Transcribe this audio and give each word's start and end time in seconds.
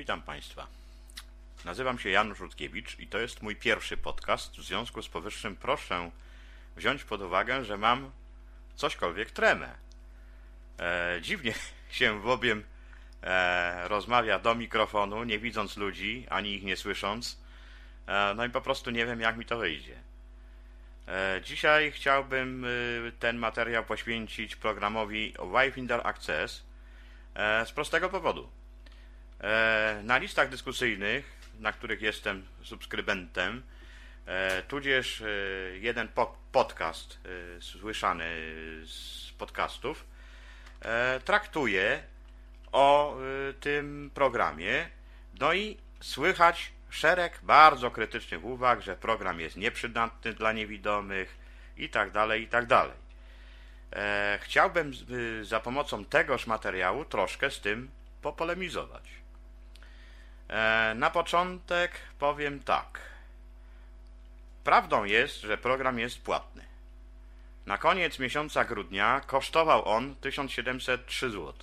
Witam 0.00 0.22
Państwa. 0.22 0.66
Nazywam 1.64 1.98
się 1.98 2.10
Janusz 2.10 2.40
Rutkiewicz 2.40 2.98
i 2.98 3.06
to 3.06 3.18
jest 3.18 3.42
mój 3.42 3.56
pierwszy 3.56 3.96
podcast. 3.96 4.56
W 4.56 4.62
związku 4.62 5.02
z 5.02 5.08
powyższym 5.08 5.56
proszę 5.56 6.10
wziąć 6.76 7.04
pod 7.04 7.22
uwagę, 7.22 7.64
że 7.64 7.76
mam 7.76 8.10
cośkolwiek 8.74 9.30
tremę. 9.30 9.74
E, 10.78 11.18
dziwnie 11.22 11.54
się 11.90 12.22
bowiem 12.22 12.64
e, 13.22 13.88
rozmawia 13.88 14.38
do 14.38 14.54
mikrofonu, 14.54 15.24
nie 15.24 15.38
widząc 15.38 15.76
ludzi, 15.76 16.26
ani 16.30 16.54
ich 16.54 16.62
nie 16.62 16.76
słysząc. 16.76 17.38
E, 18.06 18.34
no 18.36 18.44
i 18.44 18.50
po 18.50 18.60
prostu 18.60 18.90
nie 18.90 19.06
wiem, 19.06 19.20
jak 19.20 19.36
mi 19.36 19.46
to 19.46 19.58
wyjdzie. 19.58 19.96
E, 21.08 21.40
dzisiaj 21.44 21.92
chciałbym 21.92 22.64
y, 22.64 23.12
ten 23.18 23.36
materiał 23.36 23.84
poświęcić 23.84 24.56
programowi 24.56 25.34
Wifinder 25.58 26.06
Access 26.06 26.64
e, 27.34 27.66
z 27.66 27.72
prostego 27.72 28.08
powodu. 28.08 28.59
E, 29.40 30.00
Na 30.04 30.18
listach 30.18 30.48
dyskusyjnych, 30.48 31.24
na 31.58 31.72
których 31.72 32.02
jestem 32.02 32.46
subskrybentem, 32.62 33.62
e, 34.26 34.62
tudzież 34.62 35.20
e, 35.20 35.26
jeden 35.78 36.08
po- 36.08 36.38
podcast 36.52 37.18
słyszany 37.60 38.24
z 38.84 39.32
podcastów, 39.38 40.04
traktuje 41.24 42.02
o 42.72 43.16
tym 43.60 44.10
programie. 44.14 44.88
No 45.40 45.52
i 45.52 45.76
słychać 46.00 46.72
szereg 46.90 47.38
bardzo 47.42 47.90
krytycznych 47.90 48.44
uwag, 48.44 48.80
że 48.82 48.96
program 48.96 49.40
jest 49.40 49.56
nieprzydatny 49.56 50.32
dla 50.32 50.52
niewidomych 50.52 51.36
i 51.76 51.88
tak 51.88 52.10
dalej, 52.10 52.42
i 52.42 52.48
tak 52.48 52.66
dalej. 52.66 52.94
Chciałbym 54.40 54.92
y, 55.10 55.44
za 55.44 55.60
pomocą 55.60 56.04
tegoż 56.04 56.46
materiału 56.46 57.04
troszkę 57.04 57.50
z 57.50 57.60
tym 57.60 57.90
popolemizować. 58.22 59.19
E, 60.50 60.94
Na 60.94 61.10
początek 61.10 61.92
powiem 62.18 62.60
tak. 62.60 63.00
Prawdą 64.64 65.04
jest, 65.04 65.40
że 65.40 65.58
program 65.58 65.98
jest 65.98 66.22
płatny. 66.22 66.64
Na 67.66 67.78
koniec 67.78 68.18
miesiąca 68.18 68.64
grudnia 68.64 69.20
kosztował 69.26 69.88
on 69.88 70.14
1703 70.16 71.30
zł. 71.30 71.54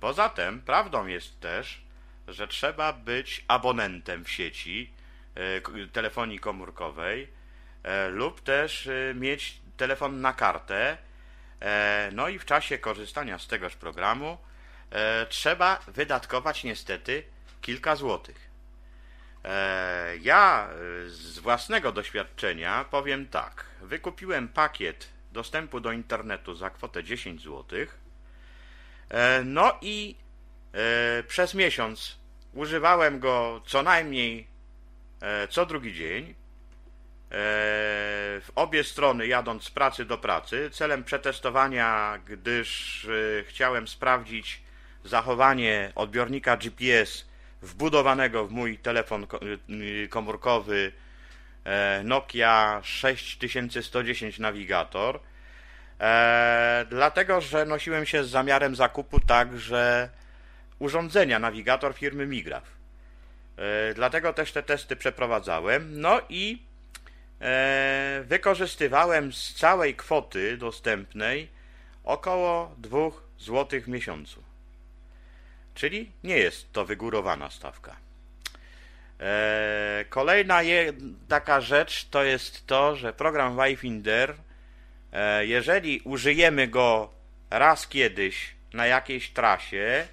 Poza 0.00 0.28
tym 0.28 0.60
prawdą 0.62 1.06
jest 1.06 1.40
też, 1.40 1.80
że 2.28 2.48
trzeba 2.48 2.92
być 2.92 3.44
abonentem 3.48 4.24
w 4.24 4.30
sieci 4.30 4.90
e, 5.34 5.86
telefonii 5.92 6.38
komórkowej 6.38 7.28
e, 7.82 8.08
lub 8.08 8.40
też 8.40 8.88
mieć 9.14 9.60
telefon 9.76 10.20
na 10.20 10.32
kartę. 10.32 10.98
No 12.12 12.28
i 12.28 12.38
w 12.38 12.44
czasie 12.44 12.78
korzystania 12.78 13.38
z 13.38 13.46
tegoż 13.46 13.76
programu 13.76 14.38
trzeba 15.28 15.78
wydatkować 15.88 16.64
niestety 16.64 17.22
kilka 17.60 17.96
złotych. 17.96 18.48
E, 19.44 20.16
Ja 20.16 20.68
e, 20.70 21.08
z 21.08 21.38
własnego 21.38 21.92
doświadczenia 21.92 22.84
powiem 22.90 23.26
tak. 23.28 23.64
Wykupiłem 23.82 24.48
pakiet 24.48 25.08
dostępu 25.32 25.80
do 25.80 25.92
internetu 25.92 26.54
za 26.54 26.70
kwotę 26.70 27.04
10 27.04 27.42
złotych. 27.42 27.98
E, 29.08 29.42
No 29.44 29.78
i 29.80 30.16
e, 30.72 31.22
przez 31.22 31.54
miesiąc 31.54 32.18
używałem 32.52 33.20
go 33.20 33.62
co 33.66 33.82
najmniej 33.82 34.46
e, 35.20 35.48
co 35.48 35.66
drugi 35.66 35.94
dzień. 35.94 36.24
E, 36.30 36.34
W 38.40 38.48
obie 38.54 38.84
strony 38.84 39.26
jadąc 39.26 39.64
z 39.64 39.70
pracy 39.70 40.04
do 40.04 40.18
pracy 40.18 40.70
celem 40.72 41.04
przetestowania, 41.04 42.18
gdyż 42.26 43.04
e, 43.04 43.44
chciałem 43.44 43.88
sprawdzić 43.88 44.62
zachowanie 45.04 45.92
odbiornika 45.94 46.56
GPS 46.56 47.28
wbudowanego 47.62 48.46
w 48.46 48.50
mój 48.50 48.78
telefon 48.78 49.26
y, 49.70 50.08
komórkowy 50.08 50.92
e, 51.64 52.02
Nokia 52.04 52.80
6110 52.84 54.38
Navigator. 54.38 55.20
E, 56.00 56.86
dlatego, 56.90 57.40
że 57.40 57.64
nosiłem 57.64 58.06
się 58.06 58.24
z 58.24 58.30
zamiarem 58.30 58.76
zakupu 58.76 59.20
także 59.20 60.08
urządzenia 60.78 61.38
nawigator 61.38 61.94
firmy 61.94 62.26
Migraf. 62.26 62.64
E, 63.56 63.94
dlatego 63.94 64.32
też 64.32 64.52
te 64.52 64.62
testy 64.62 64.96
przeprowadzałem. 64.96 66.00
No 66.00 66.20
i 66.28 66.68
wykorzystywałem 68.24 69.32
z 69.32 69.54
całej 69.54 69.94
kwoty 69.94 70.56
dostępnej 70.56 71.48
około 72.04 72.74
2 72.78 72.98
zł 73.38 73.80
w 73.80 73.88
miesiącu. 73.88 74.47
Czyli 75.78 76.12
nie 76.24 76.38
jest 76.38 76.72
to 76.72 76.84
wygórowana 76.84 77.50
stawka. 77.50 77.96
E, 79.20 80.04
Kolejna 80.08 80.60
taka 81.28 81.60
rzecz 81.60 82.08
to 82.08 82.24
jest 82.24 82.66
to, 82.66 82.96
że 82.96 83.12
program 83.12 83.58
Wifinder, 83.64 84.34
e, 85.12 85.46
jeżeli 85.46 86.00
użyjemy 86.00 86.68
go 86.68 87.10
raz 87.50 87.88
kiedyś 87.88 88.54
na 88.72 88.86
jakiejś 88.86 89.30
trasie 89.30 90.06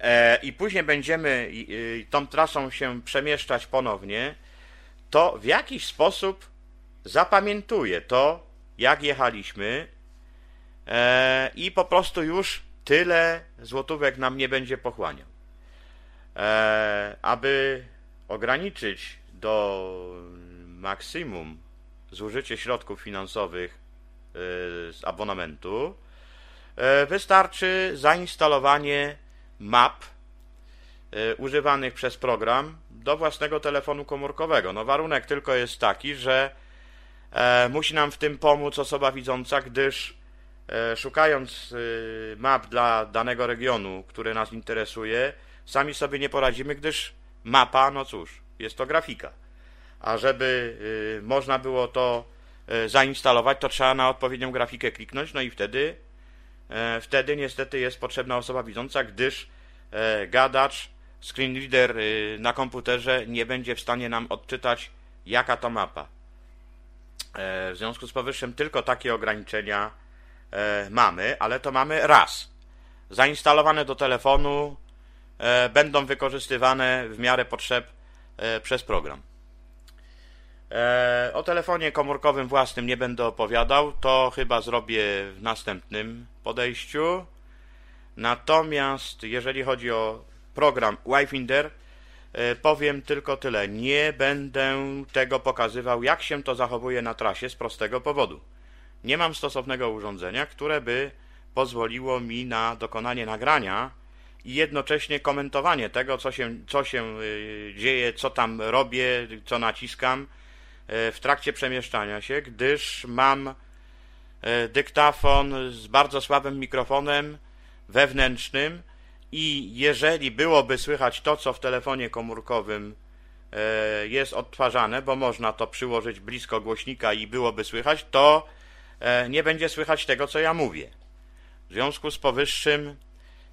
e, 0.00 0.38
i 0.42 0.52
później 0.52 0.82
będziemy 0.82 1.50
tą 2.10 2.26
trasą 2.26 2.70
się 2.70 3.02
przemieszczać 3.02 3.66
ponownie, 3.66 4.34
to 5.10 5.38
w 5.38 5.44
jakiś 5.44 5.86
sposób 5.86 6.46
zapamiętuje 7.04 8.00
to, 8.00 8.46
jak 8.78 9.02
jechaliśmy 9.02 9.88
i 11.54 11.72
po 11.72 11.84
prostu 11.84 12.22
już 12.22 12.65
tyle 12.86 13.40
złotówek 13.58 14.18
nam 14.18 14.36
nie 14.36 14.48
będzie 14.48 14.78
pochłaniał. 14.78 15.26
E, 16.36 17.16
aby 17.22 17.84
ograniczyć 18.28 19.18
do 19.32 19.84
maksimum 20.66 21.58
zużycie 22.10 22.56
środków 22.56 23.00
finansowych 23.00 23.74
e, 23.74 23.78
z 24.92 25.04
abonamentu, 25.04 25.94
e, 26.76 27.06
wystarczy 27.06 27.92
zainstalowanie 27.94 29.16
map 29.58 30.04
e, 31.10 31.36
używanych 31.36 31.94
przez 31.94 32.16
program 32.16 32.76
do 32.90 33.16
własnego 33.16 33.60
telefonu 33.60 34.04
komórkowego. 34.04 34.72
No 34.72 34.84
warunek 34.84 35.26
tylko 35.26 35.54
jest 35.54 35.80
taki, 35.80 36.14
że 36.14 36.50
musi 37.70 37.94
nam 37.94 38.10
w 38.10 38.18
tym 38.18 38.38
pomóc 38.38 38.78
osoba 38.78 39.12
widząca, 39.12 39.60
gdyż 39.60 40.15
szukając 40.96 41.72
e, 41.72 42.36
map 42.36 42.66
dla 42.66 43.06
danego 43.06 43.46
regionu, 43.46 44.04
który 44.08 44.34
nas 44.34 44.52
interesuje, 44.52 45.32
sami 45.64 45.94
sobie 45.94 46.18
nie 46.18 46.28
poradzimy, 46.28 46.74
gdyż 46.74 47.12
mapa, 47.44 47.90
no 47.90 48.04
cóż, 48.04 48.40
jest 48.58 48.76
to 48.76 48.86
grafika. 48.86 49.32
A 50.00 50.18
żeby 50.18 50.76
y, 51.18 51.22
można 51.22 51.58
było 51.58 51.88
to 51.88 52.24
y, 52.84 52.88
zainstalować, 52.88 53.58
to 53.60 53.68
trzeba 53.68 53.94
na 53.94 54.08
odpowiednią 54.08 54.52
grafikę 54.52 54.92
kliknąć, 54.92 55.34
no 55.34 55.40
i 55.40 55.50
wtedy, 55.50 55.96
e, 56.70 57.00
wtedy 57.00 57.36
niestety 57.36 57.78
jest 57.78 58.00
potrzebna 58.00 58.36
osoba 58.36 58.62
widząca, 58.62 59.04
gdyż 59.04 59.48
e, 59.90 60.26
gadacz, 60.26 60.90
screen 61.20 61.56
reader 61.56 61.98
y, 61.98 62.36
na 62.40 62.52
komputerze 62.52 63.26
nie 63.26 63.46
będzie 63.46 63.74
w 63.74 63.80
stanie 63.80 64.08
nam 64.08 64.26
odczytać, 64.28 64.90
jaka 65.26 65.56
to 65.56 65.70
mapa. 65.70 66.02
E, 66.02 67.72
W 67.72 67.76
związku 67.76 68.06
z 68.06 68.12
powyższym 68.12 68.54
tylko 68.54 68.82
takie 68.82 69.14
ograniczenia 69.14 69.86
e, 69.86 70.05
mamy, 70.90 71.36
ale 71.38 71.60
to 71.60 71.72
mamy 71.72 72.06
raz. 72.06 72.50
Zainstalowane 73.10 73.84
do 73.84 73.94
telefonu 73.94 74.76
e, 75.38 75.68
będą 75.68 76.06
wykorzystywane 76.06 77.08
w 77.08 77.18
miarę 77.18 77.44
potrzeb 77.44 77.86
e, 78.36 78.60
przez 78.60 78.82
program. 78.82 79.22
E, 80.70 81.30
O 81.34 81.42
telefonie 81.42 81.92
komórkowym 81.92 82.48
własnym 82.48 82.86
nie 82.86 82.96
będę 82.96 83.24
opowiadał, 83.24 83.92
to 83.92 84.32
chyba 84.34 84.60
zrobię 84.60 85.02
w 85.32 85.42
następnym 85.42 86.26
podejściu. 86.44 87.26
Natomiast 88.16 89.22
jeżeli 89.22 89.62
chodzi 89.62 89.90
o 89.90 90.24
program 90.54 90.96
Wifinder, 91.06 91.70
e, 92.32 92.56
powiem 92.56 93.02
tylko 93.02 93.36
tyle. 93.36 93.68
Nie 93.68 94.12
będę 94.12 94.74
tego 95.12 95.40
pokazywał, 95.40 96.02
jak 96.02 96.22
się 96.22 96.42
to 96.42 96.54
zachowuje 96.54 97.02
na 97.02 97.14
trasie 97.14 97.48
z 97.48 97.54
prostego 97.54 98.00
powodu. 98.00 98.40
Nie 99.06 99.18
mam 99.18 99.34
stosownego 99.34 99.90
urządzenia, 99.90 100.46
które 100.46 100.80
by 100.80 101.10
pozwoliło 101.54 102.20
mi 102.20 102.46
na 102.46 102.76
dokonanie 102.76 103.26
nagrania 103.26 103.90
i 104.44 104.54
jednocześnie 104.54 105.20
komentowanie 105.20 105.90
tego, 105.90 106.18
co 106.18 106.32
się, 106.32 106.54
co 106.66 106.84
się 106.84 107.20
y, 107.20 107.74
dzieje, 107.78 108.12
co 108.12 108.30
tam 108.30 108.62
robię, 108.62 109.28
co 109.44 109.58
naciskam 109.58 110.22
y, 110.22 110.26
w 111.12 111.18
trakcie 111.20 111.52
przemieszczania 111.52 112.20
się, 112.20 112.42
gdyż 112.42 113.04
mam 113.08 113.48
y, 113.48 114.68
dyktafon 114.68 115.72
z 115.72 115.86
bardzo 115.86 116.20
słabym 116.20 116.58
mikrofonem 116.58 117.38
wewnętrznym 117.88 118.82
i 119.32 119.70
jeżeli 119.74 120.30
byłoby 120.30 120.78
słychać 120.78 121.20
to, 121.20 121.36
co 121.36 121.52
w 121.52 121.60
telefonie 121.60 122.10
komórkowym 122.10 122.94
jest 124.08 124.32
odtwarzane, 124.32 125.02
bo 125.02 125.16
można 125.16 125.52
to 125.52 125.66
przyłożyć 125.66 126.20
blisko 126.20 126.60
głośnika 126.60 127.12
i 127.12 127.26
byłoby 127.26 127.64
słychać, 127.64 128.06
to 128.10 128.46
nie 129.28 129.42
będzie 129.42 129.68
słychać 129.68 130.06
tego, 130.06 130.26
co 130.26 130.38
ja 130.38 130.54
mówię. 130.54 130.90
W 131.70 131.72
związku 131.72 132.10
z 132.10 132.18
powyższym 132.18 132.96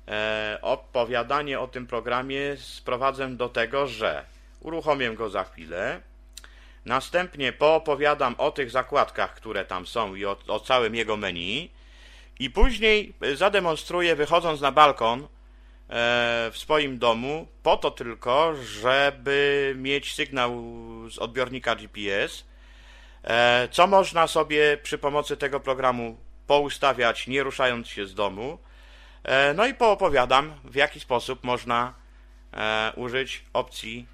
e, 0.07 0.59
opowiadanie 0.61 1.59
o 1.59 1.67
tym 1.67 1.87
programie 1.87 2.57
sprowadzę 2.57 3.29
do 3.29 3.49
tego, 3.49 3.87
że 3.87 4.25
uruchomię 4.59 5.11
go 5.11 5.29
za 5.29 5.43
chwilę. 5.43 6.01
Następnie 6.85 7.53
poopowiadam 7.53 8.35
o 8.37 8.51
tych 8.51 8.71
zakładkach, 8.71 9.35
które 9.35 9.65
tam 9.65 9.87
są 9.87 10.15
i 10.15 10.25
o, 10.25 10.37
o 10.47 10.59
całym 10.59 10.95
jego 10.95 11.17
menu. 11.17 11.71
I 12.39 12.49
później 12.49 13.13
zademonstruję, 13.35 14.15
wychodząc 14.15 14.61
na 14.61 14.71
balkon, 14.71 15.27
E, 15.89 16.51
w 16.51 16.57
swoim 16.57 16.99
domu, 16.99 17.47
po 17.63 17.77
to 17.77 17.91
tylko, 17.91 18.55
żeby 18.55 19.73
mieć 19.77 20.13
sygnał 20.13 20.63
z 21.09 21.17
odbiornika 21.19 21.75
GPS, 21.75 22.39
e, 22.39 22.43
co 23.71 23.87
można 23.87 24.27
sobie 24.27 24.77
przy 24.77 24.97
pomocy 24.97 25.37
tego 25.37 25.59
programu 25.59 26.17
poustawiać, 26.47 27.27
nie 27.27 27.43
ruszając 27.43 27.87
się 27.87 28.05
z 28.05 28.13
domu. 28.13 28.57
E, 29.23 29.53
no 29.53 29.65
i 29.65 29.73
poopowiadam, 29.73 30.53
w 30.63 30.75
jaki 30.75 30.99
sposób 30.99 31.43
można 31.43 31.93
użyć 32.95 33.43
opcji 33.53 34.07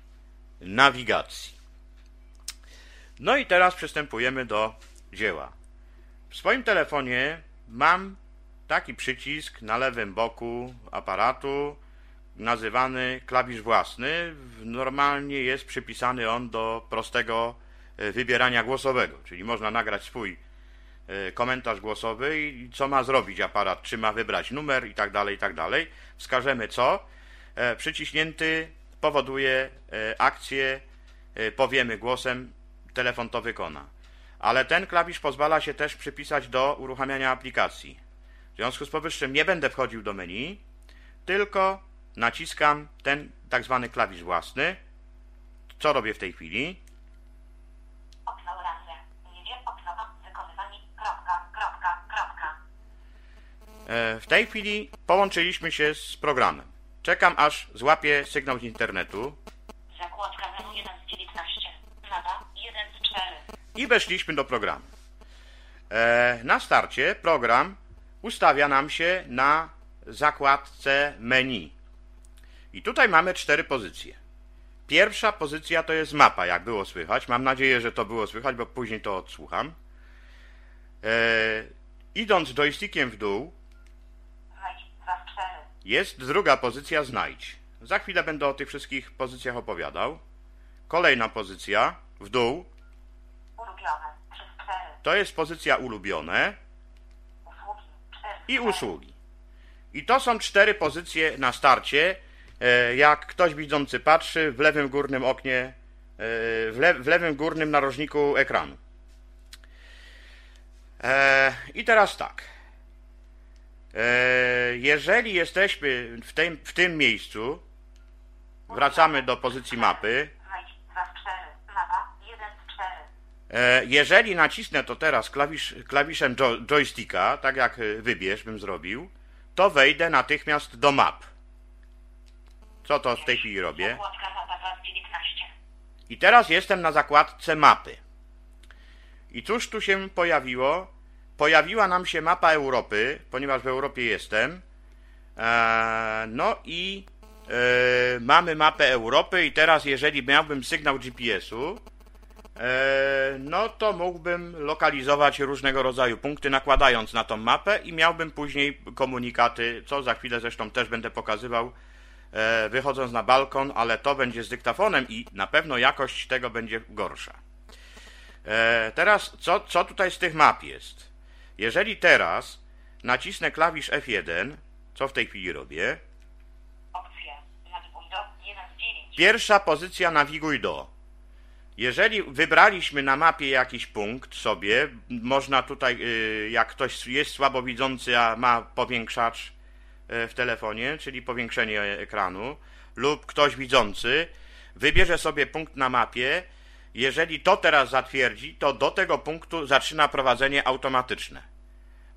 nawigacji. 0.61 1.53
No 3.19 3.37
i 3.37 3.45
teraz 3.45 3.75
przystępujemy 3.75 4.45
do 4.45 4.75
dzieła. 5.13 5.51
W 6.29 6.35
swoim 6.35 6.63
telefonie 6.63 7.41
mam 7.67 8.15
taki 8.67 8.93
przycisk 8.95 9.61
na 9.61 9.77
lewym 9.77 10.13
boku 10.13 10.73
aparatu, 10.91 11.75
nazywany 12.35 13.21
klawisz 13.25 13.61
własny, 13.61 14.35
normalnie 14.63 15.41
jest 15.41 15.65
przypisany 15.65 16.29
on 16.29 16.49
do 16.49 16.87
prostego 16.89 17.55
e, 17.55 17.68
wybierania 18.11 18.63
głosowego, 18.63 19.17
czyli 19.25 19.43
można 19.43 19.71
nagrać 19.71 20.03
swój 20.03 20.37
e, 21.07 21.31
komentarz 21.31 21.79
głosowy 21.79 22.41
i 22.41 22.69
co 22.73 22.87
ma 22.87 23.03
zrobić 23.03 23.39
aparat, 23.39 23.83
czy 23.83 23.97
ma 23.97 24.13
wybrać 24.13 24.51
numer 24.51 24.87
i 24.87 24.93
tak 24.93 25.11
dalej, 25.11 25.35
i 25.35 25.37
tak 25.37 25.53
dalej. 25.53 25.87
Wskażemy 26.17 26.67
co. 26.67 27.05
E, 27.55 27.75
przyciśnięty 27.75 28.67
powoduje 29.01 29.69
akcję, 30.17 30.79
powiemy 31.55 31.97
głosem, 31.97 32.53
telefon 32.93 33.29
to 33.29 33.41
wykona. 33.41 33.85
Ale 34.39 34.65
ten 34.65 34.87
klawisz 34.87 35.19
pozwala 35.19 35.61
się 35.61 35.73
też 35.73 35.95
przypisać 35.95 36.47
do 36.47 36.75
uruchamiania 36.79 37.31
aplikacji. 37.31 37.99
W 38.53 38.55
związku 38.55 38.85
z 38.85 38.89
powyższym 38.89 39.33
nie 39.33 39.45
będę 39.45 39.69
wchodził 39.69 40.01
do 40.03 40.13
menu, 40.13 40.61
tylko 41.25 41.83
naciskam 42.17 42.87
ten 43.03 43.31
tak 43.49 43.63
zwany 43.63 43.89
klawisz 43.89 44.23
własny. 44.23 44.75
Co 45.79 45.93
robię 45.93 46.13
w 46.13 46.17
tej 46.17 46.33
chwili? 46.33 46.79
Okno 48.25 48.51
oranże. 48.59 48.91
Nie 49.45 49.55
okno 49.65 49.91
wykonywanie. 50.25 50.79
Kropka, 50.95 51.49
kropka, 51.53 52.01
kropka. 52.07 52.57
E, 53.67 53.71
w 54.21 54.25
tej 54.27 54.45
chwili 54.45 54.89
połączyliśmy 55.07 55.71
się 55.71 55.95
z 55.95 56.17
programem. 56.17 56.65
Czekam 57.03 57.33
aż 57.37 57.67
złapię 57.73 58.25
sygnał 58.25 58.59
z 58.59 58.63
internetu. 58.63 59.35
Zakładka 60.01 60.43
1 60.75 60.93
z 61.05 61.11
19. 61.11 61.61
Nada 62.11 62.43
1 62.55 62.73
z 62.99 63.09
4. 63.09 63.25
I 63.75 63.87
weszliśmy 63.87 64.35
do 64.35 64.45
programu. 64.45 64.85
E, 65.91 66.39
na 66.43 66.59
starcie 66.59 67.15
program 67.21 67.75
ustawia 68.21 68.67
nam 68.67 68.89
się 68.89 69.23
na 69.27 69.69
zakładce 70.07 71.13
menu. 71.19 71.71
I 72.73 72.81
tutaj 72.81 73.09
mamy 73.09 73.33
cztery 73.33 73.63
pozycje. 73.63 74.15
Pierwsza 74.87 75.31
pozycja 75.31 75.83
to 75.83 75.93
jest 75.93 76.13
mapa, 76.13 76.45
jak 76.45 76.63
było 76.63 76.85
słychać. 76.85 77.27
Mam 77.27 77.43
nadzieję, 77.43 77.81
że 77.81 77.91
to 77.91 78.05
było 78.05 78.27
słychać, 78.27 78.55
bo 78.55 78.65
później 78.65 79.01
to 79.01 79.17
odsłucham. 79.17 79.73
E, 81.03 81.09
idąc 82.15 82.53
joystickiem 82.53 83.09
w 83.09 83.17
dół, 83.17 83.58
jest 85.89 86.25
druga 86.25 86.57
pozycja 86.57 87.03
znajdź. 87.03 87.55
Za 87.81 87.99
chwilę 87.99 88.23
będę 88.23 88.47
o 88.47 88.53
tych 88.53 88.67
wszystkich 88.67 89.11
pozycjach 89.11 89.55
opowiadał. 89.55 90.19
Kolejna 90.87 91.29
pozycja 91.29 91.95
w 92.19 92.29
dół. 92.29 92.65
Ulubione. 93.57 94.05
To 95.03 95.15
jest 95.15 95.35
pozycja 95.35 95.75
ulubione 95.75 96.53
i 98.47 98.59
usługi. 98.59 99.13
I 99.93 100.05
to 100.05 100.19
są 100.19 100.39
cztery 100.39 100.73
pozycje 100.73 101.37
na 101.37 101.51
starcie. 101.51 102.15
E, 102.59 102.95
jak 102.95 103.25
ktoś 103.25 103.53
widzący 103.53 103.99
patrzy 103.99 104.51
w 104.51 104.59
lewym 104.59 104.89
górnym 104.89 105.23
oknie, 105.23 105.59
e, 105.59 105.73
w, 106.71 106.77
le 106.79 106.93
w 106.93 107.07
lewym 107.07 107.35
górnym 107.35 107.71
narożniku 107.71 108.37
ekranu. 108.37 108.77
E, 111.03 111.53
I 111.73 111.83
teraz 111.83 112.17
tak. 112.17 112.58
Jeżeli 114.73 115.33
jesteśmy 115.33 116.17
w 116.23 116.33
tym, 116.33 116.57
w 116.63 116.73
tym 116.73 116.97
miejscu, 116.97 117.59
wracamy 118.69 119.23
do 119.23 119.37
pozycji 119.37 119.77
mapy. 119.77 120.29
E, 123.51 123.85
jeżeli 123.85 124.35
nacisnę 124.35 124.83
to 124.83 124.95
teraz 124.95 125.29
klawisz, 125.29 125.75
klawiszem 125.87 126.35
jo, 126.39 126.57
joysticka, 126.61 127.37
tak 127.37 127.55
jak 127.55 127.79
e, 127.79 128.01
wybierz 128.01 128.43
bym 128.43 128.59
zrobił, 128.59 129.09
to 129.55 129.69
wejdę 129.69 130.09
natychmiast 130.09 130.79
do 130.79 130.91
map. 130.91 131.25
Co 132.83 132.99
to 132.99 133.15
w 133.15 133.25
tej 133.25 133.37
chwili 133.37 133.61
robię? 133.61 133.97
I 136.09 136.17
teraz 136.17 136.49
jestem 136.49 136.81
na 136.81 136.91
zakładce 136.91 137.55
mapy. 137.55 137.97
I 139.31 139.43
cóż 139.43 139.69
tu 139.69 139.81
się 139.81 140.09
pojawiło? 140.09 140.98
Pojawiła 141.39 141.87
nam 141.87 142.05
się 142.05 142.21
mapa 142.21 142.51
Europy, 142.51 143.19
ponieważ 143.31 143.61
w 143.61 143.67
Europie 143.67 144.05
jestem. 144.05 144.61
E, 145.37 146.25
no 146.27 146.55
i 146.65 147.05
mamy 148.19 148.55
mapę 148.55 148.91
Europy 148.91 149.45
i 149.45 149.51
teraz 149.51 149.85
jeżeli 149.85 150.23
miałbym 150.23 150.63
sygnał 150.63 150.99
GPS-u, 150.99 151.79
E, 152.59 153.37
no 153.39 153.69
to 153.69 153.93
mógłbym 153.93 154.55
lokalizować 154.59 155.39
różnego 155.39 155.83
rodzaju 155.83 156.17
punkty, 156.17 156.49
nakładając 156.49 157.13
na 157.13 157.23
tą 157.23 157.37
mapę 157.37 157.79
i 157.83 157.93
miałbym 157.93 158.31
później 158.31 158.81
komunikaty, 158.95 159.83
co 159.85 160.03
za 160.03 160.13
chwilę 160.13 160.39
zresztą 160.39 160.71
też 160.71 160.89
będę 160.89 161.11
pokazywał, 161.11 161.71
e, 162.31 162.69
wychodząc 162.69 163.11
na 163.11 163.23
balkon, 163.23 163.71
ale 163.75 163.97
to 163.97 164.15
będzie 164.15 164.43
z 164.43 164.49
dyktafonem 164.49 165.05
i 165.09 165.25
na 165.33 165.47
pewno 165.47 165.77
jakość 165.77 166.27
tego 166.27 166.49
będzie 166.49 166.81
gorsza. 166.89 167.33
E, 168.45 168.91
teraz, 168.95 169.33
co, 169.39 169.59
co 169.59 169.85
tutaj 169.85 170.11
z 170.11 170.17
tych 170.17 170.33
map 170.33 170.63
jest? 170.63 171.08
Jeżeli 171.59 171.97
teraz 171.97 172.59
nacisnę 173.03 173.51
klawisz 173.51 173.91
F1, 173.91 174.55
co 174.95 175.07
w 175.07 175.13
tej 175.13 175.27
chwili 175.27 175.53
robię? 175.53 175.97
Pierwsza 179.17 179.59
pozycja 179.59 180.11
nawiguj 180.11 180.59
do. 180.59 180.89
Jeżeli 181.77 182.23
wybraliśmy 182.23 183.03
na 183.03 183.15
mapie 183.15 183.49
jakiś 183.49 183.87
punkt 183.87 184.35
sobie, 184.35 184.87
można 185.09 185.63
tutaj, 185.63 185.97
y, 186.01 186.49
jak 186.49 186.67
ktoś 186.67 187.07
jest 187.07 187.31
słabowidzący, 187.31 188.19
a 188.19 188.35
ma 188.35 188.61
powiększacz 188.61 189.47
y, 189.47 190.27
w 190.27 190.33
telefonie, 190.33 190.97
czyli 190.97 191.21
powiększenie 191.21 191.81
ekranu, 191.81 192.57
lub 192.95 193.25
ktoś 193.25 193.55
widzący, 193.55 194.27
wybierze 194.75 195.17
sobie 195.17 195.47
punkt 195.47 195.75
na 195.75 195.89
mapie. 195.89 196.43
Jeżeli 196.93 197.39
to 197.39 197.57
teraz 197.57 197.89
zatwierdzi, 197.89 198.55
to 198.55 198.73
do 198.73 198.91
tego 198.91 199.17
punktu 199.17 199.67
zaczyna 199.67 200.07
prowadzenie 200.07 200.67
automatyczne. 200.67 201.43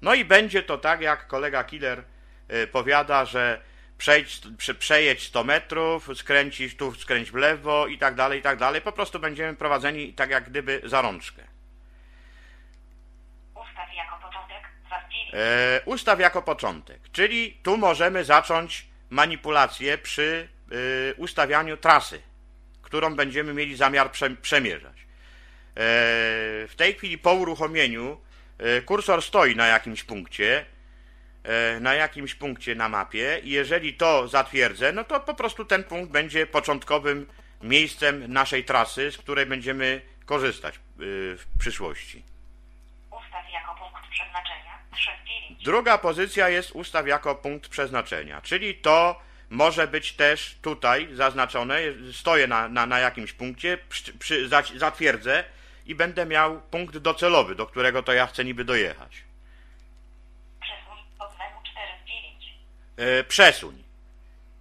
No 0.02 0.14
i 0.14 0.24
będzie 0.24 0.62
to 0.62 0.78
tak, 0.78 1.00
jak 1.00 1.26
kolega 1.26 1.64
Killer 1.64 2.04
y, 2.52 2.66
powiada, 2.66 3.24
że 3.24 3.60
przejdź, 3.98 4.40
przejedź 4.78 5.22
100 5.26 5.44
metrów, 5.44 6.08
skręcisz 6.14 6.76
tu, 6.76 6.94
skręć 6.94 7.30
w 7.30 7.34
lewo 7.34 7.86
i 7.86 7.98
tak 7.98 8.14
dalej, 8.14 8.38
i 8.40 8.42
tak 8.42 8.58
dalej. 8.58 8.80
Po 8.80 8.92
prostu 8.92 9.18
będziemy 9.18 9.56
prowadzeni 9.56 10.12
tak 10.12 10.30
jak 10.30 10.50
gdyby 10.50 10.80
za 10.84 11.02
rączkę. 11.02 11.42
Ustaw 13.54 13.94
jako 13.94 14.16
początek, 14.26 14.62
e, 15.32 15.80
ustaw 15.84 16.20
jako 16.20 16.42
początek, 16.42 17.00
czyli 17.12 17.60
tu 17.62 17.76
możemy 17.76 18.24
zacząć 18.24 18.86
manipulację 19.10 19.98
przy 19.98 20.48
y, 20.72 21.14
ustawianiu 21.16 21.76
trasy, 21.76 22.22
którą 22.92 23.14
będziemy 23.14 23.54
mieli 23.54 23.76
zamiar 23.76 24.10
prze, 24.10 24.30
przemierzać. 24.30 24.96
E, 24.96 25.04
w 26.68 26.72
tej 26.76 26.94
chwili 26.94 27.18
po 27.18 27.34
uruchomieniu 27.34 28.20
y, 28.78 28.82
kursor 28.82 29.22
stoi 29.22 29.56
na 29.56 29.66
jakimś 29.66 30.04
punkcie, 30.04 30.64
E, 31.44 31.80
na 31.80 31.94
jakimś 31.94 32.34
punkcie 32.34 32.74
na 32.74 32.88
mapie 32.88 33.40
i 33.44 33.50
jeżeli 33.50 33.94
to 33.94 34.28
zatwierdzę, 34.28 34.92
no 34.92 35.04
to 35.04 35.20
po 35.20 35.34
prostu 35.34 35.64
ten 35.64 35.84
punkt 35.84 36.12
będzie 36.12 36.46
początkowym 36.46 37.26
miejscem 37.62 38.32
naszej 38.32 38.64
trasy, 38.64 39.12
z 39.12 39.18
której 39.18 39.46
będziemy 39.46 40.00
korzystać 40.26 40.74
e, 40.74 40.80
w 41.36 41.44
przyszłości. 41.58 42.22
Ustaw 43.10 43.52
jako 43.52 43.74
punkt 43.74 44.08
przeznaczenia. 44.10 44.78
Druga 45.64 45.98
pozycja 45.98 46.48
jest 46.48 46.70
ustaw 46.70 47.06
jako 47.06 47.34
punkt 47.34 47.68
przeznaczenia, 47.68 48.40
czyli 48.40 48.74
to 48.74 49.20
może 49.52 49.86
być 49.86 50.12
też 50.12 50.56
tutaj 50.62 51.08
zaznaczone, 51.12 51.80
stoję 52.12 52.46
na, 52.46 52.68
na, 52.68 52.86
na 52.86 52.98
jakimś 52.98 53.32
punkcie, 53.32 53.78
przy, 53.88 54.12
przy, 54.12 54.48
zatwierdzę 54.76 55.44
i 55.86 55.94
będę 55.94 56.26
miał 56.26 56.60
punkt 56.60 56.98
docelowy, 56.98 57.54
do 57.54 57.66
którego 57.66 58.02
to 58.02 58.12
ja 58.12 58.26
chcę 58.26 58.44
niby 58.44 58.64
dojechać. 58.64 59.24
e, 62.96 63.24
przesuń. 63.24 63.82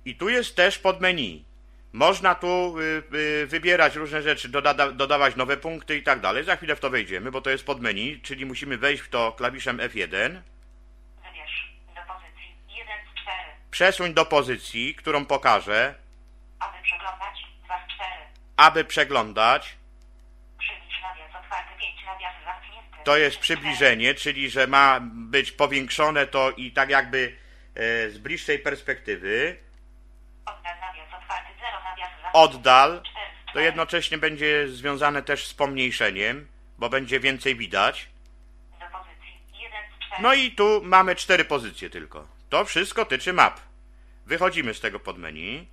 I 0.05 0.15
tu 0.15 0.29
jest 0.29 0.55
też 0.55 0.77
pod 0.77 1.01
menu. 1.01 1.45
Można 1.93 2.35
tu 2.35 2.79
y, 2.79 3.03
y, 3.13 3.47
wybierać 3.47 3.95
różne 3.95 4.21
rzeczy, 4.21 4.49
doda 4.49 4.73
dodawać 4.91 5.35
nowe 5.35 5.57
punkty 5.57 5.97
i 5.97 6.03
tak 6.03 6.19
dalej. 6.19 6.43
Za 6.43 6.55
chwilę 6.55 6.75
w 6.75 6.79
to 6.79 6.89
wejdziemy, 6.89 7.31
bo 7.31 7.41
to 7.41 7.49
jest 7.49 7.65
pod 7.65 7.81
menu, 7.81 8.21
czyli 8.21 8.45
musimy 8.45 8.77
wejść 8.77 9.03
w 9.03 9.09
to 9.09 9.31
klawiszem 9.31 9.77
F1. 9.77 10.41
Wybierz 11.23 11.71
do 11.95 12.01
pozycji 12.13 12.55
1 12.77 12.97
z 13.15 13.21
4. 13.21 13.60
Przesuń 13.71 14.13
do 14.13 14.25
pozycji, 14.25 14.95
którą 14.95 15.25
pokażę, 15.25 15.95
Aby 16.59 16.77
przeglądać 16.83 17.45
2 17.65 17.79
z 17.87 17.93
4. 17.95 18.09
aby 18.57 18.85
przeglądać. 18.85 19.75
Przybliż 20.59 21.01
nawias 21.01 21.35
otwarty 21.43 21.69
5 21.79 22.05
nawias 22.05 22.33
zamknięty. 22.45 22.97
To 23.03 23.17
jest 23.17 23.37
przybliżenie, 23.39 24.13
czyli 24.13 24.49
że 24.49 24.67
ma 24.67 24.99
być 25.03 25.51
powiększone 25.51 26.27
to 26.27 26.51
i 26.51 26.71
tak 26.71 26.89
jakby 26.89 27.35
e, 27.75 28.09
z 28.09 28.17
bliższej 28.17 28.59
perspektywy. 28.59 29.57
Oddal 30.45 30.79
nawias 30.79 31.13
otwarty 31.23 31.49
0 31.59 31.71
nawias 31.83 32.09
zamknięty. 32.09 32.29
Oddal 32.33 32.89
4 32.89 33.05
z 33.05 33.43
4. 33.43 33.53
to 33.53 33.59
jednocześnie 33.59 34.17
będzie 34.17 34.67
związane 34.67 35.23
też 35.23 35.47
z 35.47 35.53
pomniejszeniem, 35.53 36.47
bo 36.77 36.89
będzie 36.89 37.19
więcej 37.19 37.55
widać. 37.55 38.09
Do 38.79 38.85
pozycji 38.99 39.63
1 39.63 39.71
z 39.91 40.05
4. 40.05 40.23
No 40.23 40.33
i 40.33 40.51
tu 40.51 40.81
mamy 40.83 41.15
cztery 41.15 41.45
pozycje 41.45 41.89
tylko. 41.89 42.40
To 42.51 42.65
wszystko 42.65 43.05
tyczy 43.05 43.33
map. 43.33 43.59
Wychodzimy 44.25 44.73
z 44.73 44.79
tego 44.79 44.99
podmenu. 44.99 45.65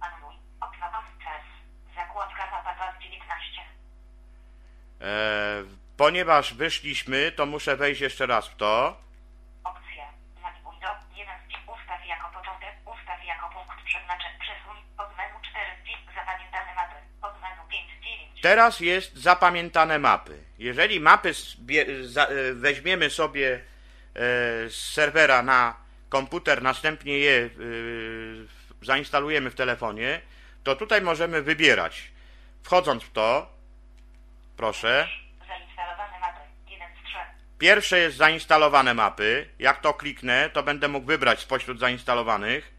Anuluj. 0.00 0.34
Okno 0.60 0.86
Access. 0.86 1.44
Zakładka 1.94 2.50
mapa 2.50 2.74
219. 2.76 3.62
E, 5.00 5.06
ponieważ 5.96 6.54
wyszliśmy, 6.54 7.32
to 7.32 7.46
muszę 7.46 7.76
wejść 7.76 8.00
jeszcze 8.00 8.26
raz 8.26 8.48
w 8.48 8.56
to. 8.56 9.00
Opcje. 9.64 10.04
Nawiguj 10.42 10.74
do 10.80 10.88
1 11.16 11.34
z 11.44 11.48
5. 11.48 11.62
Ustaw 11.80 12.06
jako 12.06 12.28
początek. 12.38 12.74
Ustaw 12.86 13.24
jako 13.26 13.48
punkt 13.50 13.84
przeznaczeń. 13.84 14.30
Przesuń. 14.40 14.76
Pod 14.96 15.16
menu 15.16 15.34
4 15.50 15.66
z 15.82 15.86
5. 15.86 15.98
Zapamiętane 16.14 16.74
mapy. 16.74 16.94
Pod 17.20 17.32
menu 17.40 17.62
5 17.68 17.90
z 18.00 18.04
9. 18.04 18.40
Teraz 18.42 18.80
jest 18.80 19.16
zapamiętane 19.16 19.98
mapy. 19.98 20.44
Jeżeli 20.58 21.00
mapy 21.00 21.30
zbie- 21.32 22.04
za- 22.04 22.26
e, 22.26 22.54
weźmiemy 22.54 23.10
sobie 23.10 23.54
e, 23.54 23.60
z 24.70 24.92
serwera 24.92 25.42
na 25.42 25.79
komputer, 26.10 26.62
następnie 26.62 27.18
je 27.18 27.36
e, 27.44 27.48
zainstalujemy 28.82 29.50
w 29.50 29.54
telefonie, 29.54 30.20
to 30.64 30.76
tutaj 30.76 31.02
możemy 31.02 31.42
wybierać. 31.42 32.10
Wchodząc 32.62 33.02
w 33.02 33.12
to, 33.12 33.50
proszę, 34.56 35.08
Zainstalowane 35.48 36.18
mapy. 36.20 36.40
1 36.68 36.88
z 36.88 37.06
3. 37.06 37.16
pierwsze 37.58 37.98
jest 37.98 38.16
zainstalowane 38.16 38.94
mapy. 38.94 39.48
Jak 39.58 39.80
to 39.80 39.94
kliknę, 39.94 40.50
to 40.50 40.62
będę 40.62 40.88
mógł 40.88 41.06
wybrać 41.06 41.40
spośród 41.40 41.78
zainstalowanych. 41.78 42.72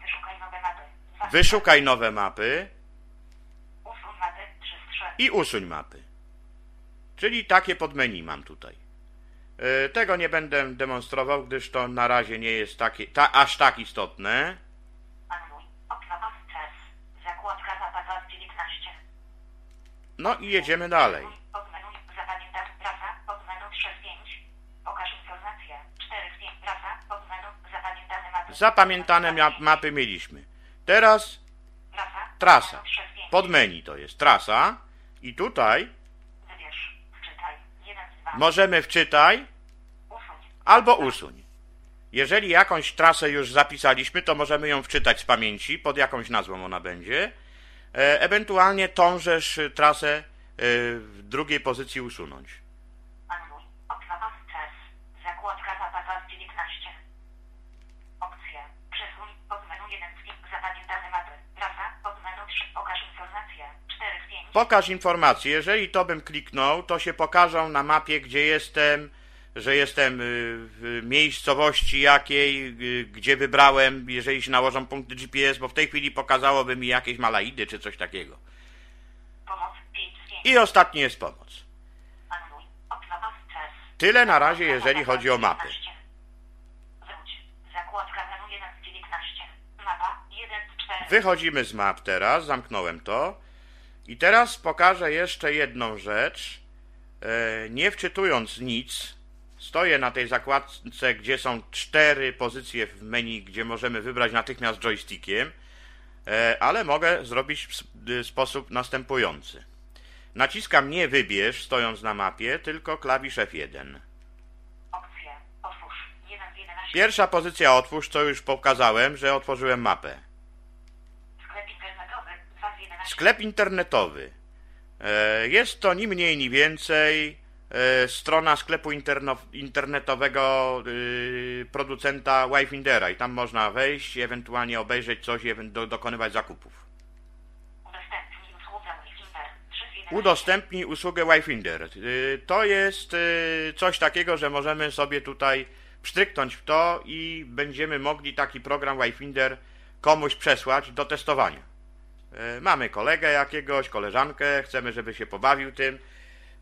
Wyszukaj 0.00 0.38
nowe 0.40 0.60
mapy. 0.60 0.82
2 1.16 1.28
z 1.28 1.32
Wyszukaj 1.32 1.82
nowe 1.82 2.10
mapy 2.10 2.68
3. 3.84 3.90
Usuń 3.90 4.18
mapy. 4.20 4.42
3 4.60 4.70
z 4.70 4.94
3. 4.94 5.04
i 5.18 5.30
usuń 5.30 5.64
mapy. 5.64 6.02
Czyli 7.16 7.44
takie 7.44 7.76
podmenu 7.76 8.22
mam 8.22 8.42
tutaj. 8.42 8.89
E, 9.60 9.88
Tego 9.88 10.16
nie 10.16 10.28
będę 10.28 10.74
demonstrował, 10.74 11.44
gdyż 11.46 11.70
to 11.70 11.88
na 11.88 12.08
razie 12.08 12.38
nie 12.38 12.50
jest 12.50 12.78
takie, 12.78 13.06
ta, 13.06 13.32
aż 13.32 13.56
tak 13.56 13.78
istotne. 13.78 14.56
Anuluj. 15.28 15.64
Okno 15.88 16.14
Access. 16.14 16.74
Zakładka 17.24 17.78
mapa 17.80 18.02
219. 18.22 18.90
No 20.18 20.34
i 20.34 20.46
jedziemy 20.48 20.88
dalej. 20.88 21.26
Pod 21.52 21.72
menu 21.72 21.86
zapamiętać 22.16 22.66
trasa. 22.78 23.14
Pod 23.26 23.46
menu 23.46 23.70
3 23.72 23.88
z 24.00 24.02
5. 24.02 24.42
Pokaż 24.84 25.10
informacje. 25.22 25.76
4 26.06 26.20
z 26.36 26.40
5. 26.40 26.52
Trasa. 26.62 26.98
Pod 27.08 27.28
menu 27.28 27.48
zapamiętane 28.58 29.32
mapy. 29.60 29.92
Mieliśmy. 29.92 30.44
Teraz 30.86 31.40
Trasa. 32.38 32.76
Pod 32.78 32.84
menu 32.84 32.84
3 32.84 33.02
z 33.12 33.16
5. 33.16 33.30
Pod 33.30 33.48
menu 33.48 33.82
to 33.82 33.96
jest 33.96 34.18
trasa. 34.18 34.76
I 35.22 35.34
tutaj 35.34 35.88
Wybierz. 36.48 36.96
Wczytaj. 37.20 37.54
1 37.86 38.04
z 38.18 38.22
2. 38.22 38.32
możemy 38.38 38.82
wczytaj. 38.82 39.46
Albo 40.64 40.94
usuń. 40.94 41.42
Jeżeli 42.12 42.48
jakąś 42.48 42.92
trasę 42.92 43.30
już 43.30 43.52
zapisaliśmy, 43.52 44.22
to 44.22 44.34
możemy 44.34 44.68
ją 44.68 44.82
wczytać 44.82 45.20
z 45.20 45.24
pamięci, 45.24 45.78
pod 45.78 45.96
jakąś 45.96 46.30
nazwą 46.30 46.64
ona 46.64 46.80
będzie. 46.80 47.32
E, 47.94 48.20
ewentualnie 48.20 48.88
tążesz 48.88 49.60
trasę 49.74 50.18
y, 50.18 50.22
w 51.00 51.22
drugiej 51.22 51.60
pozycji 51.60 52.00
usunąć. 52.00 52.48
Anuluj. 53.28 53.62
Okno 53.88 54.14
Access. 54.14 54.72
Zakładka 55.24 55.78
mapa 55.78 56.20
219. 56.26 56.88
Opcje. 58.20 58.60
Przesuń. 58.90 59.28
Pod 59.48 59.68
menu 59.68 59.92
1 59.92 60.08
z 60.20 60.24
5. 60.24 60.36
Zapamiętane 60.50 61.10
mapy. 61.10 61.30
Trasa. 61.56 61.84
Pod 62.02 62.22
menu 62.22 62.42
3. 62.48 62.64
Pokaż 62.74 62.98
informacje. 63.10 63.64
4 63.96 64.10
z 64.26 64.30
5. 64.30 64.48
Pokaż 64.52 64.88
informacje. 64.88 65.52
Jeżeli 65.52 65.88
to 65.88 66.04
bym 66.04 66.20
kliknął, 66.20 66.82
to 66.82 66.98
się 66.98 67.14
pokażą 67.14 67.68
na 67.68 67.82
mapie, 67.82 68.20
gdzie 68.20 68.40
jestem, 68.40 69.10
że 69.56 69.76
jestem 69.76 70.20
y, 70.20 70.24
w 70.58 71.00
miejscowości 71.04 72.00
jakiej, 72.00 72.76
y, 73.00 73.04
gdzie 73.04 73.36
wybrałem, 73.36 74.10
jeżeli 74.10 74.42
się 74.42 74.50
nałożą 74.50 74.86
punkty 74.86 75.14
GPS, 75.14 75.58
bo 75.58 75.68
w 75.68 75.74
tej 75.74 75.88
chwili 75.88 76.10
pokazałoby 76.10 76.76
mi 76.76 76.86
jakieś 76.86 77.18
Malaidy 77.18 77.66
czy 77.66 77.78
coś 77.78 77.96
takiego. 77.96 78.38
Pomoc 79.46 79.72
5 79.92 80.14
z 80.26 80.30
5. 80.30 80.40
I 80.44 80.58
ostatni 80.58 81.00
jest 81.00 81.20
pomoc. 81.20 81.70
Tyle 84.00 84.26
na 84.26 84.38
razie, 84.38 84.64
jeżeli 84.64 85.04
chodzi 85.04 85.30
o 85.30 85.38
mapy. 85.38 85.68
Wróć. 85.68 87.42
Zakładka 87.72 88.28
menu 88.30 88.54
1 88.54 88.68
z 88.82 88.86
19. 88.86 89.42
Mapa 89.78 90.22
1 90.30 90.60
z 90.78 90.84
4. 90.84 91.04
Wychodzimy 91.10 91.64
z 91.64 91.74
map 91.74 92.00
teraz, 92.00 92.44
zamknąłem 92.44 93.00
to. 93.00 93.40
I 94.06 94.16
teraz 94.16 94.58
pokażę 94.58 95.12
jeszcze 95.12 95.54
jedną 95.54 95.98
rzecz. 95.98 96.60
E, 97.22 97.70
nie 97.70 97.90
wczytując 97.90 98.58
nic, 98.58 99.16
stoję 99.70 99.98
na 99.98 100.10
tej 100.10 100.28
zakładce, 100.28 101.14
gdzie 101.14 101.38
są 101.38 101.62
cztery 101.70 102.32
pozycje 102.32 102.86
w 102.86 103.02
menu, 103.02 103.42
gdzie 103.42 103.64
możemy 103.64 104.02
wybrać 104.02 104.32
natychmiast 104.32 104.80
joystickiem, 104.80 105.52
e, 106.26 106.56
ale 106.60 106.84
mogę 106.84 107.24
zrobić 107.24 107.66
w 107.66 108.10
y, 108.10 108.24
sposób 108.24 108.70
następujący. 108.70 109.64
Naciskam 110.34 110.90
nie 110.90 111.08
wybierz, 111.08 111.64
stojąc 111.64 112.02
na 112.02 112.14
mapie, 112.14 112.58
tylko 112.58 112.98
klawisz 112.98 113.36
F1. 113.36 113.98
Opcje. 114.92 115.30
Otwórz. 115.62 115.98
1 116.30 116.54
z 116.54 116.58
11. 116.58 116.92
Pierwsza 116.94 117.26
pozycja 117.26 117.74
otwórz, 117.74 118.08
co 118.08 118.22
już 118.22 118.42
pokazałem, 118.42 119.16
że 119.16 119.34
otworzyłem 119.34 119.80
mapę. 119.80 120.18
Sklep 121.46 121.68
internetowy. 121.70 122.30
2 122.58 122.76
z 122.76 122.80
11. 122.80 123.14
Sklep 123.14 123.40
internetowy. 123.40 124.30
E, 125.00 125.48
Jest 125.48 125.80
to 125.80 125.94
ni 125.94 126.08
mniej, 126.08 126.36
ni 126.36 126.50
więcej 126.50 127.40
strona 128.06 128.56
sklepu 128.56 128.90
interno- 128.92 129.36
internetowego 129.52 130.82
y, 130.86 131.66
producenta 131.72 132.48
Wayfindera 132.48 133.10
i 133.10 133.16
tam 133.16 133.32
można 133.32 133.70
wejść, 133.70 134.18
ewentualnie 134.18 134.80
obejrzeć 134.80 135.24
coś 135.24 135.44
i 135.44 135.54
do, 135.70 135.86
dokonywać 135.86 136.32
zakupów. 136.32 136.72
Udostępnij 137.90 138.44
usługę 138.54 138.90
Wi-Fi 138.94 139.22
3 139.70 139.78
z 139.78 139.96
11. 139.96 140.16
Udostępnij. 140.16 140.84
Y, 141.96 142.40
To 142.46 142.64
jest 142.64 143.14
y, 143.14 143.74
coś 143.76 143.98
takiego, 143.98 144.36
że 144.36 144.50
możemy 144.50 144.90
sobie 144.90 145.20
tutaj 145.20 145.66
pstryknąć 146.02 146.54
w 146.54 146.64
to 146.64 147.02
i 147.04 147.44
będziemy 147.48 147.98
mogli 147.98 148.34
taki 148.34 148.60
program 148.60 148.98
Wayfinder 148.98 149.56
komuś 150.00 150.34
przesłać 150.34 150.92
do 150.92 151.04
testowania. 151.04 151.62
E, 152.32 152.60
Mamy 152.60 152.88
kolegę 152.88 153.32
jakiegoś, 153.32 153.88
koleżankę, 153.88 154.62
chcemy, 154.62 154.92
żeby 154.92 155.14
się 155.14 155.26
pobawił 155.26 155.72
tym. 155.72 155.98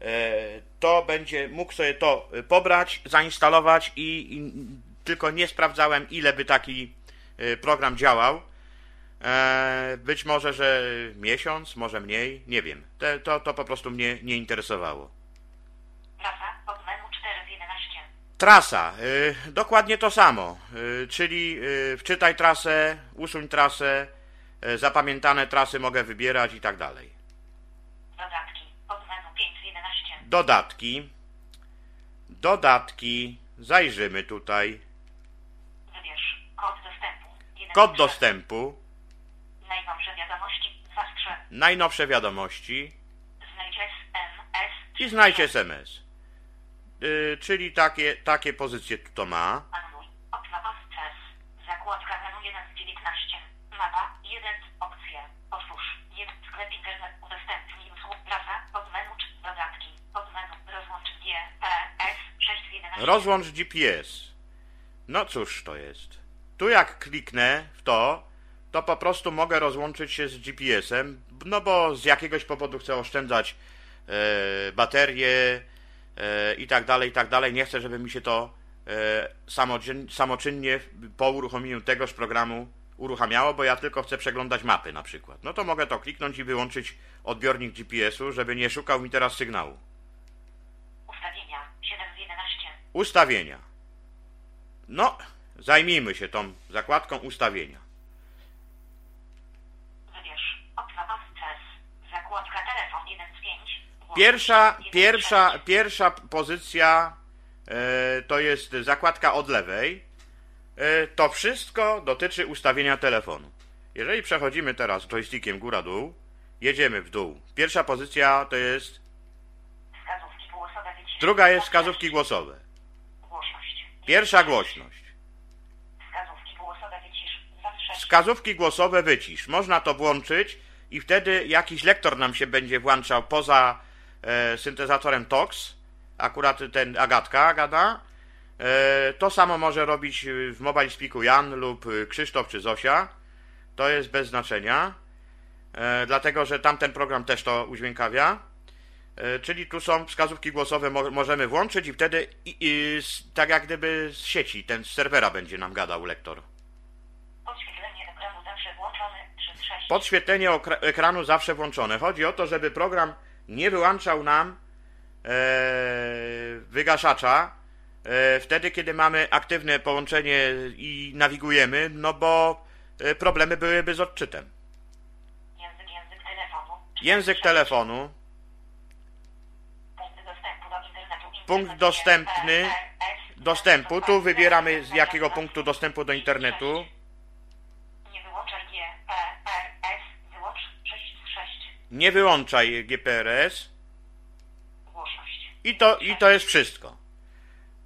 E, 0.03 0.61
To 0.81 1.03
będzie 1.07 1.49
mógł 1.49 1.73
sobie 1.73 1.95
to 1.95 2.29
pobrać, 2.49 3.03
zainstalować 3.05 3.93
i, 3.97 4.37
i 4.37 4.53
tylko 5.05 5.31
nie 5.31 5.47
sprawdzałem, 5.49 6.07
ile 6.11 6.33
by 6.33 6.45
taki 6.45 6.93
e, 7.39 7.57
program 7.57 7.97
działał. 7.97 8.43
E, 9.25 9.97
Być 9.99 10.25
może, 10.25 10.53
że 10.53 10.83
miesiąc, 11.17 11.77
może 11.77 12.01
mniej, 12.01 12.43
nie 12.47 12.63
wiem. 12.63 12.85
Te, 12.99 13.19
to, 13.21 13.41
to 13.41 13.55
po 13.55 13.65
prostu 13.65 13.91
mnie 13.91 14.19
nie 14.23 14.37
interesowało. 14.37 15.11
Trasa. 16.19 16.53
Pod 16.67 16.87
menu 16.87 17.03
4 17.21 17.35
z 17.47 17.51
11. 17.51 17.89
Trasa, 18.39 18.93
dokładnie 19.47 19.99
to 19.99 20.11
samo, 20.11 20.59
czyli 21.09 21.61
wczytaj 21.99 22.37
trasę, 22.37 22.99
usuń 23.15 23.49
trasę, 23.49 24.07
zapamiętane 24.77 25.47
trasy 25.47 25.81
mogę 25.81 26.05
wybierać 26.05 26.55
i 26.55 26.61
tak 26.61 26.77
dalej. 26.77 27.11
Dodatki. 28.11 28.63
Pod 28.89 28.99
menu 29.09 29.29
5 29.37 29.59
z 29.63 29.65
11. 29.67 30.15
Dodatki, 30.29 31.09
dodatki, 32.31 33.39
zajrzymy 33.59 34.23
tutaj, 34.25 34.81
Wybierz. 35.95 36.43
Kod 36.57 36.75
dostępu. 36.85 37.29
1 37.57 37.75
kod 37.75 37.91
z 37.91 37.95
3. 37.95 37.99
dostępu, 37.99 38.79
Najnowsze 39.69 40.15
wiadomości. 40.17 40.83
2 40.93 41.03
z 41.03 41.15
3. 41.17 41.29
najnowsze 41.51 42.07
wiadomości 42.07 42.93
Znajdź 43.55 43.77
SMS. 43.79 44.73
i 44.99 45.09
znajdź 45.09 45.41
SMS. 45.41 46.01
Y, 47.03 47.39
Czyli 47.41 47.73
takie, 47.73 48.17
takie 48.17 48.53
pozycje 48.53 48.99
tu 48.99 49.11
to 49.15 49.27
ma. 49.27 49.63
Anuluj. 49.73 50.07
Okno 50.33 50.57
Access. 50.57 51.17
19. 52.77 53.37
Mapa 53.71 54.15
1. 54.25 54.43
Opcje. 54.81 55.21
Otwórz. 55.51 55.99
1. 56.17 56.35
Sklep 56.49 56.73
internet. 56.73 57.13
Udostępnij 57.27 57.91
usług. 57.97 58.17
Prasa. 58.25 58.55
Podmenu. 58.73 59.11
Dodatki. 59.43 59.89
Podmenu. 60.15 60.55
Rozłącz 60.67 61.09
G. 61.25 61.25
P. 61.61 61.67
S. 61.99 62.19
6 62.47 62.63
z 62.71 62.73
11. 62.73 62.88
Rozłącz 63.01 63.51
GPS. 63.51 64.29
No 65.09 65.25
cóż 65.25 65.65
to 65.65 65.77
jest. 65.77 66.19
Tu 66.57 66.69
jak 66.69 66.99
kliknę 66.99 67.69
w 67.73 67.83
to, 67.83 68.29
to 68.73 68.83
po 68.83 68.97
prostu 68.97 69.33
mogę 69.33 69.59
rozłączyć 69.59 70.13
się 70.13 70.29
z 70.29 70.39
GPS-em, 70.39 71.21
no 71.45 71.61
bo 71.61 71.97
z 71.97 72.05
jakiegoś 72.05 72.45
powodu 72.45 72.79
chcę 72.79 72.97
oszczędzać 72.97 73.55
e, 74.09 74.73
baterie 74.73 75.61
e, 76.17 76.55
i 76.55 76.67
tak 76.67 76.85
dalej, 76.85 77.09
i 77.09 77.13
tak 77.13 77.29
dalej. 77.29 77.53
Nie 77.53 77.65
chcę, 77.65 77.81
żeby 77.81 77.99
mi 77.99 78.11
się 78.11 78.21
to 78.21 78.55
e, 78.87 79.29
samoczyn, 79.47 80.09
samoczynnie 80.11 80.81
po 81.17 81.31
uruchomieniu 81.31 81.81
tegoż 81.81 82.13
programu 82.13 82.69
uruchamiało, 82.97 83.55
bo 83.55 83.65
ja 83.65 83.77
tylko 83.77 84.03
chcę 84.03 84.19
przeglądać 84.19 84.63
mapy 84.63 84.93
na 84.93 85.03
przykład. 85.03 85.45
No 85.45 85.53
to 85.53 85.65
mogę 85.65 85.87
to 85.87 85.99
kliknąć 85.99 86.39
i 86.39 86.45
wyłączyć 86.45 86.95
odbiornik 87.25 87.75
GPS-u, 87.75 88.33
żeby 88.33 88.57
nie 88.57 88.71
szukał 88.71 89.01
mi 89.01 89.11
teraz 89.11 89.33
sygnału. 89.33 89.79
Ustawienia. 91.09 91.59
7 91.83 92.07
z 92.17 92.21
11. 92.21 92.69
Ustawienia. 92.99 93.59
No, 94.89 95.19
zajmijmy 95.59 96.15
się 96.15 96.29
tą 96.29 96.55
zakładką 96.71 97.17
ustawienia. 97.17 97.79
Wybierz. 100.07 100.63
Okno 100.77 101.03
Access. 101.03 101.61
Zakładka 102.11 102.59
telefon 102.59 103.09
1 103.09 103.27
z 103.39 103.43
5. 103.43 103.83
Głos 104.07 104.17
Pierwsza, 104.17 104.77
1 104.79 104.91
z 104.91 104.93
pierwsza, 104.93 105.51
6. 105.53 105.65
pierwsza 105.65 106.11
pozycja 106.11 107.17
e, 107.69 108.23
to 108.23 108.39
jest 108.39 108.71
zakładka 108.73 109.33
od 109.33 109.49
lewej. 109.49 110.05
E, 110.77 111.07
to 111.07 111.29
wszystko 111.29 112.01
dotyczy 112.01 112.47
ustawienia 112.47 112.97
telefonu. 112.97 113.51
Jeżeli 113.95 114.23
przechodzimy 114.23 114.75
teraz 114.75 115.07
joystickiem 115.07 115.59
góra-dół, 115.59 116.15
jedziemy 116.61 117.03
w 117.03 117.11
dół. 117.11 117.41
Pierwsza 117.55 117.85
pozycja 117.85 118.45
to 118.45 118.57
jest, 118.57 119.01
druga 121.21 121.49
jest 121.49 121.67
wskazówki 121.67 122.11
głosowe. 122.11 122.68
Pierwsza 124.09 124.45
głośność. 124.45 125.05
Wskazówki 125.99 126.57
głosowe 126.57 127.01
wycisz. 127.01 127.41
Wskazówki 127.95 128.55
głosowe 128.55 129.03
wycisz. 129.03 129.49
Można 129.49 129.81
to 129.81 129.95
włączyć 129.95 130.59
i 130.91 131.01
wtedy 131.01 131.47
jakiś 131.47 131.85
lektor 131.85 132.19
nam 132.19 132.35
się 132.35 132.47
będzie 132.47 132.81
włączał 132.81 133.23
poza 133.23 133.81
e, 134.23 134.59
syntezatorem 134.59 135.27
TOX. 135.27 135.77
Akurat 136.19 136.61
ten 136.73 136.99
Agatka 136.99 137.55
gada. 137.55 138.01
E, 138.59 139.13
to 139.13 139.31
samo 139.31 139.59
może 139.59 139.87
robić 139.87 140.27
w 140.53 140.61
Mobile 140.61 140.91
Speaku 140.91 141.23
Jan 141.23 141.55
lub 141.55 141.87
e, 141.87 142.07
Krzysztof 142.07 142.49
czy 142.49 142.61
Zosia. 142.61 143.09
To 143.77 143.89
jest 143.89 144.11
bez 144.11 144.29
znaczenia. 144.29 144.95
E, 145.73 146.07
dlatego, 146.07 146.47
że 146.47 146.59
tamten 146.59 146.93
program 146.93 147.25
też 147.25 147.43
to 147.43 147.67
udźwiękawia. 147.67 148.48
E, 149.19 149.39
Czyli 149.39 149.67
tu 149.67 149.81
są 149.81 150.07
wskazówki 150.07 150.53
głosowe, 150.53 150.91
mo 150.91 151.11
możemy 151.11 151.47
włączyć 151.47 151.87
i 151.87 151.93
wtedy 151.93 152.27
i, 152.45 152.57
i, 152.61 153.01
tak 153.35 153.49
jak 153.49 153.65
gdyby 153.67 154.11
z 154.13 154.19
sieci, 154.19 154.65
ten 154.65 154.85
z 154.85 154.91
serwera 154.91 155.31
będzie 155.31 155.59
nam 155.59 155.73
gadał 155.73 156.05
lektor. 156.05 156.43
Podświetlenie 157.45 158.13
ekranu 158.13 158.45
zawsze 158.45 158.75
włączone. 158.75 159.19
3 159.37 159.59
z 159.59 159.63
6. 159.63 159.89
Podświetlenie 159.89 160.51
ekranu 160.81 161.25
zawsze 161.25 161.55
włączone. 161.55 161.99
Chodzi 161.99 162.25
o 162.25 162.33
to, 162.33 162.47
żeby 162.47 162.71
program 162.71 163.15
nie 163.49 163.71
wyłączał 163.71 164.23
nam 164.23 164.57
e, 165.25 165.29
wygaszacza 166.61 167.51
e, 168.05 168.41
wtedy, 168.41 168.71
kiedy 168.71 168.95
mamy 168.95 169.29
aktywne 169.31 169.79
połączenie 169.79 170.51
i 170.77 171.13
nawigujemy, 171.15 171.91
no 171.95 172.15
bo 172.15 172.65
e, 173.01 173.15
problemy 173.15 173.57
byłyby 173.57 173.95
z 173.95 174.01
odczytem. 174.01 174.51
Język, 175.59 175.89
język 175.91 176.23
telefonu. 176.23 176.73
Język 177.03 177.41
telefonu, 177.41 178.11
Punkt 179.99 180.17
dostępu 180.17 180.67
do 180.71 180.77
internetu. 180.89 181.29
Punkt 181.49 181.77
dostępny, 181.77 182.71
dostępu. 183.37 184.01
Tu 184.01 184.21
wybieramy 184.21 184.85
z 184.85 184.91
jakiego 184.91 185.31
punktu 185.31 185.63
dostępu 185.63 186.05
do 186.05 186.13
internetu. 186.13 186.85
Nie 188.13 188.23
wyłączaj 188.23 188.61
G, 188.67 188.79
P, 189.07 189.13
R, 189.45 189.71
S. 189.83 190.01
Wyłącz 190.35 190.59
6 190.85 191.17
z 191.25 191.29
6. 191.29 191.51
Nie 191.91 192.13
wyłączaj 192.13 192.85
GPRS. 192.85 193.71
I 195.65 195.77
to, 195.77 195.97
I 195.97 196.17
to 196.17 196.31
jest 196.31 196.47
wszystko. 196.47 196.97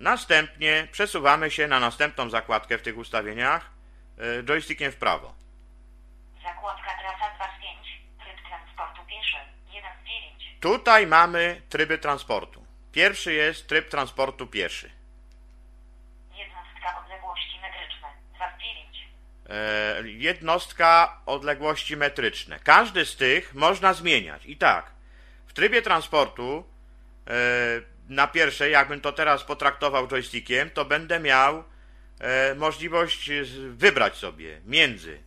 Następnie 0.00 0.88
przesuwamy 0.92 1.50
się 1.50 1.68
na 1.68 1.80
następną 1.80 2.30
zakładkę 2.30 2.78
w 2.78 2.82
tych 2.82 2.98
ustawieniach 2.98 3.70
e, 4.18 4.42
joystickiem 4.42 4.92
w 4.92 4.96
prawo. 4.96 5.34
Zakładka 6.42 6.90
trasa 7.00 7.34
2 7.36 7.44
z 7.44 7.60
5. 7.60 7.78
Tryb 8.18 8.48
transportu 8.48 9.02
pieszy. 9.06 9.36
1 9.72 9.90
z 10.04 10.08
9. 10.08 10.56
Tutaj 10.60 11.06
mamy 11.06 11.62
tryby 11.68 11.98
transportu. 11.98 12.61
Pierwszy 12.92 13.32
jest 13.32 13.66
tryb 13.66 13.88
transportu 13.88 14.46
pieszy. 14.46 14.90
Jednostka 16.36 17.04
odległości 17.04 17.60
metryczne. 17.60 18.08
2 18.34 18.52
z 18.56 18.60
9. 18.60 19.08
E, 19.48 20.08
jednostka 20.08 21.20
odległości 21.26 21.96
metryczne. 21.96 22.58
Każdy 22.64 23.06
z 23.06 23.16
tych 23.16 23.54
można 23.54 23.92
zmieniać. 23.94 24.46
I 24.46 24.56
tak, 24.56 24.92
w 25.46 25.52
trybie 25.52 25.82
transportu 25.82 26.64
e, 27.26 27.32
na 28.08 28.26
pierwszej, 28.26 28.72
jakbym 28.72 29.00
to 29.00 29.12
teraz 29.12 29.44
potraktował 29.44 30.08
joystickiem, 30.08 30.70
to 30.70 30.84
będę 30.84 31.20
miał 31.20 31.64
e, 32.20 32.54
możliwość 32.54 33.30
wybrać 33.70 34.16
sobie 34.16 34.60
między 34.64 35.22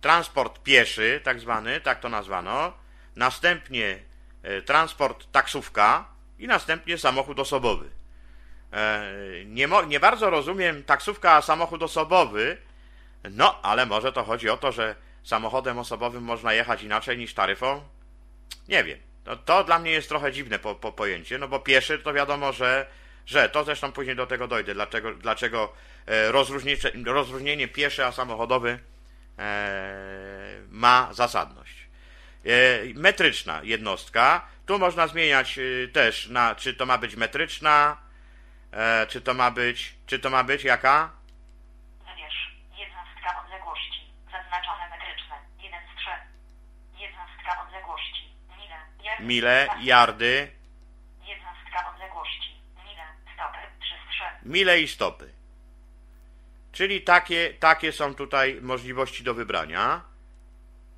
transport 0.00 0.62
pieszy, 0.62 1.20
tak 1.24 1.40
zwany, 1.40 1.80
tak 1.80 2.00
to 2.00 2.08
nazwano, 2.08 2.72
następnie 3.16 3.98
e, 4.42 4.62
transport 4.62 5.32
taksówka 5.32 6.17
i 6.38 6.46
następnie 6.46 6.98
samochód 6.98 7.38
osobowy. 7.38 7.90
E, 8.72 9.12
Nie, 9.44 9.68
nie 9.86 10.00
bardzo 10.00 10.30
rozumiem 10.30 10.84
taksówka, 10.84 11.32
a 11.32 11.42
samochód 11.42 11.82
osobowy, 11.82 12.56
no, 13.30 13.62
ale 13.62 13.86
może 13.86 14.12
to 14.12 14.24
chodzi 14.24 14.50
o 14.50 14.56
to, 14.56 14.72
że 14.72 14.94
samochodem 15.24 15.78
osobowym 15.78 16.22
można 16.22 16.52
jechać 16.52 16.82
inaczej 16.82 17.18
niż 17.18 17.34
taryfą? 17.34 17.82
Nie 18.68 18.84
wiem. 18.84 18.98
To, 19.24 19.36
to 19.36 19.64
dla 19.64 19.78
mnie 19.78 19.90
jest 19.90 20.08
trochę 20.08 20.32
dziwne 20.32 20.58
po, 20.58 20.74
po 20.74 20.92
pojęcie, 20.92 21.38
no 21.38 21.48
bo 21.48 21.60
pieszy 21.60 21.98
to 21.98 22.12
wiadomo, 22.12 22.52
że, 22.52 22.86
że 23.26 23.48
to 23.48 23.64
zresztą 23.64 23.92
później 23.92 24.16
do 24.16 24.26
tego 24.26 24.48
dojdę, 24.48 24.74
dlaczego, 24.74 25.14
dlaczego 25.14 25.72
e, 26.06 26.32
rozróżnienie, 27.04 27.68
pieszy 27.68 28.04
a 28.04 28.12
samochodowy 28.12 28.78
e, 29.38 30.60
ma 30.70 31.08
zasadność. 31.12 31.88
Metryczna 32.94 33.60
jednostka. 33.64 34.48
Tu 34.68 34.78
można 34.78 35.06
zmieniać 35.06 35.58
e, 35.58 35.88
też 35.88 36.28
na, 36.28 36.54
czy 36.54 36.74
to 36.74 36.86
ma 36.86 36.98
być 36.98 37.16
metryczna, 37.16 37.96
e, 38.72 39.06
czy 39.06 39.20
to 39.20 39.34
ma 39.34 39.50
być, 39.50 39.94
czy 40.06 40.18
to 40.18 40.30
ma 40.30 40.44
być 40.44 40.64
jaka? 40.64 41.10
Wybierz. 41.98 42.56
Jednostka 42.78 43.44
odległości. 43.44 44.00
Zaznaczone 44.32 44.88
metryczne. 44.90 45.36
1 45.62 45.80
z 45.80 45.98
3. 45.98 46.10
Jednostka 46.98 47.66
odległości. 47.66 48.22
Mile. 48.58 48.76
Jardy. 49.04 49.24
Mile, 49.24 49.68
yardy, 49.80 50.52
Jednostka 51.26 51.92
odległości. 51.94 52.60
Mile. 52.84 53.06
Stopy. 53.34 53.58
3 53.80 53.94
z 53.94 54.10
3. 54.10 54.24
mile 54.42 54.80
i 54.80 54.88
stopy. 54.88 55.32
Czyli 56.72 57.00
takie, 57.00 57.54
takie 57.54 57.92
są 57.92 58.14
tutaj 58.14 58.58
możliwości 58.62 59.24
do 59.24 59.34
wybrania. 59.34 60.00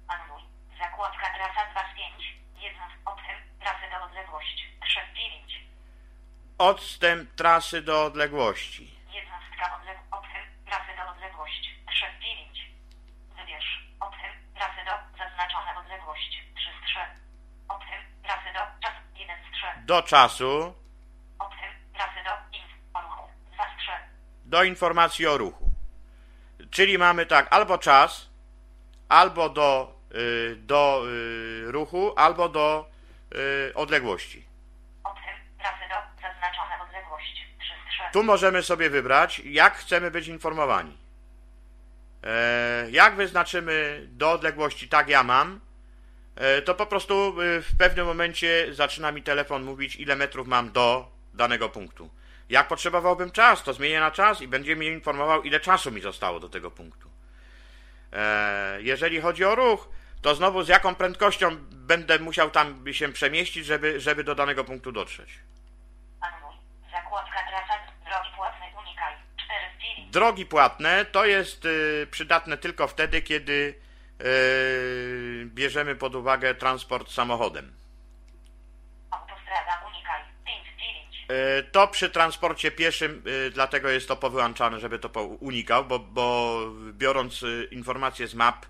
Anuluj. 0.09 0.43
Zakładka 0.79 1.27
trasa 1.37 1.71
2 1.71 1.81
z 1.93 1.97
5. 1.97 2.35
Jednost 2.63 2.95
optym. 3.05 3.37
Trasy 3.61 3.87
do 3.93 4.05
odległość. 4.05 4.69
3 4.85 5.01
z 5.13 5.17
9. 5.17 5.65
Odstęp 6.61 7.35
trasy 7.35 7.83
do 7.83 8.05
odległości. 8.05 8.91
Jednostka 9.15 9.79
odleg... 9.79 9.99
optym. 10.11 10.43
Trasy 10.67 10.93
do 10.97 11.11
odległość. 11.13 11.75
3 11.91 12.07
z 12.19 12.23
9. 12.23 12.71
Wybierz. 13.37 13.85
Optym. 14.01 14.31
Trasy 14.55 14.81
do... 14.85 14.93
Zaznaczone 15.19 15.79
odległość. 15.79 16.43
3 16.57 16.71
z 16.83 16.87
3. 16.87 16.99
Optym. 17.69 18.01
Trasy 18.23 18.53
do... 18.55 18.61
Czas. 18.83 18.93
1 19.17 19.37
z 19.49 19.53
3. 19.57 19.67
Do 19.87 20.03
czasu, 20.03 20.75
Optym. 21.39 21.71
Trasy 21.95 22.21
do... 22.25 22.31
O 22.99 23.03
ruchu. 23.03 23.23
2 23.55 23.65
z 23.65 23.79
3. 23.79 23.91
do 24.45 24.65
informacji 24.65 25.27
o 25.27 25.39
ruchu. 25.39 25.71
Czyli 26.71 26.99
mamy 26.99 27.27
tak, 27.27 27.53
albo 27.55 27.79
czas, 27.79 28.31
albo 29.09 29.49
do, 29.49 29.93
y, 30.15 30.57
do 30.57 31.03
y, 31.07 31.73
ruchu, 31.73 32.15
albo 32.17 32.49
do 32.49 32.91
y, 33.69 33.75
odległości. 33.75 34.47
Optym. 35.05 35.35
Trasy 35.59 35.85
do... 35.89 36.11
Zaznaczone 36.23 36.83
odległość. 36.83 37.47
3 37.61 37.67
z 37.67 37.91
3. 37.91 38.00
Tu 38.13 38.23
możemy 38.23 38.63
sobie 38.63 38.91
wybrać, 38.91 39.43
jak 39.45 39.75
chcemy 39.75 40.11
być 40.11 40.29
informowani. 40.29 40.97
E, 42.25 42.91
jak 42.91 43.17
wyznaczymy 43.17 44.07
do 44.11 44.33
odległości, 44.33 44.89
tak 44.89 45.09
ja 45.09 45.23
mam, 45.23 45.61
e, 46.37 46.63
to 46.63 46.75
po 46.75 46.87
prostu 46.87 47.41
y, 47.41 47.63
w 47.63 47.77
pewnym 47.79 48.07
momencie 48.07 48.67
zaczyna 48.75 49.13
mi 49.13 49.23
telefon 49.23 49.63
mówić, 49.63 49.97
ile 49.97 50.17
metrów 50.17 50.47
mam 50.47 50.73
do 50.73 51.09
danego 51.35 51.69
punktu. 51.69 52.11
Jak 52.49 52.69
potrzebowałbym 52.69 53.31
czas, 53.31 53.63
to 53.63 53.73
zmienię 53.73 54.01
na 54.01 54.11
czas 54.11 54.43
i 54.43 54.49
będzie 54.49 54.77
mnie 54.77 54.89
informował, 54.89 55.43
ile 55.43 55.61
czasu 55.61 55.91
mi 55.91 56.01
zostało 56.01 56.41
do 56.41 56.49
tego 56.49 56.71
punktu. 56.71 57.11
E, 58.13 58.83
jeżeli 58.83 59.21
chodzi 59.21 59.45
o 59.45 59.55
ruch, 59.55 59.89
to 60.23 60.35
znowu 60.35 60.63
z 60.63 60.69
jaką 60.69 60.95
prędkością 60.95 61.57
będę 61.71 62.19
musiał 62.19 62.51
tam 62.51 62.85
się 62.93 63.13
przemieścić, 63.13 63.67
żeby, 63.67 64.01
żeby 64.01 64.25
do 64.25 64.35
danego 64.35 64.65
punktu 64.65 64.93
dotrzeć. 64.93 65.39
Zakładka 66.93 67.41
trasa. 67.49 67.75
Drogi 68.05 68.31
płatne 68.37 68.67
unikaj. 68.81 69.15
4 69.37 69.67
z 69.70 69.70
9. 69.70 69.70
Drogi 70.11 70.47
płatne 70.47 71.05
to 71.05 71.25
jest 71.25 71.65
y, 71.65 72.07
przydatne 72.11 72.57
tylko 72.57 72.89
wtedy, 72.89 73.23
kiedy 73.23 73.75
y, 74.21 75.45
bierzemy 75.47 75.97
pod 75.97 76.15
uwagę 76.15 76.55
transport 76.55 77.11
samochodem. 77.11 77.73
Autostrada 79.11 79.83
unikaj. 79.89 80.23
5 80.47 80.67
z 80.67 80.81
9. 80.81 81.27
Y, 81.61 81.71
To 81.73 81.89
przy 81.89 82.11
transporcie 82.11 82.71
pieszym, 82.71 83.23
dlatego 83.53 83.89
jest 83.89 84.09
to 84.09 84.17
powyłączane, 84.17 84.81
żeby 84.81 84.99
to 84.99 85.23
unikał, 85.23 85.85
bo, 85.85 85.99
bo 85.99 86.59
biorąc 86.93 87.45
informacje 87.71 88.27
z 88.29 88.35
map, 88.35 88.67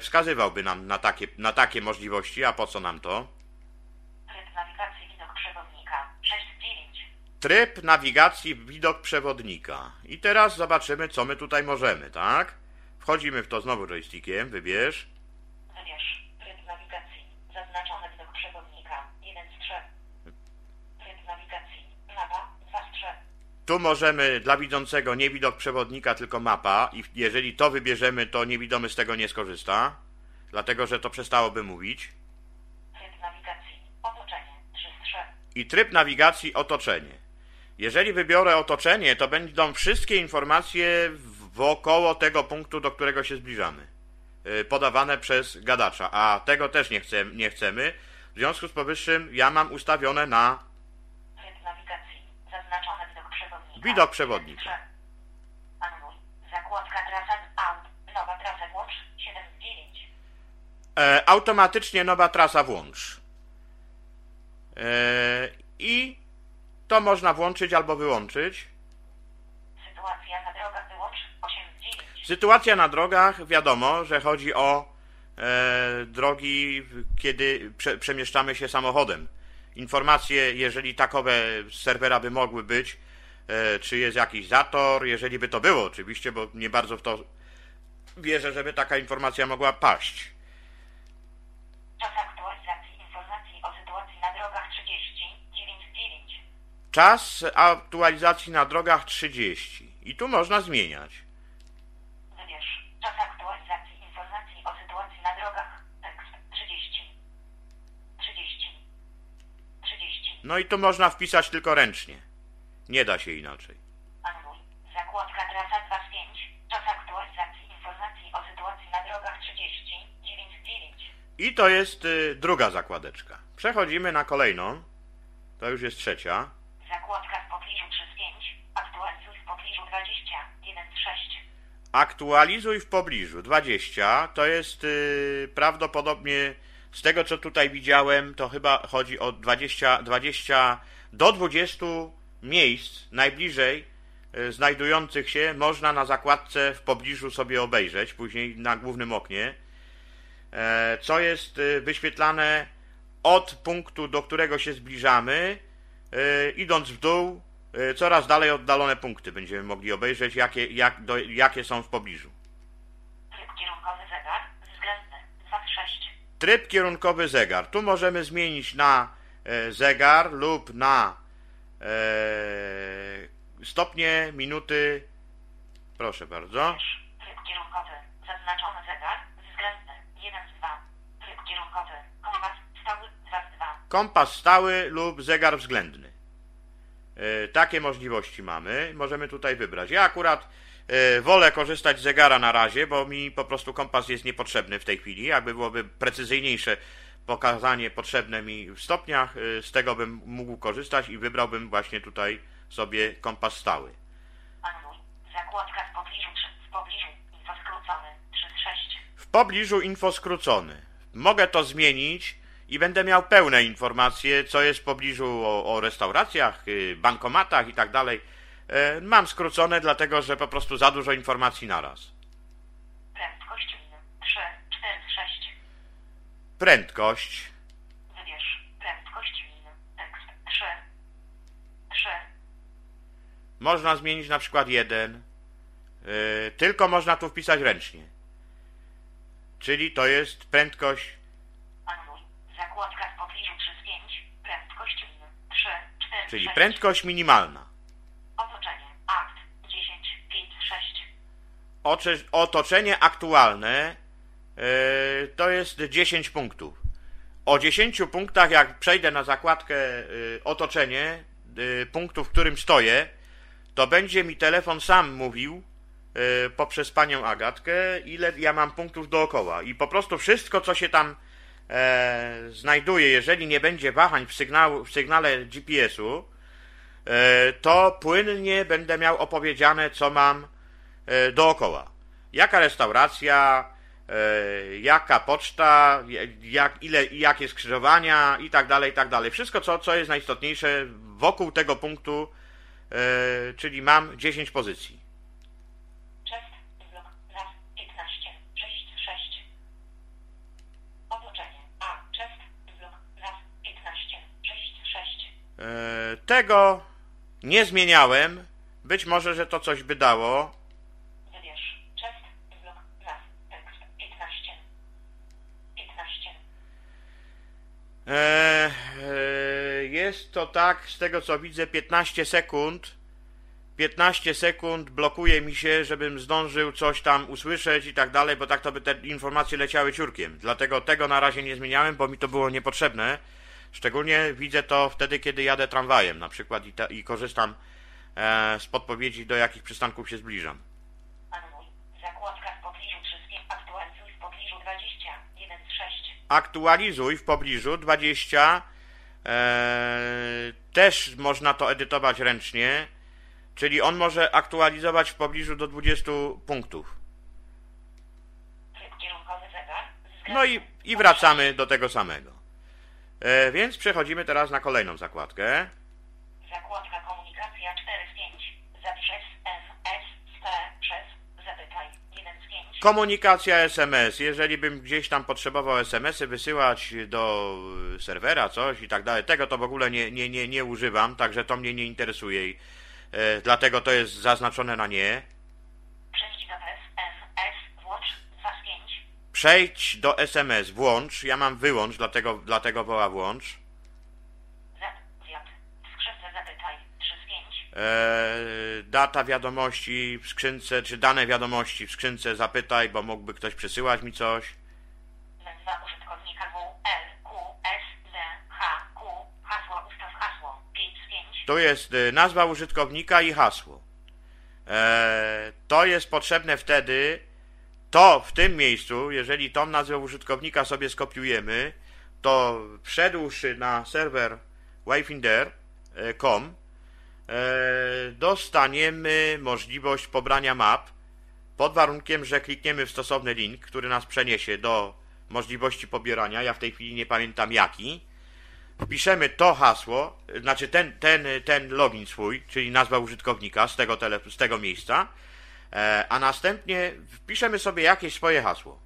wskazywałby 0.00 0.62
nam 0.62 0.86
na 0.86 0.98
takie, 0.98 1.26
na 1.38 1.52
takie 1.52 1.80
możliwości, 1.80 2.44
a 2.44 2.52
po 2.52 2.66
co 2.66 2.80
nam 2.80 3.00
to? 3.00 3.28
Tryb 4.28 4.54
nawigacji 4.54 5.08
widok 5.12 5.34
przewodnika. 5.34 6.08
6 6.22 6.42
z 6.58 6.62
9. 6.62 6.98
Tryb 7.40 7.82
nawigacji 7.82 8.54
widok 8.54 9.00
przewodnika. 9.00 9.92
I 10.04 10.18
teraz 10.18 10.56
zobaczymy, 10.56 11.08
co 11.08 11.24
my 11.24 11.36
tutaj 11.36 11.62
możemy, 11.62 12.10
tak? 12.10 12.54
Wchodzimy 12.98 13.42
w 13.42 13.48
to 13.48 13.60
znowu 13.60 13.86
joystickiem, 13.86 14.50
wybierz. 14.50 15.08
Wybierz. 15.68 16.28
Tryb 16.40 16.66
nawigacji. 16.66 17.24
Zaznaczony 17.54 18.10
widok 18.12 18.32
przewodnika. 18.32 19.08
1 19.22 19.44
z 19.46 19.62
3. 19.62 19.72
Tryb 20.98 21.26
nawigacji. 21.26 21.84
Mapa. 22.08 22.50
2 22.68 22.78
z 22.78 22.92
3. 22.94 23.06
Tu 23.66 23.78
możemy 23.78 24.40
dla 24.40 24.56
widzącego 24.56 25.14
nie 25.14 25.30
widok 25.30 25.56
przewodnika, 25.56 26.14
tylko 26.14 26.40
mapa 26.40 26.90
i 26.92 27.04
jeżeli 27.14 27.56
to 27.56 27.70
wybierzemy, 27.70 28.26
to 28.26 28.44
niewidomy 28.44 28.88
z 28.88 28.94
tego 28.94 29.16
nie 29.16 29.28
skorzysta, 29.28 29.96
dlatego 30.50 30.86
że 30.86 31.00
to 31.00 31.10
przestałoby 31.10 31.62
mówić. 31.62 32.12
Tryb 32.92 33.20
nawigacji. 33.20 33.80
Otoczenie. 34.02 34.52
3 34.74 34.88
z 35.00 35.04
3. 35.04 35.16
I 35.54 35.66
tryb 35.66 35.92
nawigacji 35.92 36.54
otoczenie. 36.54 37.27
Jeżeli 37.78 38.12
wybiorę 38.12 38.56
otoczenie, 38.56 39.16
to 39.16 39.28
będą 39.28 39.72
wszystkie 39.72 40.16
informacje 40.16 41.10
wokoło 41.52 42.14
tego 42.14 42.44
punktu, 42.44 42.80
do 42.80 42.90
którego 42.90 43.24
się 43.24 43.36
zbliżamy, 43.36 43.86
y, 44.46 44.64
podawane 44.64 45.18
przez 45.18 45.64
gadacza, 45.64 46.10
a 46.10 46.40
tego 46.44 46.68
też 46.68 46.90
nie, 46.90 47.00
chcemy, 47.00 47.34
nie 47.34 47.50
chcemy. 47.50 47.92
W 48.34 48.38
związku 48.38 48.68
z 48.68 48.72
powyższym 48.72 49.28
ja 49.32 49.50
mam 49.50 49.72
ustawione 49.72 50.26
na 50.26 50.58
Tryb 51.36 51.64
nawigacji. 51.64 52.22
Zaznaczony 52.50 53.08
widok 53.08 53.30
przewodnika. 53.30 53.88
Widok 53.88 54.10
przewodnika. 54.10 54.60
3. 54.60 54.70
Anuluj. 55.80 56.14
Zakładka 56.50 56.98
trasa 57.08 57.32
aut. 57.56 58.14
Nowa 58.14 58.38
trasa 58.38 58.68
włącz. 58.72 58.92
7 59.18 59.42
z 59.58 59.62
9. 59.62 60.08
e, 60.98 61.28
automatycznie 61.28 62.04
nowa 62.04 62.28
trasa 62.28 62.64
włącz. 62.64 63.20
E, 64.76 64.82
I 65.78 66.27
to 66.88 67.00
można 67.00 67.34
włączyć 67.34 67.72
albo 67.72 67.96
wyłączyć. 67.96 68.68
Sytuacja 69.88 70.42
na 70.44 70.52
drogach 70.52 70.88
wyłącz. 70.88 71.16
8 71.42 71.58
z 71.78 71.82
9. 71.82 72.26
Sytuacja 72.26 72.76
na 72.76 72.88
drogach, 72.88 73.46
wiadomo, 73.46 74.04
że 74.04 74.20
chodzi 74.20 74.54
o 74.54 74.84
e, 75.38 76.04
drogi, 76.06 76.82
kiedy 77.20 77.72
prze, 77.78 77.98
przemieszczamy 77.98 78.54
się 78.54 78.68
samochodem. 78.68 79.28
Informacje, 79.76 80.54
jeżeli 80.54 80.94
takowe 80.94 81.32
z 81.70 81.82
serwera 81.82 82.20
by 82.20 82.30
mogły 82.30 82.62
być, 82.62 82.96
e, 83.48 83.78
czy 83.78 83.96
jest 83.96 84.16
jakiś 84.16 84.48
zator, 84.48 85.06
jeżeli 85.06 85.38
by 85.38 85.48
to 85.48 85.60
było 85.60 85.84
oczywiście, 85.84 86.32
bo 86.32 86.46
nie 86.54 86.70
bardzo 86.70 86.96
w 86.96 87.02
to 87.02 87.18
wierzę, 88.16 88.52
żeby 88.52 88.72
taka 88.72 88.98
informacja 88.98 89.46
mogła 89.46 89.72
paść. 89.72 90.30
Czas 92.00 92.10
aktualizacji 92.16 93.00
informacji 93.06 93.60
o 93.62 93.72
sytuacji 93.80 94.20
na 94.20 94.32
drogach 94.32 94.70
30. 94.70 95.24
9 95.52 95.82
z 95.90 95.96
9. 95.96 96.42
Czas 96.98 97.44
aktualizacji 97.54 98.52
na 98.52 98.64
drogach 98.64 99.04
30. 99.04 99.92
I 100.02 100.16
tu 100.16 100.28
można 100.28 100.60
zmieniać. 100.60 101.10
Wybierz. 102.30 102.84
Czas 103.02 103.12
aktualizacji 103.18 103.94
informacji 104.08 104.62
o 104.64 104.70
sytuacji 104.82 105.22
na 105.22 105.36
drogach. 105.36 105.84
Tekst 106.02 106.32
30. 106.50 107.14
30. 108.18 108.86
30. 109.82 110.40
No 110.44 110.58
i 110.58 110.64
tu 110.64 110.78
można 110.78 111.10
wpisać 111.10 111.50
tylko 111.50 111.74
ręcznie. 111.74 112.16
Nie 112.88 113.04
da 113.04 113.18
się 113.18 113.32
inaczej. 113.32 113.76
Anuluj. 114.22 114.58
Zakładka 114.94 115.42
trasa 115.50 115.86
2 115.86 115.96
z 116.08 116.12
5. 116.12 116.52
Czas 116.70 116.82
aktualizacji 116.88 117.62
informacji 117.76 118.30
o 118.32 118.40
sytuacji 118.50 118.86
na 118.92 119.02
drogach 119.04 119.40
30. 119.40 120.06
9 120.22 120.52
z 120.62 120.66
9. 120.66 121.12
I 121.38 121.54
to 121.54 121.68
jest 121.68 122.04
y, 122.04 122.34
druga 122.34 122.70
zakładeczka. 122.70 123.38
Przechodzimy 123.56 124.12
na 124.12 124.24
kolejną. 124.24 124.82
To 125.60 125.68
już 125.70 125.82
jest 125.82 125.96
trzecia. 125.96 126.58
Zakładka 126.92 127.40
w 127.46 127.50
pobliżu 127.50 127.84
3 127.90 127.98
z 128.12 128.16
5. 128.16 128.56
Aktualizuj 128.74 129.36
w 129.42 129.44
pobliżu 129.44 129.82
20. 129.88 130.48
1 130.62 130.84
z 130.94 130.98
6. 130.98 131.38
Aktualizuj 131.98 132.80
w 132.80 132.86
pobliżu 132.86 133.42
20. 133.42 134.28
To 134.34 134.46
jest 134.46 134.84
y, 134.84 135.48
prawdopodobnie 135.54 136.54
z 136.92 137.02
tego 137.02 137.24
co 137.24 137.38
tutaj 137.38 137.70
widziałem, 137.70 138.34
to 138.34 138.48
chyba 138.48 138.86
chodzi 138.86 139.18
o 139.18 139.32
20, 139.32 140.02
20 140.02 140.80
do 141.12 141.32
20 141.32 141.86
miejsc 142.42 143.12
najbliżej 143.12 143.84
y, 144.38 144.52
znajdujących 144.52 145.30
się 145.30 145.54
można 145.56 145.92
na 145.92 146.04
zakładce 146.04 146.74
w 146.74 146.80
pobliżu 146.80 147.30
sobie 147.30 147.62
obejrzeć, 147.62 148.14
później 148.14 148.56
na 148.56 148.76
głównym 148.76 149.12
oknie. 149.12 149.54
E, 150.52 150.98
co 151.00 151.20
jest 151.20 151.58
y, 151.58 151.80
wyświetlane 151.80 152.66
od 153.22 153.54
punktu, 153.54 154.08
do 154.08 154.22
którego 154.22 154.58
się 154.58 154.72
zbliżamy, 154.72 155.58
y, 156.48 156.50
idąc 156.50 156.90
w 156.90 156.98
dół, 156.98 157.42
coraz 157.96 158.26
dalej 158.26 158.50
oddalone 158.50 158.96
punkty 158.96 159.32
będziemy 159.32 159.62
mogli 159.62 159.92
obejrzeć, 159.92 160.34
jakie, 160.34 160.66
jak, 160.66 161.04
do, 161.04 161.18
jakie 161.18 161.64
są 161.64 161.82
w 161.82 161.88
pobliżu. 161.88 162.30
Tryb 163.30 163.54
kierunkowy 163.54 164.02
zegar. 164.02 164.40
Względny. 164.62 165.16
2 165.48 165.60
z 165.66 165.68
6. 165.68 166.10
Tryb 166.38 166.68
kierunkowy 166.68 167.28
zegar. 167.28 167.66
Tu 167.66 167.82
możemy 167.82 168.24
zmienić 168.24 168.74
na 168.74 169.08
e, 169.44 169.72
zegar 169.72 170.32
lub 170.32 170.74
na 170.74 171.16
e, 171.80 171.86
stopnie, 173.64 174.32
minuty. 174.32 175.08
Proszę 175.98 176.26
bardzo. 176.26 176.76
Tryb 177.20 177.42
kierunkowy. 177.48 177.90
Zaznaczony 178.26 178.80
zegar. 178.86 179.18
Względny. 179.50 179.92
1 180.22 180.40
z 180.56 180.58
2. 180.58 180.80
Tryb 181.20 181.44
kierunkowy. 181.48 181.92
Kompas. 182.22 182.52
Stały. 182.82 183.08
2 183.28 183.42
z 183.52 183.56
2. 183.56 183.78
Kompas 183.88 184.32
stały 184.32 184.88
lub 184.90 185.22
zegar 185.22 185.58
względny. 185.58 186.07
E, 187.18 187.48
Takie 187.48 187.80
możliwości 187.80 188.42
mamy. 188.42 188.92
Możemy 188.94 189.28
tutaj 189.28 189.56
wybrać. 189.56 189.90
Ja 189.90 190.02
akurat 190.02 190.48
e, 190.88 191.20
wolę 191.20 191.52
korzystać 191.52 191.98
z 191.98 192.02
zegara 192.02 192.38
na 192.38 192.52
razie, 192.52 192.86
bo 192.86 193.04
mi 193.06 193.30
po 193.30 193.44
prostu 193.44 193.74
kompas 193.74 194.08
jest 194.08 194.24
niepotrzebny 194.24 194.78
w 194.78 194.84
tej 194.84 194.98
chwili. 194.98 195.24
Jakby 195.24 195.54
byłoby 195.54 195.84
precyzyjniejsze 195.84 196.76
pokazanie 197.26 197.90
potrzebne 197.90 198.42
mi 198.42 198.70
w 198.70 198.80
stopniach, 198.80 199.36
e, 199.36 199.62
z 199.62 199.72
tego 199.72 199.94
bym 199.94 200.20
mógł 200.26 200.56
korzystać 200.56 201.08
i 201.08 201.18
wybrałbym 201.18 201.68
właśnie 201.68 202.00
tutaj 202.00 202.40
sobie 202.68 203.14
kompas 203.14 203.56
stały. 203.56 203.90
Anuluj. 204.62 204.98
Zakładka 205.32 205.84
w 205.92 205.94
pobliżu 205.94 206.28
3. 206.34 206.46
W 206.68 206.72
pobliżu. 206.72 207.06
Info 207.40 207.52
skrócony. 207.62 208.08
3 208.32 208.40
z 208.40 208.58
6. 208.64 208.98
W 209.16 209.26
pobliżu 209.26 209.80
info 209.80 210.12
skrócony. 210.12 210.82
Mogę 211.14 211.46
to 211.46 211.64
zmienić 211.64 212.38
i 212.68 212.78
będę 212.78 213.04
miał 213.04 213.22
pełne 213.22 213.64
informacje, 213.64 214.44
co 214.44 214.62
jest 214.62 214.80
w 214.80 214.84
pobliżu 214.84 215.42
o, 215.46 215.74
o 215.74 215.80
restauracjach, 215.80 216.68
y, 216.68 216.96
bankomatach 216.96 217.68
i 217.68 217.74
tak 217.74 217.90
dalej. 217.90 218.20
E, 218.68 219.00
Mam 219.00 219.26
skrócone, 219.26 219.80
dlatego 219.80 220.22
że 220.22 220.36
po 220.36 220.48
prostu 220.48 220.76
za 220.76 220.90
dużo 220.90 221.12
informacji 221.12 221.68
naraz. 221.68 222.12
Prędkość 223.14 223.74
min. 223.74 223.98
3. 224.22 224.38
4 224.78 224.94
z 225.08 225.12
6. 225.12 225.48
Prędkość. 226.58 227.42
Wybierz. 228.18 228.62
Prędkość. 228.80 229.44
Tekst. 229.96 230.26
3. 230.50 230.64
3. 231.92 232.08
Można 233.60 233.96
zmienić 233.96 234.28
na 234.28 234.38
przykład 234.38 234.68
jeden. 234.68 235.22
Y, 236.06 236.52
Tylko 236.56 236.88
można 236.88 237.16
tu 237.16 237.28
wpisać 237.28 237.60
ręcznie. 237.60 238.02
Czyli 239.58 239.90
to 239.92 240.06
jest 240.06 240.44
prędkość 240.50 241.06
Anuluj. 241.86 242.20
Zakładka 242.56 243.08
w 243.14 243.18
pobliżu 243.18 243.52
3 243.58 243.70
z 243.80 243.84
5. 243.84 244.22
Prędkość 244.42 245.02
min. 245.02 245.28
3. 245.50 245.68
4 246.08 246.17
z 246.17 246.17
czyli 246.30 246.44
6. 246.44 246.54
prędkość 246.54 247.04
minimalna. 247.04 247.66
Otoczenie. 248.36 248.86
Akt. 249.06 249.34
10. 249.68 249.88
5 250.30 250.48
z 250.60 250.64
6. 250.64 251.02
Ocze- 251.84 252.24
Otoczenie 252.32 252.98
aktualne 252.98 253.96
yy, 254.56 254.62
to 255.36 255.50
jest 255.50 255.80
10 255.80 256.30
punktów. 256.30 256.82
O 257.46 257.58
10 257.58 258.02
punktach, 258.12 258.50
jak 258.50 258.78
przejdę 258.78 259.10
na 259.10 259.24
zakładkę 259.24 259.74
yy, 259.74 260.40
otoczenie 260.44 261.24
yy, 261.56 261.86
punktu, 261.86 262.24
w 262.24 262.30
którym 262.30 262.56
stoję, 262.56 263.08
to 263.74 263.86
będzie 263.86 264.24
mi 264.24 264.36
telefon 264.36 264.80
sam 264.80 265.12
mówił, 265.12 265.62
poprzez 266.56 266.90
panią 266.90 267.26
Agatkę, 267.26 268.00
ile 268.00 268.32
ja 268.38 268.52
mam 268.52 268.70
punktów 268.70 269.08
dookoła. 269.08 269.62
I 269.62 269.74
po 269.74 269.88
prostu 269.88 270.18
wszystko, 270.18 270.60
co 270.60 270.74
się 270.74 270.88
tam 270.88 271.16
e, 271.70 272.50
znajduje, 272.50 273.08
jeżeli 273.08 273.46
nie 273.46 273.60
będzie 273.60 273.92
wahań 273.92 274.26
w, 274.26 274.32
sygnału, 274.32 274.84
w 274.84 274.92
sygnale 274.92 275.44
GPS-u, 275.44 276.24
e, 277.04 277.52
to 277.52 277.98
płynnie 278.00 278.64
będę 278.64 278.98
miał 278.98 279.16
opowiedziane, 279.16 279.90
co 279.90 280.10
mam 280.10 280.46
e, 281.06 281.32
dookoła. 281.32 281.90
Jaka 282.32 282.60
restauracja, 282.60 283.64
e, 284.08 284.78
jaka 284.78 285.20
poczta, 285.20 286.02
jak, 286.42 286.82
ile, 286.82 287.06
jakie 287.06 287.48
skrzyżowania 287.48 288.38
i 288.40 288.50
tak 288.50 288.66
dalej, 288.66 288.90
i 288.90 288.94
tak 288.94 289.08
dalej. 289.08 289.30
Wszystko, 289.30 289.60
co, 289.60 289.78
co 289.78 289.96
jest 289.96 290.08
najistotniejsze 290.08 290.86
wokół 291.18 291.52
tego 291.52 291.76
punktu, 291.76 292.28
e, 292.92 293.54
czyli 293.54 293.82
mam 293.82 294.18
10 294.18 294.50
pozycji. 294.50 295.00
Chest, 296.30 296.52
blok, 296.90 297.04
raz, 297.34 297.46
15, 297.76 298.30
6, 298.54 298.86
6. 299.06 299.42
Otoczenie. 301.10 301.60
A, 301.80 301.86
chest, 302.16 302.40
blok, 302.78 302.92
raz, 303.20 303.36
15, 303.64 304.16
6, 304.42 304.74
6. 304.92 305.24
E, 305.24 305.47
Tego 306.26 306.82
nie 307.42 307.64
zmieniałem. 307.64 308.46
Być 308.84 309.06
może, 309.06 309.34
że 309.34 309.46
to 309.46 309.60
coś 309.60 309.82
by 309.82 309.96
dało. 309.96 310.54
Wybierz. 311.32 311.80
Chest, 312.00 312.24
blok, 312.62 312.74
raz, 313.06 313.22
tekst, 313.50 313.80
15. 313.98 314.52
15. 315.76 316.30
E, 318.06 318.70
e, 319.02 319.84
Jest 319.84 320.32
to 320.32 320.46
tak, 320.46 320.88
z 320.88 320.98
tego 320.98 321.20
co 321.20 321.38
widzę, 321.38 321.66
15 321.66 322.24
sekund. 322.24 322.98
15 323.76 324.34
sekund 324.34 324.90
blokuje 324.90 325.40
mi 325.40 325.54
się, 325.54 325.84
żebym 325.84 326.20
zdążył 326.20 326.72
coś 326.72 327.02
tam 327.02 327.30
usłyszeć 327.30 327.86
i 327.86 327.94
tak 327.94 328.10
dalej, 328.10 328.36
bo 328.36 328.46
tak 328.46 328.60
to 328.60 328.72
by 328.72 328.80
te 328.80 328.92
informacje 328.92 329.58
leciały 329.58 329.92
ciurkiem. 329.92 330.38
Dlatego 330.38 330.80
tego 330.80 331.08
na 331.08 331.20
razie 331.20 331.42
nie 331.42 331.56
zmieniałem, 331.56 331.96
bo 331.96 332.08
mi 332.08 332.18
to 332.18 332.28
było 332.28 332.50
niepotrzebne. 332.50 333.18
Szczególnie 333.72 334.32
widzę 334.34 334.62
to 334.62 334.90
wtedy, 334.90 335.18
kiedy 335.18 335.42
jadę 335.42 335.68
tramwajem 335.68 336.18
na 336.18 336.28
przykład 336.28 336.66
i, 336.66 336.72
ta, 336.72 336.86
i 336.86 337.04
korzystam 337.04 337.54
e, 338.16 338.60
z 338.60 338.66
podpowiedzi, 338.66 339.26
do 339.26 339.36
jakich 339.36 339.62
przystanków 339.62 340.10
się 340.10 340.18
zbliżam. 340.18 340.58
Anuluj. 341.30 341.66
Zakładka 342.00 342.48
w 342.60 342.62
pobliżu 342.62 342.96
3 343.02 343.16
z 343.26 343.28
5. 343.28 343.42
Aktualizuj 343.48 344.12
w 344.12 344.18
pobliżu 344.18 344.56
20. 344.60 345.10
1 345.36 345.58
z 345.68 345.72
6. 345.72 346.14
aktualizuj 346.28 347.16
w 347.16 347.24
pobliżu 347.24 347.76
20. 347.76 348.62
E, 349.26 350.52
też 350.72 351.16
można 351.16 351.54
to 351.54 351.72
edytować 351.72 352.20
ręcznie, 352.20 352.88
czyli 353.54 353.80
on 353.80 353.96
może 353.96 354.34
aktualizować 354.34 355.10
w 355.10 355.14
pobliżu 355.14 355.56
do 355.56 355.66
20 355.66 356.12
punktów. 356.46 356.98
No 360.28 360.44
i, 360.44 360.60
i 360.84 360.96
wracamy 360.96 361.54
do 361.54 361.66
tego 361.66 361.88
samego. 361.88 362.37
E, 363.20 363.52
więc 363.52 363.78
przechodzimy 363.78 364.24
teraz 364.24 364.50
na 364.50 364.60
kolejną 364.60 364.96
zakładkę. 364.96 365.68
Zakładka 366.54 367.00
komunikacja 367.00 367.74
4 367.82 368.04
z 368.12 368.16
5. 368.16 368.56
Zapisz 368.82 369.10
S, 369.10 369.22
M, 369.44 369.62
S, 369.84 370.04
P, 370.42 370.48
przez, 370.80 371.44
zapytaj. 371.44 371.86
1 372.16 372.32
z 372.46 372.48
5. 372.48 372.78
Komunikacja 372.80 373.56
SMS. 373.56 374.20
Jeżeli 374.20 374.58
bym 374.58 374.80
gdzieś 374.80 375.08
tam 375.08 375.24
potrzebował 375.24 375.78
SMS-y 375.78 376.26
wysyłać 376.26 376.94
do 377.06 377.54
serwera, 378.00 378.48
coś 378.48 378.82
i 378.82 378.88
tak 378.88 379.02
dalej, 379.02 379.24
tego 379.24 379.46
to 379.46 379.58
w 379.58 379.62
ogóle 379.62 379.90
nie, 379.90 380.10
nie, 380.10 380.28
nie, 380.28 380.48
nie 380.48 380.64
używam, 380.64 381.16
także 381.16 381.44
to 381.44 381.56
mnie 381.56 381.74
nie 381.74 381.84
interesuje 381.84 382.48
i 382.48 382.58
e, 383.12 383.40
dlatego 383.40 383.80
to 383.80 383.92
jest 383.92 384.14
zaznaczone 384.14 384.76
na 384.76 384.86
nie. 384.86 385.22
Przejdź 386.12 386.46
do 386.46 386.54
S, 386.54 386.80
M, 386.96 387.28
S, 387.36 387.82
włącz 387.82 388.04
2 388.40 388.50
z 388.62 388.64
5. 388.64 389.06
Przejdź 389.38 389.96
do 389.96 390.18
SMS, 390.18 390.70
włącz. 390.70 391.24
Ja 391.24 391.36
mam 391.36 391.56
wyłącz, 391.56 391.96
dlatego, 391.96 392.34
dlatego 392.44 392.84
woła 392.84 393.08
włącz. 393.08 393.44
Z, 393.44 394.78
zjad. 395.26 395.44
W 395.84 395.92
skrzynce 395.94 396.32
zapytaj. 396.32 396.76
3 396.98 397.08
z 397.24 397.28
5. 397.28 397.68
Eee, 397.72 398.84
data 398.84 399.24
wiadomości 399.24 400.18
w 400.22 400.28
skrzynce, 400.28 400.82
czy 400.82 400.96
dane 400.96 401.26
wiadomości 401.26 401.86
w 401.86 401.92
skrzynce 401.92 402.36
zapytaj, 402.36 402.88
bo 402.88 403.02
mógłby 403.02 403.34
ktoś 403.34 403.54
przesyłać 403.54 404.02
mi 404.02 404.12
coś. 404.12 404.54
Nazwa 405.44 405.84
użytkownika 405.86 406.44
W, 406.50 406.56
L, 406.84 407.22
Q, 407.24 407.38
S, 407.64 408.12
Z, 408.12 408.14
H, 408.48 408.86
Q. 408.94 409.26
Hasło 409.42 409.88
ustaw 409.88 410.12
hasło. 410.14 410.62
5 410.72 410.98
z 411.06 411.10
5. 411.10 411.46
Tu 411.46 411.58
jest 411.58 411.94
y, 411.94 412.12
nazwa 412.12 412.44
użytkownika 412.44 413.22
i 413.22 413.32
hasło. 413.32 413.82
Eee, 414.66 415.52
to 415.68 415.86
jest 415.86 416.10
potrzebne 416.10 416.56
wtedy, 416.56 417.27
to 417.90 418.20
w 418.26 418.32
tym 418.32 418.56
miejscu, 418.56 419.10
jeżeli 419.10 419.50
tą 419.50 419.66
nazwę 419.66 419.98
użytkownika 419.98 420.64
sobie 420.64 420.88
skopiujemy, 420.88 421.72
to 422.22 422.60
przedłszy 422.82 423.56
na 423.56 423.84
serwer 423.84 424.38
wayfinder.com 424.86 426.54
e, 427.28 427.32
dostaniemy 428.12 429.38
możliwość 429.40 430.06
pobrania 430.06 430.54
map 430.54 430.90
pod 431.56 431.74
warunkiem, 431.74 432.24
że 432.24 432.40
klikniemy 432.40 432.86
w 432.86 432.90
stosowny 432.90 433.34
link, 433.34 433.60
który 433.60 433.88
nas 433.88 434.06
przeniesie 434.06 434.58
do 434.58 434.94
możliwości 435.28 435.88
pobierania. 435.88 436.42
Ja 436.42 436.54
w 436.54 436.58
tej 436.58 436.72
chwili 436.72 436.94
nie 436.94 437.06
pamiętam 437.06 437.52
jaki. 437.52 438.00
Wpiszemy 438.82 439.28
to 439.28 439.54
hasło, 439.54 440.18
znaczy 440.40 440.68
ten, 440.68 440.98
ten, 441.00 441.26
ten 441.44 441.68
login 441.68 442.06
swój, 442.06 442.42
czyli 442.48 442.70
nazwa 442.70 442.98
użytkownika 442.98 443.68
z 443.68 443.76
tego, 443.76 443.96
tele, 443.96 444.20
z 444.30 444.36
tego 444.36 444.58
miejsca, 444.58 445.08
a 446.08 446.18
następnie 446.18 446.92
wpiszemy 447.08 447.58
sobie 447.58 447.82
jakieś 447.82 448.14
swoje 448.14 448.42
hasło. 448.42 448.78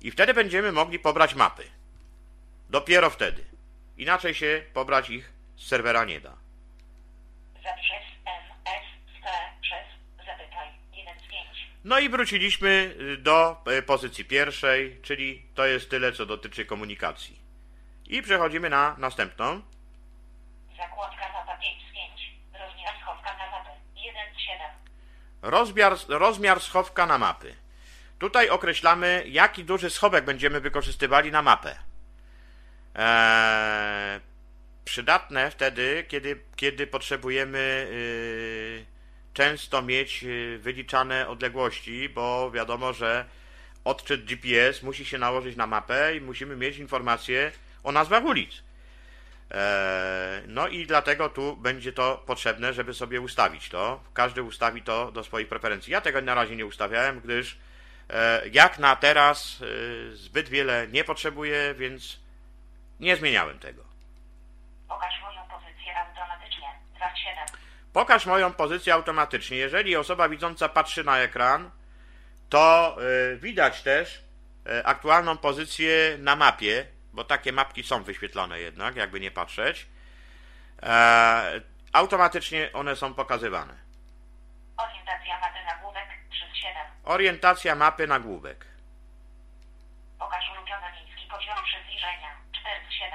I 0.00 0.10
wtedy 0.10 0.34
będziemy 0.34 0.72
mogli 0.72 0.98
pobrać 0.98 1.34
mapy. 1.34 1.64
Dopiero 2.70 3.10
wtedy. 3.10 3.44
Inaczej 3.96 4.34
się 4.34 4.64
pobrać 4.74 5.10
ich 5.10 5.32
z 5.56 5.66
serwera 5.66 6.04
nie 6.04 6.20
da. 6.20 6.36
Zapisz 7.62 7.90
S, 7.90 8.04
M, 8.24 8.42
S, 8.64 8.84
P, 9.22 9.28
przez, 9.60 9.86
zapytaj. 10.26 10.68
1 10.92 11.18
z 11.18 11.30
5. 11.30 11.48
No 11.84 11.98
i 11.98 12.08
wróciliśmy 12.08 12.94
y, 13.00 13.16
do 13.16 13.62
y, 13.78 13.82
pozycji 13.82 14.24
pierwszej, 14.24 15.00
czyli 15.02 15.46
to 15.54 15.66
jest 15.66 15.90
tyle, 15.90 16.12
co 16.12 16.26
dotyczy 16.26 16.64
komunikacji. 16.64 17.40
I 18.06 18.22
przechodzimy 18.22 18.70
na 18.70 18.96
następną. 18.98 19.62
Zakładka 20.76 21.32
mapa 21.32 21.56
5 21.56 21.82
z 21.90 21.92
5. 21.92 22.32
Rozmiar 22.52 22.94
schowka 23.02 23.36
na 23.38 23.50
mapę. 23.50 23.70
1 23.96 24.34
z 24.34 24.38
7. 24.38 24.81
Rozmiar, 25.42 25.96
rozmiar 26.08 26.60
schowka 26.60 27.06
na 27.06 27.18
mapy. 27.18 27.54
Tutaj 28.18 28.48
określamy, 28.48 29.24
jaki 29.26 29.64
duży 29.64 29.90
schowek 29.90 30.24
będziemy 30.24 30.60
wykorzystywali 30.60 31.30
na 31.30 31.42
mapę. 31.42 31.78
Eee, 32.94 34.20
przydatne 34.84 35.50
wtedy, 35.50 36.04
kiedy, 36.08 36.40
kiedy 36.56 36.86
potrzebujemy 36.86 37.88
yy, 37.90 38.86
często 39.34 39.82
mieć 39.82 40.22
yy, 40.22 40.58
wyliczane 40.58 41.28
odległości, 41.28 42.08
bo 42.08 42.50
wiadomo, 42.50 42.92
że 42.92 43.24
odczyt 43.84 44.24
GPS 44.24 44.82
musi 44.82 45.04
się 45.04 45.18
nałożyć 45.18 45.56
na 45.56 45.66
mapę 45.66 46.16
i 46.16 46.20
musimy 46.20 46.56
mieć 46.56 46.76
informacje 46.76 47.52
o 47.84 47.92
nazwach 47.92 48.24
ulic. 48.24 48.62
Eee, 49.52 50.42
No 50.46 50.68
i 50.68 50.86
dlatego 50.86 51.28
tu 51.28 51.56
będzie 51.56 51.92
to 51.92 52.22
potrzebne, 52.26 52.72
żeby 52.72 52.94
sobie 52.94 53.20
ustawić 53.20 53.68
to. 53.68 54.00
Każdy 54.14 54.42
ustawi 54.42 54.82
to 54.82 55.12
do 55.12 55.24
swoich 55.24 55.48
preferencji. 55.48 55.92
Ja 55.92 56.00
tego 56.00 56.20
na 56.20 56.34
razie 56.34 56.56
nie 56.56 56.66
ustawiałem, 56.66 57.20
gdyż 57.20 57.58
e, 58.10 58.48
jak 58.48 58.78
na 58.78 58.96
teraz 58.96 59.62
e, 59.62 60.16
zbyt 60.16 60.48
wiele 60.48 60.88
nie 60.88 61.04
potrzebuję, 61.04 61.74
więc 61.74 62.20
nie 63.00 63.16
zmieniałem 63.16 63.58
tego. 63.58 63.84
Pokaż 64.88 65.14
moją 65.22 65.40
pozycję 65.48 65.96
automatycznie. 65.96 66.68
2 66.96 67.14
z 67.14 67.18
7. 67.18 67.36
Pokaż 67.92 68.26
moją 68.26 68.52
pozycję 68.52 68.94
automatycznie. 68.94 69.56
Jeżeli 69.56 69.96
osoba 69.96 70.28
widząca 70.28 70.68
patrzy 70.68 71.04
na 71.04 71.18
ekran, 71.18 71.70
to 72.48 72.96
e, 73.32 73.36
widać 73.36 73.82
też 73.82 74.24
e, 74.66 74.86
aktualną 74.86 75.36
pozycję 75.36 76.16
na 76.18 76.36
mapie, 76.36 76.86
bo 77.12 77.24
takie 77.24 77.52
mapki 77.52 77.82
są 77.84 78.02
wyświetlone 78.02 78.60
jednak, 78.60 78.96
jakby 78.96 79.20
nie 79.20 79.30
patrzeć. 79.30 79.86
E, 80.82 81.60
Automatycznie 81.92 82.70
one 82.72 82.96
są 82.96 83.14
pokazywane. 83.14 83.74
Orientacja 84.76 85.40
mapy 85.40 85.58
nagłówek. 85.66 86.08
3 86.30 86.44
z 86.52 86.56
7. 86.56 86.76
Orientacja 87.04 87.74
mapy 87.74 88.06
nagłówek. 88.06 88.66
Pokaż 90.18 90.44
ulubiony 90.50 90.86
miejski 90.92 91.26
poziom 91.30 91.56
przybliżenia. 91.64 92.30
4 92.52 92.80
z 92.88 92.92
7. 92.92 93.10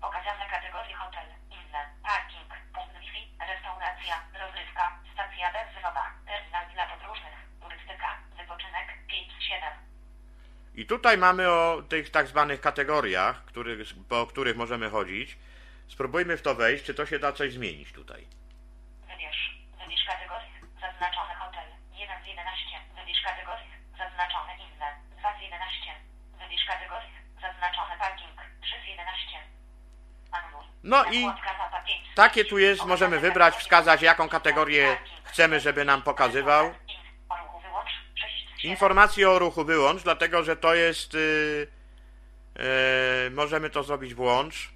Pokazane 0.00 0.44
kategorie 0.50 0.94
hotel, 0.96 1.26
inne, 1.50 1.82
parking, 2.02 2.48
punkt 2.74 2.94
Wi-Fi, 3.00 3.22
restauracja, 3.52 4.14
rozrywka, 4.40 4.84
stacja 5.14 5.52
benzynowa, 5.52 6.04
terminal 6.26 6.66
dla 6.74 6.86
podróżnych, 6.86 7.27
I 10.78 10.86
tutaj 10.86 11.18
mamy 11.18 11.50
o 11.50 11.82
tych 11.88 12.10
tak 12.10 12.26
zwanych 12.26 12.60
kategoriach, 12.60 13.44
których, 13.44 13.78
po 14.08 14.26
których 14.26 14.56
możemy 14.56 14.90
chodzić. 14.90 15.38
Spróbujmy 15.88 16.36
w 16.36 16.42
to 16.42 16.54
wejść, 16.54 16.84
czy 16.84 16.94
to 16.94 17.06
się 17.06 17.18
da 17.18 17.32
coś 17.32 17.52
zmienić 17.52 17.92
tutaj. 17.92 18.26
Wybierz, 19.08 19.58
wybierz 19.80 20.04
kategorie, 20.06 20.48
zaznaczone 20.80 21.34
hotel, 21.34 21.68
1 21.94 22.24
z 22.24 22.26
11, 22.26 22.64
wybierz 23.00 23.22
kategorie, 23.24 23.66
zaznaczone 23.98 24.52
inne, 24.56 24.88
2 25.18 25.38
z 25.38 25.42
11, 25.42 25.90
wybierz 26.40 26.66
kategorie, 26.66 27.10
zaznaczone 27.42 27.98
parking, 27.98 28.40
3 28.62 28.74
z 28.84 28.88
11. 28.88 29.38
No 30.82 31.04
i 31.04 31.26
takie 32.14 32.44
tu 32.44 32.58
jest, 32.58 32.84
możemy 32.84 33.20
wybrać, 33.20 33.54
wskazać 33.54 34.02
jaką 34.02 34.28
kategorię 34.28 34.96
chcemy, 35.24 35.60
żeby 35.60 35.84
nam 35.84 36.02
pokazywał. 36.02 36.74
Informacje 38.64 39.30
o 39.30 39.38
ruchu 39.38 39.64
wyłącz, 39.64 40.02
dlatego 40.02 40.44
że 40.44 40.56
to 40.56 40.74
jest... 40.74 41.14
Yy, 41.14 41.66
yy, 43.24 43.30
możemy 43.30 43.70
to 43.70 43.82
zrobić 43.82 44.14
włącz. 44.14 44.70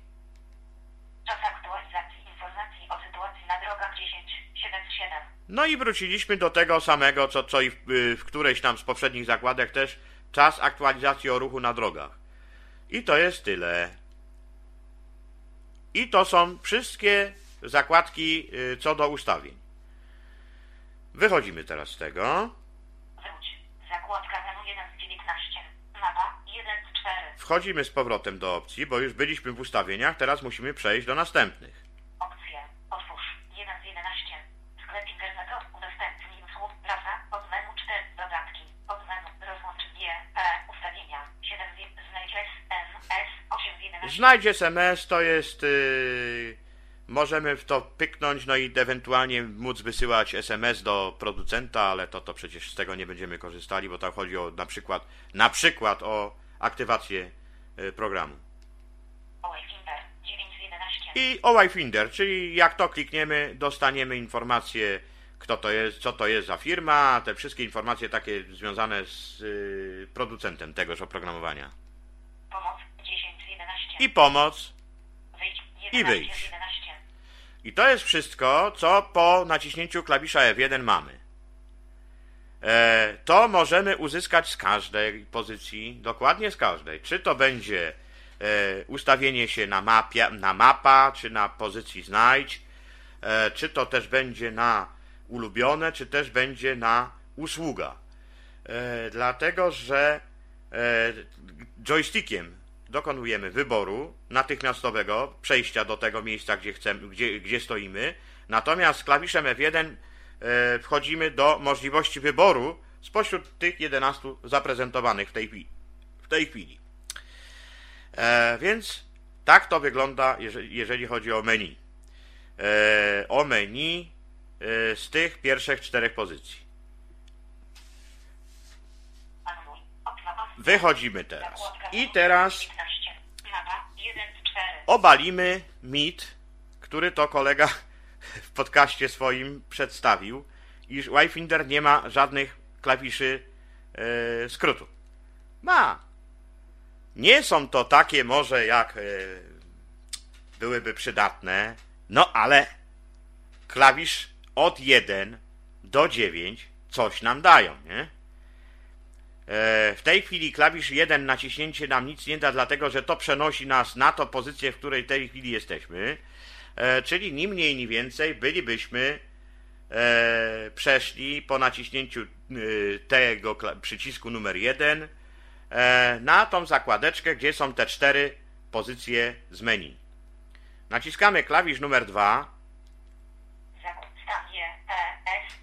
Czas 1.26 1.38
aktualizacji 1.44 2.18
informacji 2.32 2.88
o 2.88 3.06
sytuacji 3.06 3.46
na 3.48 3.60
drogach 3.60 3.96
1077. 3.96 5.18
No 5.48 5.66
i 5.66 5.76
wróciliśmy 5.76 6.36
do 6.36 6.50
tego 6.50 6.80
samego, 6.80 7.28
co, 7.28 7.44
co 7.44 7.60
i 7.60 7.70
w, 7.70 7.90
y, 7.90 8.16
w 8.16 8.24
którejś 8.24 8.60
tam 8.60 8.78
z 8.78 8.82
poprzednich 8.82 9.24
zakładek 9.24 9.70
też. 9.70 9.98
Czas 10.32 10.60
aktualizacji 10.60 11.30
o 11.30 11.38
ruchu 11.38 11.60
na 11.60 11.74
drogach. 11.74 12.10
I 12.90 13.02
to 13.02 13.18
jest 13.18 13.44
tyle. 13.44 13.90
I 15.94 16.08
to 16.08 16.24
są 16.24 16.58
wszystkie 16.58 17.32
zakładki 17.62 18.48
y, 18.54 18.76
co 18.76 18.94
do 18.94 19.08
ustawień. 19.08 19.54
Wychodzimy 21.14 21.64
teraz 21.64 21.88
z 21.88 21.96
tego. 21.96 22.54
Wróć. 24.12 24.22
Zakładka 24.24 24.52
menu 24.54 24.68
1 24.68 24.84
z 24.96 25.00
19. 25.00 25.60
Mapa 26.00 26.36
1 26.46 26.66
z 26.86 27.00
4. 27.00 27.16
Wchodzimy 27.36 27.84
z 27.84 27.90
powrotem 27.90 28.38
do 28.38 28.56
opcji, 28.56 28.86
bo 28.86 28.98
już 28.98 29.12
byliśmy 29.12 29.52
w 29.52 29.60
ustawieniach, 29.60 30.16
teraz 30.16 30.42
musimy 30.42 30.74
przejść 30.74 31.06
do 31.06 31.14
następnych. 31.14 31.84
Opcje. 32.20 32.60
Otwórz. 32.90 33.26
1 33.56 33.82
z 33.82 33.84
11. 33.84 34.34
Sklep 34.84 35.08
internetowy. 35.08 35.66
Udostępnij 35.78 36.42
usług. 36.46 36.72
Prasa. 36.82 37.12
Od 37.30 37.50
menu 37.50 37.70
4. 37.84 38.04
Dodatki. 38.16 38.64
Od 38.88 39.00
menu. 39.08 39.28
Rozłącz 39.48 39.82
G. 39.96 40.00
P. 40.34 40.40
Ustawienia. 40.72 41.20
7 41.42 41.66
z... 41.74 42.10
Znajdź 42.10 42.32
S. 42.34 42.50
M. 42.70 42.86
S. 43.10 43.30
8 43.50 43.78
z 43.78 43.82
11. 43.82 44.16
Znajdź 44.16 44.46
SMS, 44.46 45.06
to 45.06 45.20
jest. 45.20 45.62
Yy, 45.62 46.61
możemy 47.12 47.56
w 47.56 47.64
to 47.64 47.80
pyknąć, 47.80 48.46
no 48.46 48.56
i 48.56 48.72
ewentualnie 48.76 49.42
móc 49.42 49.80
wysyłać 49.80 50.34
SMS 50.34 50.82
do 50.82 51.16
producenta, 51.18 51.80
ale 51.80 52.08
to, 52.08 52.20
to 52.20 52.34
przecież 52.34 52.70
z 52.70 52.74
tego 52.74 52.94
nie 52.94 53.06
będziemy 53.06 53.38
korzystali, 53.38 53.88
bo 53.88 53.98
tam 53.98 54.12
chodzi 54.12 54.36
o 54.36 54.50
na 54.50 54.66
przykład, 54.66 55.06
na 55.34 55.50
przykład 55.50 56.02
o 56.02 56.36
aktywację 56.58 57.30
yy, 57.76 57.92
programu. 57.92 58.36
Olej 59.42 59.62
Finder. 59.62 59.94
9 60.24 60.48
z 60.58 60.62
11. 60.62 61.10
I 61.14 61.42
OI 61.42 61.68
Finder, 61.68 62.10
czyli 62.10 62.54
jak 62.54 62.74
to 62.74 62.88
klikniemy, 62.88 63.54
dostaniemy 63.54 64.16
informację, 64.16 65.00
kto 65.38 65.56
to 65.56 65.70
jest, 65.70 65.98
co 65.98 66.12
to 66.12 66.26
jest 66.26 66.46
za 66.46 66.56
firma, 66.56 67.22
te 67.24 67.34
wszystkie 67.34 67.64
informacje 67.64 68.08
takie 68.08 68.42
związane 68.42 69.06
z 69.06 69.40
yy, 69.40 70.08
producentem 70.14 70.74
tegoż 70.74 71.00
oprogramowania. 71.00 71.70
Pomoc. 72.50 72.78
10 73.04 73.20
z 73.46 73.50
11. 73.50 74.04
I 74.04 74.08
pomoc. 74.08 74.72
Wyjdź. 75.38 75.62
i 75.92 75.96
11 75.96 76.04
wyjdź. 76.04 76.34
z 76.34 76.44
11. 76.44 76.61
I 77.64 77.72
to 77.72 77.90
jest 77.90 78.04
wszystko, 78.04 78.72
co 78.76 79.10
po 79.12 79.44
naciśnięciu 79.44 80.02
klawisza 80.02 80.40
F1 80.40 80.82
mamy. 80.82 81.22
E, 82.62 83.16
to 83.24 83.48
możemy 83.48 83.96
uzyskać 83.96 84.48
z 84.48 84.56
każdej 84.56 85.24
pozycji, 85.24 85.98
dokładnie 86.02 86.50
z 86.50 86.56
każdej. 86.56 87.00
Czy 87.00 87.18
to 87.18 87.34
będzie 87.34 87.88
e, 87.88 88.84
ustawienie 88.86 89.48
się 89.48 89.66
na, 89.66 89.82
mapie, 89.82 90.30
na 90.30 90.54
mapa, 90.54 91.12
czy 91.12 91.30
na 91.30 91.48
pozycji 91.48 92.02
znajdź, 92.02 92.62
e, 93.20 93.50
czy 93.50 93.68
to 93.68 93.86
też 93.86 94.08
będzie 94.08 94.50
na 94.50 94.86
ulubione, 95.28 95.92
czy 95.92 96.06
też 96.06 96.30
będzie 96.30 96.76
na 96.76 97.10
usługa. 97.36 97.94
Dlatego, 99.10 99.70
że 99.70 100.20
joystickiem 101.82 102.56
dokonujemy 102.92 103.50
wyboru 103.50 104.14
natychmiastowego 104.30 105.34
przejścia 105.42 105.84
do 105.84 105.96
tego 105.96 106.22
miejsca, 106.22 106.56
gdzie, 106.56 106.72
chcemy, 106.72 107.08
gdzie, 107.08 107.40
gdzie 107.40 107.60
stoimy, 107.60 108.14
natomiast 108.48 109.04
klawiszem 109.04 109.44
F1 109.44 109.94
e, 110.40 110.78
wchodzimy 110.78 111.30
do 111.30 111.58
możliwości 111.58 112.20
wyboru 112.20 112.78
spośród 113.00 113.58
tych 113.58 113.80
11 113.80 114.28
zaprezentowanych 114.44 115.28
w 115.28 115.32
tej 115.32 115.48
chwili. 115.48 115.68
W 116.22 116.28
tej 116.28 116.46
chwili. 116.46 116.78
E, 118.16 118.58
więc 118.60 119.04
tak 119.44 119.66
to 119.66 119.80
wygląda, 119.80 120.36
jeżeli, 120.38 120.76
jeżeli 120.76 121.06
chodzi 121.06 121.32
o 121.32 121.42
menu. 121.42 121.76
E, 122.58 123.26
o 123.28 123.44
menu 123.44 124.12
z 124.94 125.10
tych 125.10 125.40
pierwszych 125.40 125.80
czterech 125.80 126.14
pozycji. 126.14 126.60
Anuluj. 129.44 129.80
Obsługa. 130.04 130.51
Wychodzimy 130.62 131.24
teraz. 131.24 131.60
I 131.92 132.08
teraz 132.08 132.60
19. 132.60 133.10
Mapa 133.52 133.88
1 133.96 134.22
z 134.40 134.50
4. 134.50 134.66
obalimy 134.86 135.60
mit, 135.82 136.34
który 136.80 137.12
to 137.12 137.28
kolega 137.28 137.68
w 138.42 138.50
podcaście 138.50 139.08
swoim 139.08 139.62
przedstawił, 139.70 140.44
iż 140.88 141.10
Wifinder 141.10 141.66
nie 141.66 141.80
ma 141.80 142.10
żadnych 142.10 142.56
klawiszy 142.80 143.42
e, 143.94 144.48
skrótu. 144.48 144.86
Ma. 145.62 145.98
Nie 147.16 147.42
są 147.42 147.68
to 147.68 147.84
takie 147.84 148.24
może 148.24 148.66
jak 148.66 148.96
e, 148.96 149.00
byłyby 150.60 150.94
przydatne, 150.94 151.76
no 152.08 152.32
ale 152.32 152.66
klawisz 153.68 154.28
od 154.54 154.80
1 154.80 155.38
do 155.84 156.08
9 156.08 156.68
coś 156.90 157.22
nam 157.22 157.42
dają, 157.42 157.76
nie? 157.84 158.21
E, 159.46 159.94
W 159.96 160.02
tej 160.02 160.22
chwili 160.22 160.52
klawisz 160.52 160.90
1 160.90 161.26
naciśnięcie 161.26 161.88
nam 161.88 162.06
nic 162.06 162.26
nie 162.26 162.38
da, 162.38 162.52
dlatego 162.52 162.90
że 162.90 163.02
to 163.02 163.16
przenosi 163.16 163.66
nas 163.66 163.96
na 163.96 164.12
to 164.12 164.26
pozycję, 164.26 164.72
w 164.72 164.76
której 164.76 165.02
w 165.02 165.06
tej 165.06 165.28
chwili 165.28 165.50
jesteśmy. 165.50 166.16
E, 166.76 167.02
Czyli 167.02 167.32
ni 167.32 167.48
mniej, 167.48 167.76
ni 167.76 167.88
więcej 167.88 168.34
bylibyśmy 168.34 169.18
e, 169.90 170.70
przeszli 170.74 171.42
po 171.42 171.58
naciśnięciu 171.58 172.26
tego 173.08 173.56
przycisku 173.80 174.30
numer 174.30 174.56
1 174.56 175.08
e, 175.70 176.18
na 176.22 176.46
tą 176.46 176.66
zakładeczkę, 176.66 177.36
gdzie 177.36 177.52
są 177.52 177.74
te 177.74 177.86
cztery 177.86 178.34
pozycje 178.70 179.34
z 179.50 179.62
menu. 179.62 179.96
Naciskamy 180.90 181.42
klawisz 181.42 181.80
numer 181.80 182.06
2 182.06 182.52
Zakład 183.82 184.10
stan 184.22 184.54
J, 184.54 184.62
E, 184.88 184.92
S 185.46 185.52
0%, 185.52 185.52
1 185.52 185.52
z 185.52 185.52
6. 185.52 185.61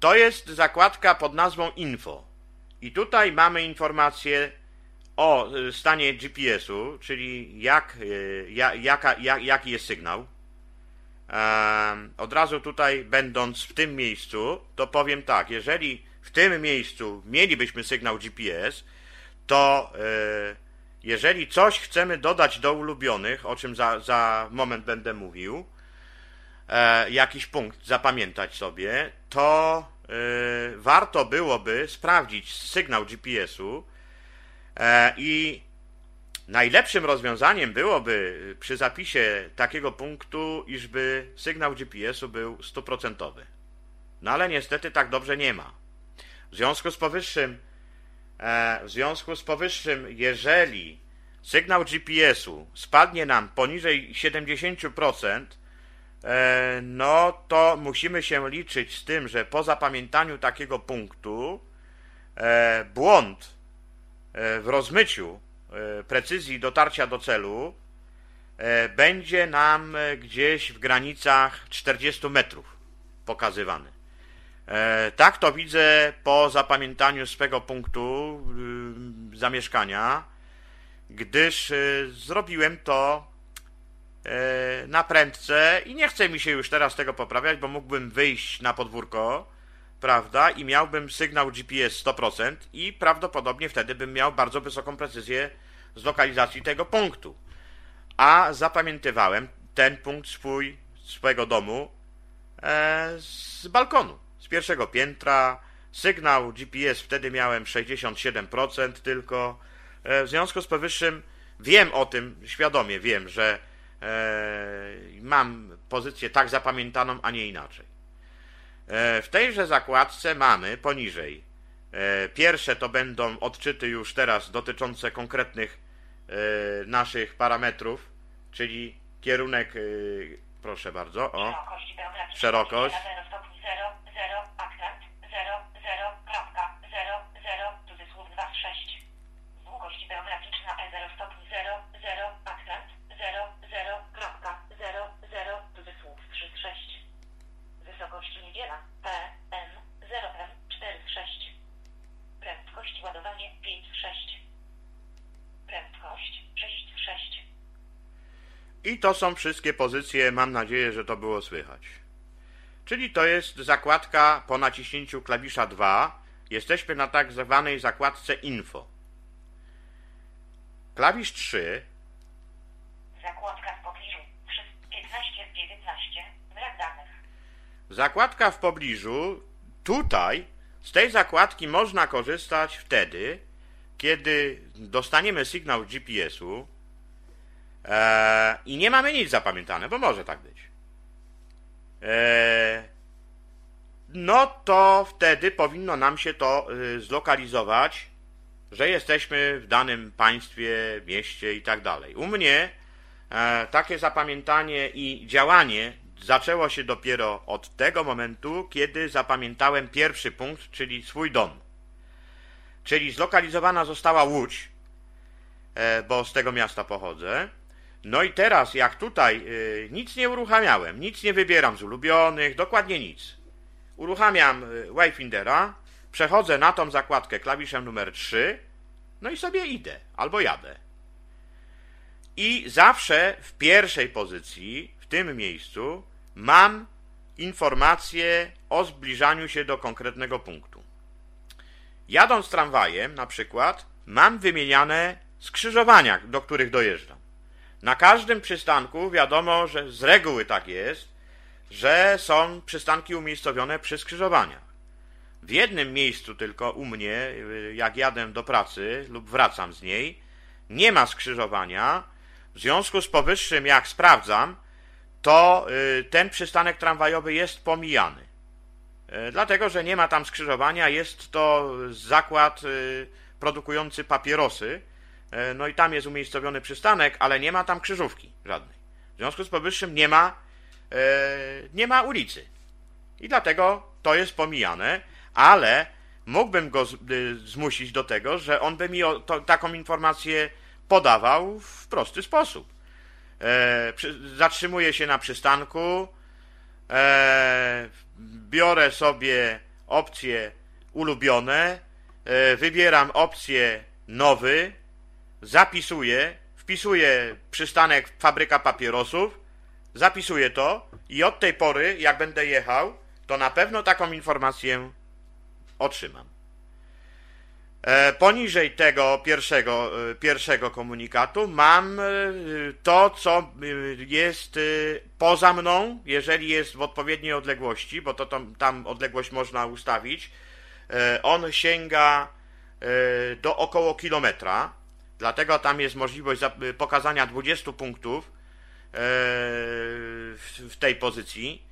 To 0.00 0.14
jest 0.14 0.46
zakładka 0.48 1.14
pod 1.14 1.34
nazwą 1.34 1.70
Info. 1.70 2.24
I 2.80 2.92
tutaj 2.92 3.32
mamy 3.32 3.62
informację 3.62 4.52
o 5.16 5.56
y, 5.56 5.72
stanie 5.72 6.14
GPS-u, 6.14 6.98
czyli 7.00 7.60
jak, 7.62 7.96
y, 8.00 8.46
ja, 8.50 8.74
jaka, 8.74 9.14
jak, 9.14 9.42
jaki 9.42 9.70
jest 9.70 9.86
sygnał. 9.86 10.26
Od 12.16 12.32
razu 12.32 12.60
tutaj, 12.60 13.04
będąc 13.04 13.64
w 13.64 13.74
tym 13.74 13.96
miejscu, 13.96 14.60
to 14.76 14.86
powiem 14.86 15.22
tak: 15.22 15.50
jeżeli 15.50 16.02
w 16.22 16.30
tym 16.30 16.62
miejscu 16.62 17.22
mielibyśmy 17.26 17.84
sygnał 17.84 18.18
GPS, 18.18 18.84
to 19.46 19.92
y, 20.52 20.56
jeżeli 21.02 21.48
coś 21.48 21.80
chcemy 21.80 22.18
dodać 22.18 22.58
do 22.58 22.72
ulubionych, 22.72 23.46
o 23.46 23.56
czym 23.56 23.76
za, 23.76 24.00
za 24.00 24.48
moment 24.50 24.84
będę 24.84 25.14
mówił, 25.14 25.66
jakiś 27.10 27.46
punkt 27.46 27.86
zapamiętać 27.86 28.54
sobie, 28.54 29.12
to 29.28 29.78
e, 30.08 30.12
warto 30.76 31.24
byłoby 31.24 31.88
sprawdzić 31.88 32.54
sygnał 32.54 33.04
GPS-u 33.04 33.84
e, 34.76 35.14
i 35.16 35.62
najlepszym 36.48 37.04
rozwiązaniem 37.04 37.72
byłoby 37.72 38.56
przy 38.60 38.76
zapisie 38.76 39.50
takiego 39.56 39.92
punktu, 39.92 40.64
iżby 40.66 41.32
sygnał 41.36 41.74
GPS-u 41.74 42.28
był 42.28 42.62
stuprocentowy. 42.62 43.46
No 44.22 44.30
ale 44.30 44.48
niestety 44.48 44.90
tak 44.90 45.10
dobrze 45.10 45.36
nie 45.36 45.54
ma. 45.54 45.72
W 46.52 46.56
związku 46.56 46.90
z 46.90 46.96
powyższym, 46.96 47.58
e, 48.38 48.80
w 48.84 48.90
związku 48.90 49.36
z 49.36 49.42
powyższym, 49.42 50.06
jeżeli 50.10 51.00
sygnał 51.42 51.84
GPS-u 51.84 52.66
spadnie 52.74 53.26
nam 53.26 53.48
poniżej 53.48 54.14
70%, 54.14 55.46
E, 55.46 55.65
no 56.82 57.32
to 57.48 57.76
musimy 57.76 58.22
się 58.22 58.50
liczyć 58.50 58.98
z 58.98 59.04
tym, 59.04 59.28
że 59.28 59.44
po 59.44 59.62
zapamiętaniu 59.62 60.38
takiego 60.38 60.78
punktu 60.78 61.60
e, 62.36 62.84
błąd 62.94 63.54
e, 64.32 64.60
w 64.60 64.68
rozmyciu 64.68 65.40
e, 65.70 66.04
precyzji 66.04 66.60
dotarcia 66.60 67.06
do 67.06 67.18
celu 67.18 67.74
e, 68.58 68.88
będzie 68.88 69.46
nam 69.46 69.96
e, 69.96 70.16
gdzieś 70.16 70.72
w 70.72 70.78
granicach 70.78 71.68
40 71.68 72.28
metrów 72.28 72.76
pokazywany. 73.26 73.90
E, 74.66 75.12
Tak 75.16 75.38
to 75.38 75.52
widzę 75.52 76.12
po 76.24 76.50
zapamiętaniu 76.50 77.26
swego 77.26 77.60
punktu 77.60 78.40
y, 79.32 79.36
zamieszkania, 79.36 80.24
gdyż 81.10 81.72
zrobiłem 82.10 82.78
to 82.84 83.26
e, 83.32 83.35
na 84.88 85.04
prędce 85.04 85.82
i 85.86 85.94
nie 85.94 86.08
chce 86.08 86.28
mi 86.28 86.40
się 86.40 86.50
już 86.50 86.68
teraz 86.68 86.94
tego 86.94 87.14
poprawiać, 87.14 87.58
bo 87.58 87.68
mógłbym 87.68 88.10
wyjść 88.10 88.60
na 88.60 88.74
podwórko, 88.74 89.48
prawda, 90.00 90.50
i 90.50 90.64
miałbym 90.64 91.10
sygnał 91.10 91.50
GPS 91.50 92.04
100% 92.04 92.56
i 92.72 92.92
prawdopodobnie 92.92 93.68
wtedy 93.68 93.94
bym 93.94 94.12
miał 94.12 94.32
bardzo 94.32 94.60
wysoką 94.60 94.96
precyzję 94.96 95.50
z 95.96 96.04
lokalizacji 96.04 96.62
tego 96.62 96.84
punktu. 96.84 97.36
a 98.16 98.48
zapamiętywałem 98.52 99.48
ten 99.74 99.96
punkt 99.96 100.28
swój, 100.28 100.76
swojego 101.04 101.46
domu 101.46 101.90
e, 102.62 103.10
z 103.18 103.66
balkonu, 103.68 104.18
z 104.38 104.48
pierwszego 104.48 104.86
piętra. 104.86 105.60
Sygnał 105.92 106.52
GPS 106.52 107.00
wtedy 107.00 107.30
miałem 107.30 107.64
67% 107.64 108.92
tylko. 108.92 109.58
E, 110.04 110.24
w 110.24 110.28
związku 110.28 110.62
z 110.62 110.66
powyższym 110.66 111.22
wiem 111.60 111.92
o 111.92 112.06
tym, 112.06 112.40
świadomie 112.44 113.00
wiem, 113.00 113.28
że 113.28 113.54
e, 113.54 113.75
mam 115.22 115.78
pozycję 115.88 116.30
tak 116.30 116.48
zapamiętaną, 116.48 117.18
a 117.22 117.30
nie 117.30 117.46
inaczej. 117.46 117.84
E, 118.88 119.22
w 119.22 119.28
tejże 119.28 119.66
zakładce 119.66 120.34
mamy 120.34 120.76
poniżej. 120.76 121.44
E, 121.92 122.28
pierwsze 122.28 122.76
to 122.76 122.88
będą 122.88 123.38
odczyty 123.38 123.88
już 123.88 124.14
teraz 124.14 124.50
dotyczące 124.50 125.10
konkretnych 125.10 125.86
naszych 126.86 127.34
parametrów, 127.34 128.10
czyli 128.52 128.98
kierunek, 129.20 129.74
proszę 130.62 130.92
bardzo, 130.92 131.32
o, 131.32 131.52
Szerokość 131.52 131.96
szerokość. 132.34 132.94
0 132.94 133.26
stopni 133.28 133.60
0, 133.60 133.90
0, 134.14 134.40
akcent 134.56 135.00
0, 135.30 135.52
0, 135.82 136.10
kropka 136.28 136.64
0, 136.90 137.18
0, 137.42 137.78
cudzysłów 137.88 138.26
2 138.30 138.42
z 138.52 138.56
6. 138.56 139.02
Długość 139.64 140.08
geograficzna 140.08 140.70
E0 140.82 141.14
stopni 141.14 141.44
0, 141.50 141.70
0, 142.02 142.30
akcent 142.44 142.86
0, 143.18 143.52
0, 143.70 144.04
kropka 144.12 144.62
0, 144.78 145.10
0, 145.30 145.62
cudzysłów 145.76 146.18
3 146.32 146.44
z 146.54 146.58
6. 146.58 146.76
Wysokość 147.84 148.38
niedziela 148.42 148.78
P, 149.02 149.08
N, 149.50 149.70
0M, 150.00 150.50
4 150.76 150.98
z 151.06 151.10
6. 151.10 151.52
Prędkość 152.40 153.02
ładowanie 153.02 153.52
5 153.62 153.86
z 153.86 153.96
6. 153.96 154.40
Prędkość 155.66 156.42
6 156.56 156.94
z 156.96 156.98
6. 156.98 157.42
I 158.84 158.98
to 158.98 159.14
są 159.14 159.34
wszystkie 159.34 159.74
pozycje, 159.74 160.32
mam 160.32 160.52
nadzieję, 160.52 160.92
że 160.92 161.04
to 161.04 161.16
było 161.16 161.42
słychać. 161.42 161.82
Czyli 162.84 163.10
to 163.10 163.26
jest 163.26 163.56
zakładka 163.56 164.44
po 164.46 164.58
naciśnięciu 164.58 165.22
klawisza 165.22 165.66
2. 165.66 166.22
Jesteśmy 166.50 166.94
na 166.94 167.08
tak 167.08 167.32
zwanej 167.32 167.80
zakładce 167.80 168.34
info. 168.34 168.86
Klawisz 170.94 171.32
3 171.32 171.86
Zakładka 173.26 173.72
w 173.80 173.84
pobliżu 173.84 174.18
3, 174.48 174.62
15 174.90 175.44
z 175.52 175.56
19. 175.56 176.24
Brak 176.54 176.78
danych. 176.78 177.10
Zakładka 177.90 178.50
w 178.50 178.58
pobliżu. 178.58 179.42
Tutaj 179.84 180.46
z 180.82 180.92
tej 180.92 181.10
zakładki 181.10 181.68
można 181.68 182.06
korzystać 182.06 182.76
wtedy, 182.76 183.38
kiedy 183.98 184.60
dostaniemy 184.74 185.44
sygnał 185.44 185.84
GPS-u 185.84 186.66
e, 187.84 188.58
i 188.66 188.76
nie 188.76 188.90
mamy 188.90 189.12
nic 189.12 189.30
zapamiętane, 189.30 189.88
bo 189.88 189.98
może 189.98 190.24
tak 190.24 190.38
być. 190.38 190.58
E, 192.02 192.84
no 194.08 194.46
to 194.64 195.06
wtedy 195.10 195.50
powinno 195.50 195.96
nam 195.96 196.18
się 196.18 196.34
to 196.34 196.66
y, 196.72 197.00
zlokalizować, 197.00 198.06
że 198.72 198.88
jesteśmy 198.88 199.60
w 199.60 199.66
danym 199.66 200.12
państwie, 200.12 201.00
mieście 201.06 201.54
i 201.54 201.62
tak 201.62 201.80
dalej. 201.80 202.14
U 202.14 202.26
mnie 202.26 202.52
e, 202.52 202.85
takie 203.70 203.98
zapamiętanie 203.98 204.88
i 204.88 205.26
działanie 205.26 205.92
zaczęło 206.22 206.68
się 206.68 206.84
dopiero 206.84 207.42
od 207.46 207.76
tego 207.76 208.04
momentu, 208.04 208.68
kiedy 208.70 209.08
zapamiętałem 209.08 209.88
pierwszy 209.88 210.32
punkt, 210.32 210.70
czyli 210.70 211.02
swój 211.02 211.30
dom. 211.30 211.50
Czyli 212.84 213.12
zlokalizowana 213.12 213.84
została 213.84 214.24
Łódź, 214.24 214.68
e, 215.74 216.02
bo 216.02 216.24
z 216.24 216.32
tego 216.32 216.52
miasta 216.52 216.84
pochodzę. 216.84 217.48
No 218.04 218.22
i 218.22 218.32
teraz, 218.32 218.74
jak 218.74 218.94
tutaj 218.94 219.42
y, 219.46 219.88
nic 219.92 220.16
nie 220.16 220.28
uruchamiałem, 220.28 221.00
nic 221.00 221.22
nie 221.22 221.32
wybieram 221.32 221.76
z 221.76 221.82
ulubionych, 221.82 222.54
dokładnie 222.54 222.98
nic. 222.98 223.36
Uruchamiam 223.96 224.64
Wayfindera, 224.90 225.74
przechodzę 226.12 226.58
na 226.58 226.72
tą 226.72 226.90
zakładkę 226.90 227.40
klawiszem 227.40 227.84
numer 227.84 228.12
3, 228.12 228.58
no 229.20 229.30
i 229.30 229.36
sobie 229.36 229.66
idę 229.66 230.00
albo 230.16 230.40
jadę. 230.40 230.85
I 232.36 232.64
zawsze 232.66 233.36
w 233.40 233.52
pierwszej 233.52 234.08
pozycji, 234.08 234.94
w 234.98 235.06
tym 235.06 235.36
miejscu, 235.36 236.02
mam 236.34 236.86
informację 237.38 238.52
o 238.70 238.84
zbliżaniu 238.84 239.48
się 239.48 239.64
do 239.64 239.78
konkretnego 239.78 240.38
punktu. 240.38 240.82
Jadąc 242.08 242.48
tramwajem, 242.48 243.14
na 243.14 243.26
przykład, 243.26 243.86
mam 244.06 244.38
wymieniane 244.38 245.16
skrzyżowania, 245.38 246.18
do 246.18 246.40
których 246.40 246.70
dojeżdżam. 246.70 247.18
Na 247.82 247.94
każdym 247.94 248.40
przystanku 248.40 249.10
wiadomo, 249.10 249.66
że 249.66 249.92
z 249.92 250.02
reguły 250.02 250.44
tak 250.44 250.68
jest, 250.68 251.08
że 251.70 252.14
są 252.18 252.60
przystanki 252.66 253.14
umiejscowione 253.14 253.78
przy 253.78 253.98
skrzyżowaniach. 253.98 254.66
W 255.42 255.50
jednym 255.50 255.92
miejscu 255.92 256.34
tylko 256.34 256.70
u 256.70 256.84
mnie, 256.84 257.34
jak 257.74 257.96
jadę 257.96 258.32
do 258.32 258.44
pracy 258.44 259.06
lub 259.08 259.30
wracam 259.30 259.72
z 259.72 259.82
niej, 259.82 260.18
nie 260.70 260.92
ma 260.92 261.06
skrzyżowania. 261.06 262.15
W 262.56 262.60
związku 262.60 263.02
z 263.02 263.08
powyższym, 263.08 263.66
jak 263.66 263.88
sprawdzam, 263.88 264.56
to 265.22 265.66
y, 265.98 266.04
ten 266.04 266.30
przystanek 266.30 266.76
tramwajowy 266.76 267.34
jest 267.34 267.64
pomijany. 267.64 268.22
Y, 269.28 269.32
dlatego, 269.32 269.68
że 269.68 269.84
nie 269.84 269.96
ma 269.96 270.08
tam 270.08 270.26
skrzyżowania, 270.26 270.88
jest 270.88 271.30
to 271.30 271.72
zakład 271.90 272.60
produkujący 273.40 274.04
papierosy, 274.04 274.80
no 275.54 275.66
i 275.66 275.74
tam 275.74 275.94
jest 275.94 276.06
umiejscowiony 276.06 276.60
przystanek, 276.60 277.16
ale 277.18 277.40
nie 277.40 277.52
ma 277.52 277.64
tam 277.64 277.80
krzyżówki 277.80 278.32
żadnej. 278.44 278.76
W 279.14 279.16
związku 279.16 279.44
z 279.44 279.48
powyższym 279.48 279.94
nie 279.94 280.08
ma, 280.08 280.34
nie 281.74 281.86
ma 281.86 282.02
ulicy. 282.02 282.46
I 283.20 283.28
dlatego 283.28 283.92
to 284.02 284.14
jest 284.14 284.36
pomijane 284.36 285.00
ale 285.36 285.86
mógłbym 286.26 286.70
go 286.70 286.86
y, 287.10 287.36
zmusić 287.38 287.92
do 287.92 288.04
tego, 288.04 288.38
że 288.38 288.60
on 288.60 288.76
by 288.76 288.88
mi 288.88 289.00
taką 289.46 289.72
informację 289.72 290.50
podawał 290.88 291.60
w 291.60 291.86
prosty 291.86 292.22
sposób. 292.22 292.72
E, 293.40 293.92
przy, 293.96 294.36
zatrzymuję 294.36 294.92
się 294.92 295.06
na 295.06 295.18
przystanku, 295.18 296.08
e, 296.90 297.88
biorę 298.50 298.90
sobie 298.90 299.60
opcję 299.86 300.52
ulubione, 300.92 301.78
e, 302.24 302.56
wybieram 302.56 303.10
opcję 303.10 303.84
nowy, 304.08 304.72
zapisuję, 305.42 306.36
wpisuję 306.56 307.36
przystanek 307.50 308.12
fabryka 308.18 308.58
papierosów, 308.58 309.40
zapisuję 309.94 310.50
to 310.50 310.90
i 311.08 311.22
od 311.22 311.40
tej 311.40 311.54
pory, 311.54 311.96
jak 311.98 312.18
będę 312.18 312.46
jechał, 312.46 312.96
to 313.26 313.36
na 313.36 313.50
pewno 313.50 313.82
taką 313.82 314.12
informację 314.12 314.90
otrzymam. 315.78 316.35
E, 317.86 318.12
poniżej 318.12 318.70
tego 318.70 319.20
pierwszego, 319.24 319.90
e, 320.10 320.14
pierwszego 320.14 320.70
komunikatu 320.70 321.48
mam 321.48 322.00
e, 322.00 322.02
to, 322.82 323.10
co 323.10 323.50
jest 324.06 324.58
poza 325.18 325.52
mną, 325.52 326.02
jeżeli 326.06 326.48
jest 326.48 326.76
w 326.76 326.80
odpowiedniej 326.80 327.32
odległości, 327.32 328.02
bo 328.02 328.14
to 328.14 328.26
tam, 328.26 328.54
tam 328.54 328.86
odległość 328.86 329.32
można 329.32 329.66
ustawić. 329.66 330.30
On 331.22 331.52
sięga 331.52 332.28
do 333.42 333.56
około 333.56 333.94
kilometra, 333.94 334.72
dlatego 335.18 335.58
tam 335.58 335.80
jest 335.80 335.94
możliwość 335.94 336.40
pokazania 336.78 337.26
20 337.26 337.72
punktów 337.72 338.32
w 340.58 340.76
tej 340.78 340.96
pozycji. 340.96 341.62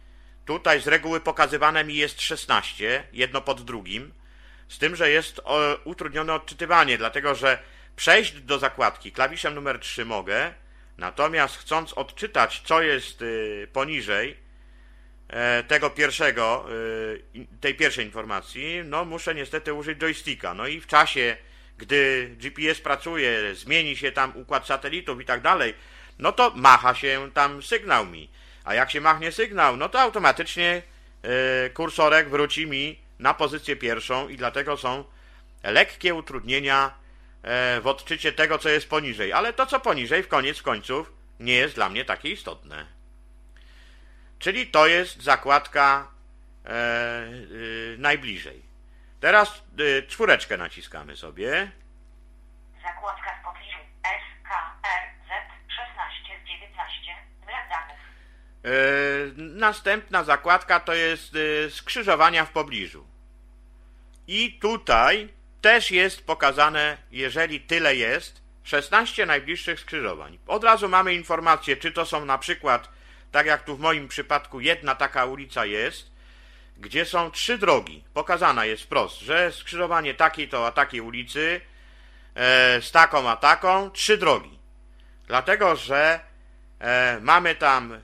Tutaj 0.45 0.81
z 0.81 0.87
reguły 0.87 1.21
pokazywane 1.21 1.85
mi 1.85 1.95
jest 1.95 2.23
16, 2.23 3.05
jedno 3.13 3.41
pod 3.41 3.63
drugim, 3.63 4.13
z 4.69 4.79
tym, 4.79 4.97
że 4.97 5.11
jest 5.11 5.41
utrudnione 5.85 6.35
odczytywanie, 6.35 6.99
dlatego 6.99 7.35
że 7.35 7.59
przejść 7.97 8.33
do 8.33 8.59
zakładki 8.59 9.13
klawiszem 9.13 9.55
numer 9.55 9.79
3 9.79 10.05
mogę, 10.05 10.55
natomiast 10.99 11.57
chcąc 11.57 11.93
odczytać, 11.93 12.63
co 12.65 12.83
jest 12.83 13.23
y, 13.23 13.69
poniżej 13.73 14.37
e, 15.29 15.63
tego 15.63 15.91
pierwszego, 15.91 16.67
tej 17.61 17.75
pierwszej 17.75 18.05
informacji, 18.05 18.83
no 18.85 19.05
muszę 19.05 19.35
niestety 19.35 19.75
użyć 19.75 19.99
joysticka. 19.99 20.55
No 20.55 20.67
i 20.67 20.81
w 20.81 20.87
czasie, 20.87 21.37
gdy 21.79 22.31
GPS 22.37 22.81
pracuje, 22.81 23.55
zmieni 23.55 23.97
się 23.97 24.13
tam 24.13 24.33
układ 24.37 24.67
satelitów 24.67 25.21
i 25.21 25.25
tak 25.25 25.41
dalej, 25.41 25.75
no 26.19 26.33
to 26.33 26.53
macha 26.57 26.95
się 26.95 27.31
tam 27.35 27.63
sygnał 27.63 28.07
mi. 28.07 28.31
A 28.65 28.75
jak 28.75 28.91
się 28.91 29.01
machnie 29.01 29.33
sygnał, 29.33 29.77
no 29.77 29.89
to 29.89 30.01
automatycznie 30.01 30.83
e, 31.23 31.71
kursorek 31.71 32.29
wróci 32.29 32.67
mi 32.67 33.04
na 33.19 33.35
pozycję 33.35 33.77
pierwszą 33.77 34.29
i 34.29 34.37
dlatego 34.37 34.77
są 34.77 35.05
lekkie 35.63 36.15
utrudnienia 36.15 36.95
e, 37.43 37.81
w 37.81 37.87
odczycie 37.87 38.33
tego, 38.33 38.59
co 38.59 38.69
jest 38.69 38.89
poniżej. 38.89 39.33
Ale 39.33 39.53
to, 39.53 39.67
co 39.67 39.81
poniżej, 39.81 40.23
w 40.23 40.29
koniec 40.29 40.63
końców, 40.63 41.13
nie 41.41 41.55
jest 41.55 41.75
dla 41.75 41.89
mnie 41.89 42.05
takie 42.05 42.31
istotne. 42.31 42.87
Czyli 44.39 44.67
to 44.67 44.87
jest 44.87 45.23
zakładka 45.23 46.09
e, 46.65 46.69
e, 46.71 46.73
najbliżej. 47.99 48.63
Teraz 49.21 49.63
czwóreczkę 50.09 50.57
naciskamy 50.57 51.17
sobie. 51.17 51.71
Zakładka 52.83 53.39
w 53.41 53.45
pobliżu 53.45 53.79
S, 54.05 54.49
K, 54.49 54.77
R, 54.83 55.11
Z 55.27 55.73
16 55.73 56.25
następna 59.37 60.25
zakładka 60.25 60.81
to 60.81 60.95
jest 60.95 61.37
skrzyżowania 61.71 62.45
w 62.45 62.51
pobliżu. 62.51 63.07
I 64.27 64.59
tutaj 64.61 65.29
też 65.61 65.91
jest 65.91 66.27
pokazane, 66.27 66.97
jeżeli 67.11 67.61
tyle 67.61 67.97
jest, 67.97 68.45
16 68.65 69.27
najbliższych 69.27 69.81
skrzyżowań. 69.81 70.39
Od 70.47 70.65
razu 70.65 70.89
mamy 70.89 71.15
informację, 71.15 71.77
czy 71.77 71.93
to 71.93 72.07
są 72.07 72.25
na 72.25 72.39
przykład, 72.39 72.89
tak 73.33 73.47
jak 73.47 73.65
tu 73.65 73.77
w 73.77 73.81
moim 73.81 74.09
przypadku, 74.09 74.61
jedna 74.61 74.95
taka 74.95 75.25
ulica 75.25 75.65
jest, 75.65 76.11
gdzie 76.77 77.05
są 77.05 77.31
trzy 77.31 77.59
drogi. 77.59 78.05
Pokazana 78.15 78.65
jest 78.65 78.83
wprost, 78.83 79.21
że 79.21 79.53
skrzyżowanie 79.53 80.15
takiej 80.15 80.49
to 80.49 80.67
a 80.67 80.73
takiej 80.73 81.01
ulicy 81.01 81.61
e, 82.35 82.83
z 82.83 82.91
taką 82.91 83.31
a 83.31 83.37
taką, 83.37 83.91
trzy 83.91 84.19
drogi. 84.19 84.59
Dlatego, 85.27 85.77
że 85.77 86.21
e, 86.79 87.19
mamy 87.21 87.55
tam 87.55 87.93
e, 87.93 88.01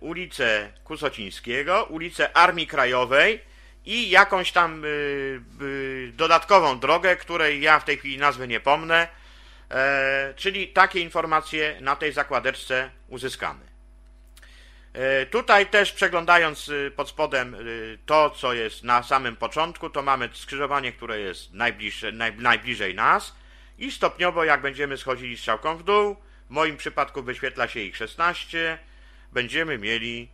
ulicę 0.00 0.72
Kusocińskiego, 0.84 1.84
ulicę 1.84 2.36
Armii 2.36 2.66
Krajowej, 2.66 3.40
i 3.86 4.10
jakąś 4.10 4.52
tam 4.52 4.84
y, 4.84 4.88
y, 5.62 6.12
dodatkową 6.16 6.78
drogę, 6.78 7.16
której 7.16 7.60
ja 7.60 7.80
w 7.80 7.84
tej 7.84 7.98
chwili 7.98 8.18
nazwy 8.18 8.48
nie 8.48 8.60
pomnę, 8.60 9.08
e, 9.70 10.34
czyli 10.36 10.68
takie 10.68 11.00
informacje 11.00 11.78
na 11.80 11.96
tej 11.96 12.12
zakładeczce 12.12 12.90
uzyskamy. 13.08 13.60
E, 14.92 15.26
tutaj 15.26 15.66
też 15.66 15.92
przeglądając 15.92 16.70
pod 16.96 17.08
spodem 17.08 17.56
to, 18.06 18.30
co 18.30 18.52
jest 18.52 18.84
na 18.84 19.02
samym 19.02 19.36
początku, 19.36 19.90
to 19.90 20.02
mamy 20.02 20.28
skrzyżowanie, 20.32 20.92
które 20.92 21.20
jest 21.20 21.52
najbliższe, 21.52 22.12
naj, 22.12 22.36
najbliżej 22.36 22.94
nas 22.94 23.36
i 23.78 23.92
stopniowo 23.92 24.44
jak 24.44 24.60
będziemy 24.60 24.96
schodzili 24.96 25.36
strzałką 25.36 25.76
w 25.76 25.82
dół, 25.82 26.16
w 26.46 26.50
moim 26.50 26.76
przypadku 26.76 27.22
wyświetla 27.22 27.68
się 27.68 27.80
ich 27.80 27.96
16, 27.96 28.78
będziemy 29.32 29.78
mieli 29.78 30.28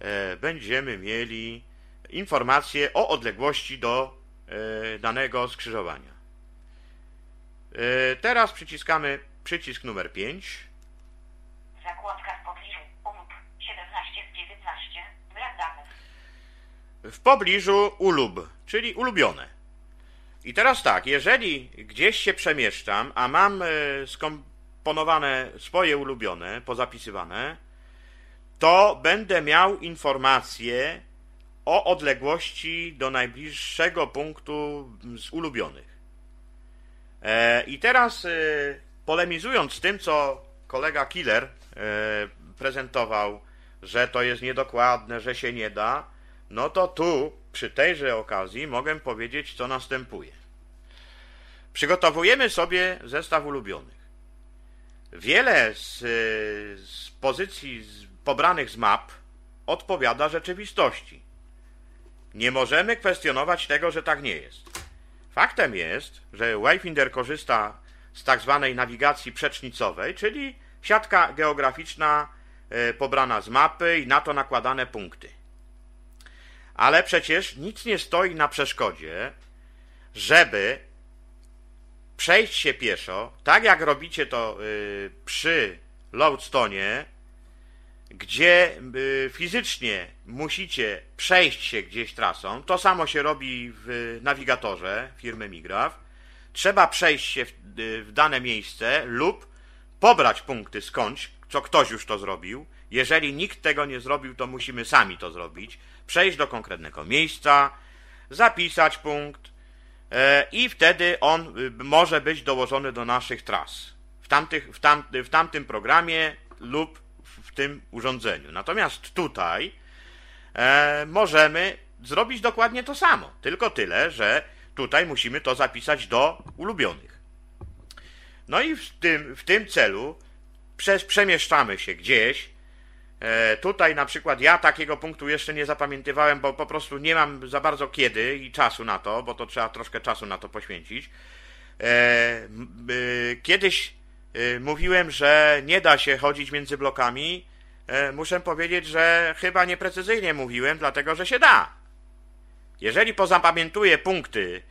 e, 0.00 0.36
będziemy 0.36 0.98
mieli 0.98 1.64
informacje 2.08 2.92
o 2.92 3.08
odległości 3.08 3.78
do 3.78 4.18
e, 4.46 4.98
danego 4.98 5.48
skrzyżowania. 5.48 6.12
E, 7.72 8.16
teraz 8.16 8.52
przyciskamy 8.52 9.18
przycisk 9.44 9.84
numer 9.84 10.12
5. 10.12 10.58
Zakładka 11.84 12.38
w 12.42 12.44
pobliżu 12.44 12.78
ULUB 13.04 13.28
17 13.58 14.22
z 14.32 14.36
19. 14.36 15.00
Brak 15.34 15.56
danych. 15.56 15.90
W 17.14 17.20
pobliżu 17.20 17.92
ulub, 17.98 18.48
czyli 18.66 18.94
ulubione. 18.94 19.48
I 20.44 20.54
teraz 20.54 20.82
tak, 20.82 21.06
jeżeli 21.06 21.68
gdzieś 21.68 22.16
się 22.16 22.34
przemieszczam, 22.34 23.12
a 23.14 23.28
mam 23.28 23.62
e, 24.80 24.90
skomponowane 24.90 25.50
swoje 25.58 25.96
ulubione, 25.96 26.60
pozapisywane, 26.60 27.56
to 28.58 29.00
będę 29.02 29.42
miał 29.42 29.78
informacje 29.78 31.00
o 31.64 31.84
odległości 31.84 32.94
do 32.98 33.10
najbliższego 33.10 34.06
punktu 34.06 34.88
z 35.16 35.32
ulubionych. 35.32 35.98
E, 37.22 37.64
I 37.64 37.78
teraz 37.78 38.24
e, 38.24 38.30
polemizując 39.06 39.72
z 39.72 39.80
tym, 39.80 39.98
co 39.98 40.42
kolega 40.66 41.06
Killer 41.06 41.44
e, 41.44 41.48
prezentował, 42.58 43.40
że 43.82 44.08
to 44.08 44.22
jest 44.22 44.42
niedokładne, 44.42 45.20
że 45.20 45.34
się 45.34 45.52
nie 45.52 45.70
da, 45.70 46.06
no 46.50 46.70
to 46.70 46.88
tu 46.88 47.32
przy 47.52 47.70
tejże 47.70 48.16
okazji 48.16 48.66
mogę 48.66 49.00
powiedzieć, 49.00 49.54
co 49.54 49.68
następuje. 49.68 50.32
Przygotowujemy 51.72 52.50
sobie 52.50 52.98
zestaw 53.04 53.46
ulubionych. 53.46 53.99
Wiele 55.12 55.74
z, 55.74 55.98
z 56.88 57.10
pozycji 57.10 57.82
z, 57.82 58.06
pobranych 58.24 58.70
z 58.70 58.76
map 58.76 59.12
odpowiada 59.66 60.28
rzeczywistości. 60.28 61.22
Nie 62.34 62.50
możemy 62.50 62.96
kwestionować 62.96 63.66
tego, 63.66 63.90
że 63.90 64.02
tak 64.02 64.22
nie 64.22 64.36
jest. 64.36 64.90
Faktem 65.32 65.74
jest, 65.74 66.20
że 66.32 66.58
Wayfinder 66.58 67.10
korzysta 67.10 67.78
z 68.12 68.24
tak 68.24 68.40
zwanej 68.40 68.74
nawigacji 68.74 69.32
przecznicowej, 69.32 70.14
czyli 70.14 70.58
siatka 70.82 71.32
geograficzna 71.32 72.28
e, 72.70 72.94
pobrana 72.94 73.40
z 73.40 73.48
mapy 73.48 73.98
i 73.98 74.06
na 74.06 74.20
to 74.20 74.34
nakładane 74.34 74.86
punkty. 74.86 75.28
Ale 76.74 77.02
przecież 77.02 77.56
nic 77.56 77.84
nie 77.84 77.98
stoi 77.98 78.34
na 78.34 78.48
przeszkodzie, 78.48 79.32
żeby 80.14 80.89
przejść 82.20 82.54
się 82.54 82.74
pieszo, 82.74 83.32
tak 83.44 83.64
jak 83.64 83.80
robicie 83.80 84.26
to 84.26 84.58
e, 84.60 84.64
przy 85.24 85.78
Lodestone, 86.12 87.04
gdzie 88.10 88.78
y, 88.96 89.30
fizycznie 89.34 90.06
musicie 90.26 91.02
przejść 91.16 91.64
się 91.64 91.82
gdzieś 91.82 92.14
trasą, 92.14 92.62
to 92.62 92.78
samo 92.78 93.06
się 93.06 93.22
robi 93.22 93.72
w 93.74 94.18
nawigatorze 94.22 95.12
firmy 95.16 95.48
Migraf. 95.48 95.98
Trzeba 96.52 96.86
przejść 96.86 97.24
się 97.24 97.44
w, 97.44 97.52
y, 97.78 98.04
w 98.04 98.12
dane 98.12 98.40
miejsce 98.40 99.02
lub 99.06 99.46
pobrać 100.00 100.42
punkty 100.42 100.80
skądś, 100.80 101.30
co 101.48 101.62
ktoś 101.62 101.90
już 101.90 102.06
to 102.06 102.18
zrobił. 102.18 102.66
Jeżeli 102.90 103.32
nikt 103.32 103.62
tego 103.62 103.86
nie 103.86 104.00
zrobił, 104.00 104.34
to 104.34 104.46
musimy 104.46 104.84
sami 104.84 105.18
to 105.18 105.30
zrobić. 105.30 105.78
Przejść 106.06 106.36
do 106.36 106.46
konkretnego 106.46 107.04
miejsca, 107.04 107.70
zapisać 108.30 108.98
punkt 108.98 109.49
i 110.52 110.68
wtedy 110.68 111.20
on 111.20 111.58
y, 111.58 111.70
może 111.70 112.20
być 112.20 112.42
dołożony 112.42 112.92
do 112.92 113.04
naszych 113.04 113.42
tras. 113.42 113.94
W, 114.20 114.28
tamtych, 114.28 114.70
w, 114.70 114.80
w 115.24 115.28
tamtym 115.28 115.64
programie 115.64 116.36
lub 116.60 117.02
w 117.24 117.54
tym 117.54 117.82
urządzeniu. 117.90 118.52
Natomiast 118.52 119.14
tutaj 119.14 119.72
e, 120.54 121.06
możemy 121.08 121.76
zrobić 122.04 122.40
dokładnie 122.40 122.84
to 122.84 122.94
samo, 122.94 123.30
tylko 123.40 123.70
tyle, 123.70 124.10
że 124.10 124.44
tutaj 124.74 125.06
musimy 125.06 125.40
to 125.40 125.54
zapisać 125.54 126.06
do 126.06 126.42
ulubionych. 126.56 127.18
No 128.48 128.60
i 128.60 128.76
w 128.76 128.90
tym, 128.90 129.36
w 129.36 129.44
tym 129.44 129.66
celu 129.66 130.18
przemieszczamy 131.06 131.78
się 131.78 131.94
gdzieś. 131.94 132.50
E, 133.20 133.56
tutaj 133.56 133.94
na 133.94 134.06
przykład 134.06 134.40
ja 134.40 134.58
takiego 134.58 134.96
punktu 134.96 135.28
jeszcze 135.28 135.54
nie 135.54 135.66
zapamiętywałem, 135.66 136.40
bo 136.40 136.52
po 136.52 136.66
prostu 136.66 136.98
nie 136.98 137.14
mam 137.14 137.48
za 137.48 137.60
bardzo 137.60 137.88
kiedy 137.88 138.36
i 138.36 138.52
czasu 138.52 138.84
na 138.84 138.98
to, 138.98 139.22
bo 139.22 139.34
to 139.34 139.46
trzeba 139.46 139.68
troszkę 139.68 140.00
czasu 140.00 140.26
na 140.26 140.38
to 140.38 140.48
poświęcić. 140.48 141.10
E, 141.80 142.40
kiedyś 143.42 144.00
Y, 144.36 144.60
mówiłem, 144.60 145.10
że 145.10 145.62
nie 145.64 145.80
da 145.80 145.98
się 145.98 146.18
chodzić 146.18 146.52
między 146.52 146.78
blokami, 146.78 147.46
muszę 148.12 148.40
powiedzieć, 148.40 148.86
że 148.86 149.34
chyba 149.38 149.64
nieprecyzyjnie 149.64 150.34
mówiłem, 150.34 150.78
dlatego 150.78 151.14
że 151.14 151.26
się 151.26 151.38
da. 151.38 151.72
Jeżeli 152.80 153.14
pozapamiętuję 153.14 153.98
punkty 153.98 154.62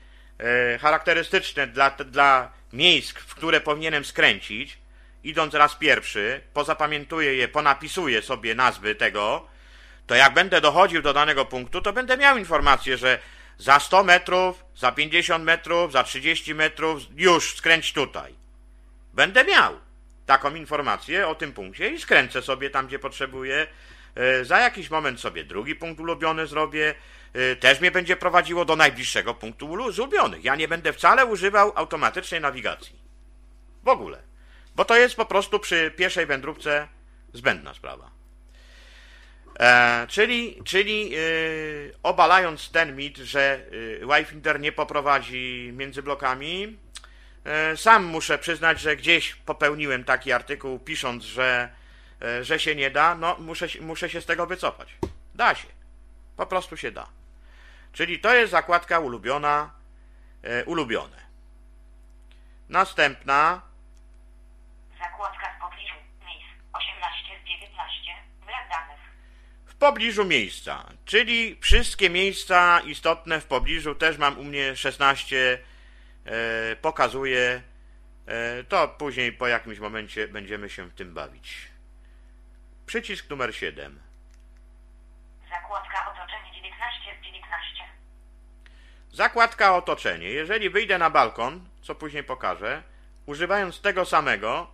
charakterystyczne 0.80 1.68
dla, 1.68 1.90
dla 1.90 2.52
miejsc, 2.74 3.12
w 3.12 3.36
które 3.36 3.62
powinienem 3.62 4.06
skręcić, 4.06 4.78
idąc 5.24 5.54
raz 5.54 5.76
pierwszy, 5.76 6.42
pozapamiętuję 6.54 7.36
je, 7.36 7.48
ponapisuję 7.48 8.22
sobie 8.22 8.56
nazwy 8.56 8.96
tego, 8.96 9.48
to 10.08 10.16
jak 10.16 10.34
będę 10.34 10.62
dochodził 10.62 11.02
do 11.02 11.14
danego 11.14 11.46
punktu, 11.46 11.82
to 11.82 11.94
będę 11.94 12.18
miał 12.18 12.38
informację, 12.38 12.98
że 12.98 13.20
za 13.58 13.80
100 13.80 14.04
metrów, 14.04 14.66
za 14.76 14.92
50 14.92 15.44
metrów, 15.44 15.92
za 15.92 16.04
30 16.04 16.56
metrów 16.56 17.02
już 17.16 17.56
skręć 17.56 17.94
tutaj. 17.94 18.36
Będę 19.14 19.44
miał 19.44 19.80
taką 20.26 20.56
informację 20.56 21.28
o 21.28 21.36
tym 21.36 21.54
punkcie 21.54 21.90
i 21.90 22.00
skręcę 22.00 22.42
sobie 22.42 22.70
tam, 22.70 22.88
gdzie 22.88 23.00
potrzebuję. 23.00 23.68
E, 24.16 24.46
za 24.46 24.60
jakiś 24.60 24.90
moment 24.90 25.20
sobie 25.20 25.44
drugi 25.44 25.76
punkt 25.76 26.00
ulubiony 26.00 26.48
zrobię. 26.48 26.96
E, 27.34 27.56
też 27.56 27.80
mnie 27.80 27.92
będzie 27.92 28.16
prowadziło 28.16 28.66
do 28.66 28.76
najbliższego 28.76 29.34
punktu 29.34 29.92
z 29.92 30.00
ulubionych. 30.00 30.44
Ja 30.44 30.56
nie 30.56 30.68
będę 30.68 30.94
wcale 30.94 31.26
używał 31.26 31.72
automatycznej 31.76 32.42
nawigacji. 32.42 33.00
W 33.84 33.88
ogóle. 33.88 34.29
Bo 34.80 34.86
to 34.86 34.96
jest 34.96 35.16
po 35.16 35.26
prostu 35.26 35.60
przy 35.60 35.92
pierwszej 35.92 36.26
wędrówce 36.26 36.88
zbędna 37.34 37.74
sprawa. 37.74 38.12
E, 39.60 40.08
czyli 40.08 40.62
czyli 40.64 41.16
e, 41.16 41.20
obalając 42.04 42.72
ten 42.72 42.96
mit, 42.96 43.18
że 43.18 43.66
Wayfinder 44.02 44.60
nie 44.60 44.72
poprowadzi 44.72 45.72
między 45.74 46.04
blokami, 46.04 46.78
E, 47.46 47.78
sam 47.78 48.04
muszę 48.04 48.38
przyznać, 48.38 48.80
że 48.80 48.96
gdzieś 48.96 49.36
popełniłem 49.36 50.04
taki 50.04 50.32
artykuł, 50.32 50.80
pisząc, 50.80 51.24
że, 51.24 51.70
e, 52.22 52.44
że 52.44 52.60
się 52.60 52.76
nie 52.76 52.92
da. 52.92 53.16
No, 53.16 53.36
muszę, 53.40 53.68
muszę 53.82 54.10
się 54.10 54.22
z 54.22 54.26
tego 54.26 54.46
wycofać. 54.46 54.98
Da 55.36 55.56
się. 55.56 55.68
Po 56.38 56.46
prostu 56.46 56.78
się 56.78 56.92
da. 56.92 57.08
Czyli 57.94 58.20
to 58.20 58.36
jest 58.36 58.52
zakładka 58.52 59.00
ulubiona, 59.00 59.72
e, 60.44 60.66
ulubione. 60.66 61.18
Następna. 62.70 63.69
Zakładka 65.00 65.54
w 65.58 65.62
pobliżu 65.62 65.96
miejsc 66.26 66.50
18 66.74 67.26
z 67.44 67.48
19. 67.48 68.14
Brak 68.46 68.70
danych. 68.70 69.00
W 69.66 69.76
pobliżu 69.76 70.26
miejsca, 70.26 70.86
czyli 71.06 71.58
wszystkie 71.62 72.10
miejsca 72.10 72.80
istotne 72.80 73.42
w 73.42 73.46
pobliżu 73.46 73.96
też 73.96 74.18
mam 74.18 74.40
u 74.40 74.44
mnie 74.44 74.76
16 74.76 75.60
E, 76.30 76.76
pokazuje, 76.76 77.62
e, 78.28 78.64
to 78.64 78.88
później 78.88 79.32
po 79.34 79.48
jakimś 79.48 79.80
momencie 79.80 80.28
będziemy 80.28 80.70
się 80.70 80.86
w 80.86 80.94
tym 80.94 81.14
bawić. 81.14 81.68
Przycisk 82.86 83.30
numer 83.30 83.56
7. 83.56 84.00
Zakładka 85.50 86.12
otoczenie 86.12 86.54
19 86.56 87.16
z 87.22 87.26
19. 87.26 87.84
Zakładka 89.12 89.76
otoczenie. 89.76 90.28
Jeżeli 90.30 90.70
wyjdę 90.70 90.98
na 90.98 91.10
balkon, 91.10 91.70
co 91.82 91.96
później 91.96 92.24
pokażę, 92.24 92.84
używając 93.26 93.82
tego 93.82 94.06
samego, 94.06 94.72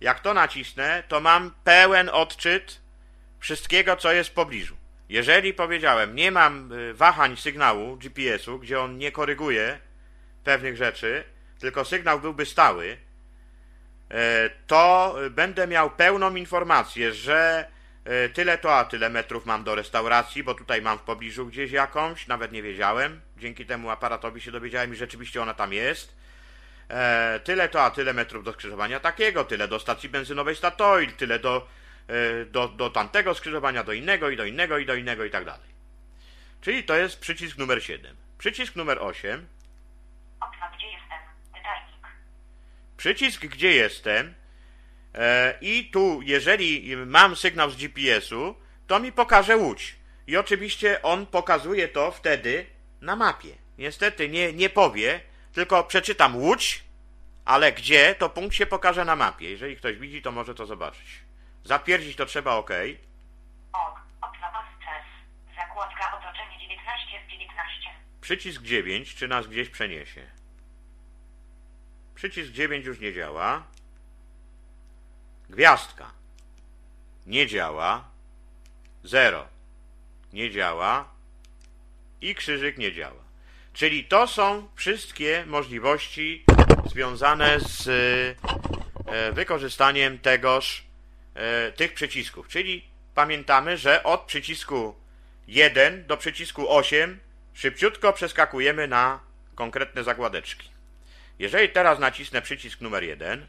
jak 0.00 0.20
to 0.20 0.34
nacisnę, 0.34 1.02
to 1.08 1.20
mam 1.20 1.50
pełen 1.64 2.08
odczyt 2.08 2.80
wszystkiego, 3.38 3.96
co 3.96 4.12
jest 4.12 4.30
w 4.30 4.32
pobliżu. 4.32 4.76
Jeżeli 5.08 5.54
powiedziałem, 5.54 6.14
nie 6.14 6.30
mam 6.30 6.72
y, 6.72 6.94
wahań 6.94 7.36
sygnału 7.36 7.96
GPS-u, 7.96 8.58
gdzie 8.58 8.80
on 8.80 8.98
nie 8.98 9.12
koryguje 9.12 9.78
pewnych 10.44 10.76
rzeczy, 10.76 11.24
tylko 11.58 11.84
sygnał 11.84 12.20
byłby 12.20 12.46
stały, 12.46 12.96
e, 14.10 14.50
to 14.66 15.14
będę 15.30 15.66
miał 15.66 15.90
pełną 15.90 16.34
informację, 16.34 17.12
że 17.12 17.68
e, 18.04 18.28
tyle 18.28 18.58
to, 18.58 18.76
a 18.76 18.84
tyle 18.84 19.10
metrów 19.10 19.46
mam 19.46 19.64
do 19.64 19.74
restauracji, 19.74 20.44
bo 20.44 20.54
tutaj 20.54 20.82
mam 20.82 20.98
w 20.98 21.02
pobliżu 21.02 21.46
gdzieś 21.46 21.72
jakąś, 21.72 22.26
nawet 22.26 22.52
nie 22.52 22.62
wiedziałem. 22.62 23.20
Dzięki 23.36 23.66
temu 23.66 23.90
aparatowi 23.90 24.40
się 24.40 24.50
dowiedziałem 24.50 24.92
i 24.92 24.96
rzeczywiście 24.96 25.42
ona 25.42 25.54
tam 25.54 25.72
jest. 25.72 26.16
E, 26.90 27.40
tyle 27.44 27.68
to, 27.68 27.82
a 27.82 27.90
tyle 27.90 28.12
metrów 28.12 28.44
do 28.44 28.52
skrzyżowania 28.52 29.00
takiego, 29.00 29.44
tyle 29.44 29.68
do 29.68 29.78
stacji 29.78 30.08
benzynowej 30.08 30.56
Statoil, 30.56 31.12
tyle 31.12 31.38
do, 31.38 31.68
do, 32.50 32.68
do 32.68 32.90
tamtego 32.90 33.34
skrzyżowania, 33.34 33.84
do 33.84 33.92
innego 33.92 34.30
i 34.30 34.36
do 34.36 34.44
innego 34.44 34.78
i 34.78 34.86
do 34.86 34.94
innego 34.94 35.24
i 35.24 35.30
tak 35.30 35.44
dalej. 35.44 35.68
Czyli 36.60 36.84
to 36.84 36.96
jest 36.96 37.20
przycisk 37.20 37.58
numer 37.58 37.82
7. 37.82 38.16
Przycisk 38.38 38.76
numer 38.76 38.98
8 39.00 39.46
Okno 40.40 40.66
gdzie 40.76 40.86
jestem? 40.86 41.18
Pytajnik. 41.54 42.06
przycisk 42.96 43.46
gdzie 43.46 43.72
jestem 43.72 44.34
e, 45.14 45.58
i 45.60 45.90
tu 45.90 46.20
jeżeli 46.22 46.96
mam 46.96 47.36
sygnał 47.36 47.70
z 47.70 47.76
GPS-u, 47.76 48.54
to 48.86 49.00
mi 49.00 49.12
pokaże 49.12 49.56
łódź. 49.56 49.96
I 50.26 50.36
oczywiście 50.36 51.02
on 51.02 51.26
pokazuje 51.26 51.88
to 51.88 52.10
wtedy 52.10 52.66
na 53.00 53.16
mapie. 53.16 53.54
Niestety 53.78 54.28
nie, 54.28 54.52
nie 54.52 54.70
powie, 54.70 55.20
tylko 55.52 55.84
przeczytam 55.84 56.36
łódź, 56.36 56.84
ale 57.44 57.72
gdzie, 57.72 58.14
to 58.14 58.30
punkt 58.30 58.54
się 58.54 58.66
pokaże 58.66 59.04
na 59.04 59.16
mapie. 59.16 59.50
Jeżeli 59.50 59.76
ktoś 59.76 59.96
widzi, 59.96 60.22
to 60.22 60.32
może 60.32 60.54
to 60.54 60.66
zobaczyć. 60.66 61.22
Zatwierdzić 61.64 62.16
to 62.16 62.26
trzeba 62.26 62.54
OK. 62.54 62.70
Ok. 63.72 63.98
Zakładka 65.56 66.18
otoczenie 66.18 66.58
19 66.60 67.20
z 67.26 67.30
19. 67.30 67.90
Przycisk 68.20 68.62
9, 68.62 69.14
czy 69.14 69.28
nas 69.28 69.46
gdzieś 69.46 69.68
przeniesie. 69.68 70.26
Przycisk 72.14 72.52
9 72.52 72.86
już 72.86 73.00
nie 73.00 73.12
działa. 73.12 73.62
Gwiazdka. 75.50 76.10
Nie 77.26 77.46
działa. 77.46 78.04
0. 79.04 79.46
Nie 80.32 80.50
działa. 80.50 81.08
I 82.20 82.34
krzyżyk 82.34 82.78
nie 82.78 82.92
działa. 82.92 83.27
Czyli 83.78 84.04
to 84.04 84.26
są 84.26 84.68
wszystkie 84.74 85.44
możliwości 85.46 86.44
związane 86.86 87.60
z 87.60 87.88
e, 89.06 89.32
wykorzystaniem 89.32 90.18
tegoż, 90.18 90.84
e, 91.34 91.72
tych 91.72 91.94
przycisków. 91.94 92.48
Czyli 92.48 92.88
pamiętamy, 93.14 93.76
że 93.76 94.02
od 94.02 94.20
przycisku 94.20 94.94
1 95.46 96.06
do 96.06 96.16
przycisku 96.16 96.76
8 96.76 97.20
szybciutko 97.54 98.12
przeskakujemy 98.12 98.88
na 98.88 99.20
konkretne 99.54 100.04
zakładeczki. 100.04 100.70
Jeżeli 101.38 101.68
teraz 101.68 101.98
nacisnę 101.98 102.42
przycisk 102.42 102.80
numer 102.80 103.04
1, 103.04 103.46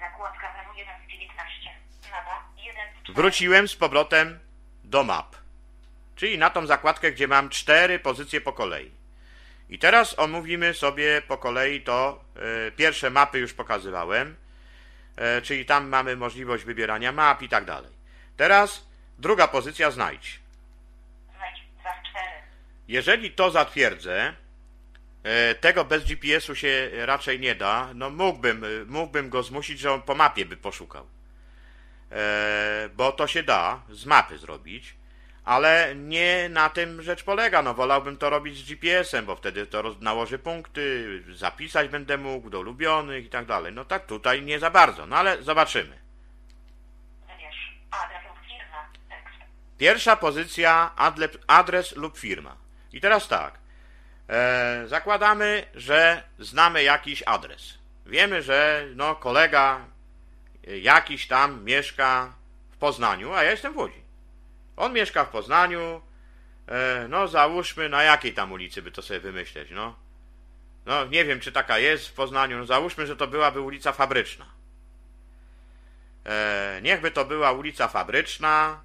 Zakładka 0.00 0.52
menu 0.52 0.78
1 0.78 0.94
z 1.04 1.10
19. 1.10 1.70
Mapa 2.10 2.44
1 2.56 2.74
z 2.74 3.02
4. 3.02 3.14
wróciłem 3.14 3.68
z 3.68 3.76
powrotem 3.76 4.38
do 4.84 5.04
map. 5.04 5.39
Czyli 6.20 6.38
na 6.38 6.50
tą 6.50 6.66
zakładkę, 6.66 7.12
gdzie 7.12 7.28
mam 7.28 7.48
cztery 7.48 7.98
pozycje 7.98 8.40
po 8.40 8.52
kolei. 8.52 8.90
I 9.68 9.78
teraz 9.78 10.18
omówimy 10.18 10.74
sobie 10.74 11.22
po 11.28 11.38
kolei 11.38 11.80
to. 11.80 12.24
e, 12.66 12.70
pierwsze 12.70 13.10
mapy 13.10 13.38
już 13.38 13.52
pokazywałem, 13.52 14.36
e, 15.16 15.42
czyli 15.42 15.64
tam 15.64 15.88
mamy 15.88 16.16
możliwość 16.16 16.64
wybierania 16.64 17.12
map 17.12 17.42
i 17.42 17.48
tak 17.48 17.64
dalej. 17.64 17.90
Teraz 18.36 18.86
druga 19.18 19.48
pozycja 19.48 19.90
znajdź. 19.90 20.40
Znajdź 21.36 21.58
za 21.82 22.10
4. 22.10 22.26
Jeżeli 22.88 23.30
to 23.30 23.50
zatwierdzę, 23.50 24.34
e, 25.22 25.54
tego 25.54 25.84
bez 25.84 26.04
GPS-u 26.04 26.54
się 26.54 26.90
raczej 27.06 27.40
nie 27.40 27.54
da, 27.54 27.90
no 27.94 28.10
mógłbym, 28.10 28.64
mógłbym 28.86 29.30
go 29.30 29.42
zmusić, 29.42 29.78
że 29.78 29.92
on 29.92 30.02
po 30.02 30.14
mapie 30.14 30.44
by 30.44 30.56
poszukał. 30.56 31.06
Bo 32.94 33.12
to 33.12 33.26
się 33.26 33.42
da 33.42 33.82
z 33.90 34.06
mapy 34.06 34.38
zrobić, 34.38 34.99
ale 35.44 35.94
nie 35.96 36.48
na 36.48 36.70
tym 36.70 37.02
rzecz 37.02 37.24
polega. 37.24 37.62
No 37.62 37.74
wolałbym 37.74 38.16
to 38.16 38.30
robić 38.30 38.58
z 38.58 38.68
GPS-em, 38.68 39.26
bo 39.26 39.36
wtedy 39.36 39.66
to 39.66 39.82
roz- 39.82 40.00
nałoży 40.00 40.38
punkty, 40.38 41.22
zapisać 41.32 41.88
będę 41.88 42.18
mógł 42.18 42.50
do 42.50 42.60
ulubionych 42.60 43.24
i 43.24 43.28
tak 43.28 43.46
dalej. 43.46 43.72
No 43.72 43.84
tak 43.84 44.06
tutaj 44.06 44.42
nie 44.42 44.58
za 44.58 44.70
bardzo, 44.70 45.06
no 45.06 45.16
ale 45.16 45.42
zobaczymy. 45.42 45.98
Pierwsza 49.78 50.16
pozycja 50.16 50.90
adres 51.46 51.96
lub 51.96 52.18
firma. 52.18 52.56
I 52.92 53.00
teraz 53.00 53.28
tak. 53.28 53.58
E, 54.28 54.82
zakładamy, 54.86 55.66
że 55.74 56.22
znamy 56.38 56.82
jakiś 56.82 57.22
adres. 57.26 57.78
Wiemy, 58.06 58.42
że 58.42 58.86
no, 58.94 59.16
kolega 59.16 59.80
jakiś 60.64 61.28
tam 61.28 61.64
mieszka 61.64 62.32
w 62.70 62.76
Poznaniu, 62.76 63.32
a 63.34 63.42
ja 63.42 63.50
jestem 63.50 63.72
w 63.72 63.76
Łodzi. 63.76 64.02
On 64.80 64.92
mieszka 64.92 65.24
w 65.24 65.28
Poznaniu. 65.28 66.00
E, 66.68 67.06
no, 67.08 67.28
załóżmy, 67.28 67.88
na 67.88 68.02
jakiej 68.02 68.34
tam 68.34 68.52
ulicy 68.52 68.82
by 68.82 68.90
to 68.90 69.02
sobie 69.02 69.20
wymyśleć, 69.20 69.68
no. 69.70 69.96
No, 70.86 71.04
nie 71.04 71.24
wiem, 71.24 71.40
czy 71.40 71.52
taka 71.52 71.78
jest 71.78 72.08
w 72.08 72.12
Poznaniu. 72.12 72.58
No, 72.58 72.66
załóżmy, 72.66 73.06
że 73.06 73.16
to 73.16 73.26
byłaby 73.26 73.60
ulica 73.60 73.92
Fabryczna. 73.92 74.46
E, 76.26 76.80
niechby 76.82 77.10
to 77.10 77.24
była 77.24 77.52
ulica 77.52 77.88
Fabryczna 77.88 78.80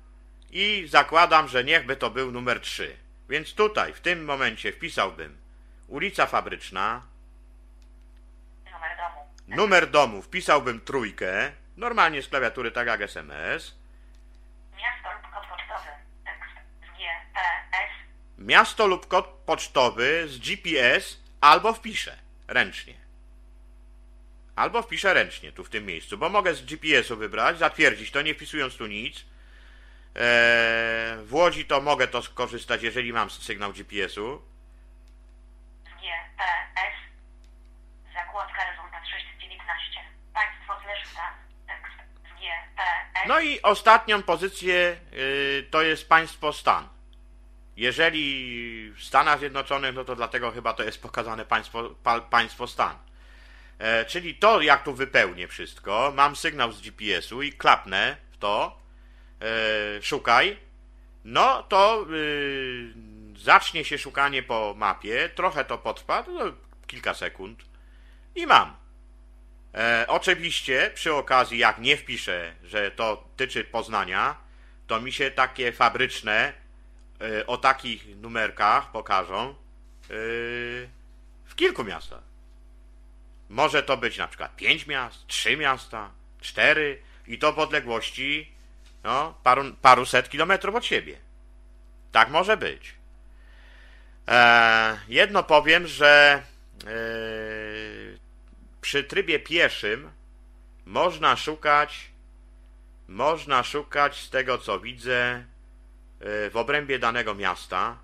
i 0.52 0.86
zakładam, 0.90 1.48
że 1.48 1.64
niechby 1.64 1.96
to 1.96 2.10
był 2.10 2.32
numer 2.32 2.60
3. 2.62 2.98
Więc 3.30 3.54
tutaj, 3.54 3.94
w 3.94 4.00
tym 4.00 4.26
momencie 4.26 4.72
wpisałbym 4.72 5.38
ulica 5.88 6.26
Fabryczna, 6.26 7.02
Numer 8.66 8.98
domu. 8.98 9.26
numer 9.48 9.90
domu 9.90 10.22
wpisałbym 10.22 10.80
trójkę, 10.82 11.52
normalnie 11.78 12.22
z 12.22 12.28
klawiatury 12.28 12.72
tak 12.72 12.88
jak 12.88 13.02
SMS, 13.02 13.76
Miasto 14.78 15.10
lub 15.14 15.34
kod 15.34 15.46
pocztowy. 15.50 15.90
Tekst. 16.26 16.56
Z 16.82 16.98
G, 16.98 16.98
P, 16.98 17.04
S. 17.04 17.25
miasto 18.38 18.88
lub 18.88 19.08
kod 19.08 19.28
pocztowy 19.28 20.28
z 20.28 20.40
GPS 20.40 21.20
albo 21.42 21.74
wpiszę 21.74 22.18
ręcznie. 22.48 22.94
Albo 24.56 24.82
wpiszę 24.82 25.14
ręcznie 25.14 25.52
tu 25.52 25.64
w 25.64 25.70
tym 25.70 25.86
miejscu, 25.86 26.18
bo 26.18 26.30
mogę 26.30 26.56
z 26.56 26.66
GPS-u 26.66 27.18
wybrać, 27.18 27.58
zatwierdzić 27.58 28.12
to, 28.12 28.22
nie 28.22 28.34
wpisując 28.36 28.78
tu 28.78 28.88
nic. 28.88 29.26
Eee, 30.16 31.26
w 31.26 31.34
Łodzi 31.34 31.66
to 31.66 31.82
mogę 31.82 32.08
to 32.08 32.22
skorzystać, 32.22 32.84
jeżeli 32.84 33.14
mam 33.14 33.30
sygnał 33.30 33.74
GPS-u. 33.74 34.42
Z 35.84 36.02
G, 36.02 36.08
P, 36.38 36.44
S. 36.76 36.96
Zakładka 38.14 38.72
rezultat 38.72 39.04
6 39.08 39.26
z 39.38 39.42
19. 39.42 40.00
Państwo 40.34 40.74
stan. 41.12 41.34
Tekst. 41.68 41.98
Z 42.24 42.40
G, 42.40 42.48
P, 42.76 42.84
S. 43.14 43.28
No 43.28 43.40
i 43.40 43.62
ostatnią 43.62 44.24
pozycję 44.24 44.98
y, 45.14 45.68
to 45.72 45.82
jest 45.82 46.10
państwo 46.10 46.54
stan. 46.54 46.95
Jeżeli 47.78 48.92
w 48.92 49.04
Stanach 49.04 49.40
Zjednoczonych, 49.40 49.96
no 49.96 50.06
to 50.06 50.16
dlatego 50.16 50.52
chyba 50.52 50.74
to 50.74 50.84
jest 50.84 51.02
pokazane 51.02 51.46
państwo, 51.46 51.96
pa, 52.04 52.22
państwo 52.22 52.68
stan. 52.68 52.98
E, 53.80 54.06
czyli 54.06 54.36
to, 54.36 54.62
jak 54.62 54.84
tu 54.84 54.94
wypełnię 54.94 55.48
wszystko, 55.48 56.14
mam 56.16 56.36
sygnał 56.36 56.72
z 56.72 56.82
GPS-u 56.82 57.42
i 57.42 57.54
klapnę 57.54 58.18
w 58.32 58.38
to, 58.38 58.80
e, 59.42 60.02
szukaj, 60.02 60.58
no 61.26 61.64
to 61.64 62.06
y, 62.14 62.94
zacznie 63.38 63.86
się 63.86 63.98
szukanie 63.98 64.44
po 64.44 64.74
mapie, 64.78 65.30
trochę 65.36 65.66
to 65.66 65.78
potrwa, 65.78 66.24
to 66.24 66.54
kilka 66.88 67.14
sekund 67.14 67.66
i 68.36 68.48
mam. 68.48 68.76
E, 69.74 70.06
oczywiście 70.08 70.92
przy 70.94 71.14
okazji, 71.14 71.58
jak 71.60 71.80
nie 71.80 71.98
wpiszę, 71.98 72.54
że 72.64 72.92
to 72.92 73.30
tyczy 73.38 73.64
Poznania, 73.64 74.36
to 74.88 75.02
mi 75.02 75.12
się 75.12 75.32
takie 75.32 75.72
fabryczne 75.72 76.54
o 77.48 77.58
takich 77.58 78.18
numerkach 78.18 78.92
pokażą 78.92 79.50
e, 79.50 79.56
w 81.46 81.56
kilku 81.56 81.84
miastach. 81.84 82.24
Może 83.50 83.84
to 83.84 83.98
być 83.98 84.18
na 84.18 84.28
przykład 84.28 84.56
pięć 84.56 84.88
miast, 84.88 85.28
trzy 85.28 85.58
miasta, 85.58 86.12
cztery 86.42 87.02
i 87.28 87.40
to 87.40 87.54
w 87.54 87.60
odległości 87.60 88.52
no, 89.04 89.38
paru, 89.44 89.74
paruset 89.82 90.30
kilometrów 90.30 90.76
od 90.76 90.86
siebie. 90.86 91.18
Tak 92.12 92.30
może 92.30 92.58
być. 92.58 92.96
E, 94.28 95.00
jedno 95.08 95.44
powiem, 95.44 95.88
że 95.88 96.44
e, 96.84 96.88
przy 98.82 99.04
trybie 99.04 99.40
pieszym 99.40 100.12
można 100.86 101.36
szukać 101.36 102.16
można 103.08 103.64
szukać 103.64 104.22
z 104.22 104.30
tego 104.30 104.58
co 104.58 104.80
widzę 104.80 105.46
w 106.20 106.52
obrębie 106.54 107.00
danego 107.00 107.36
miasta, 107.36 108.00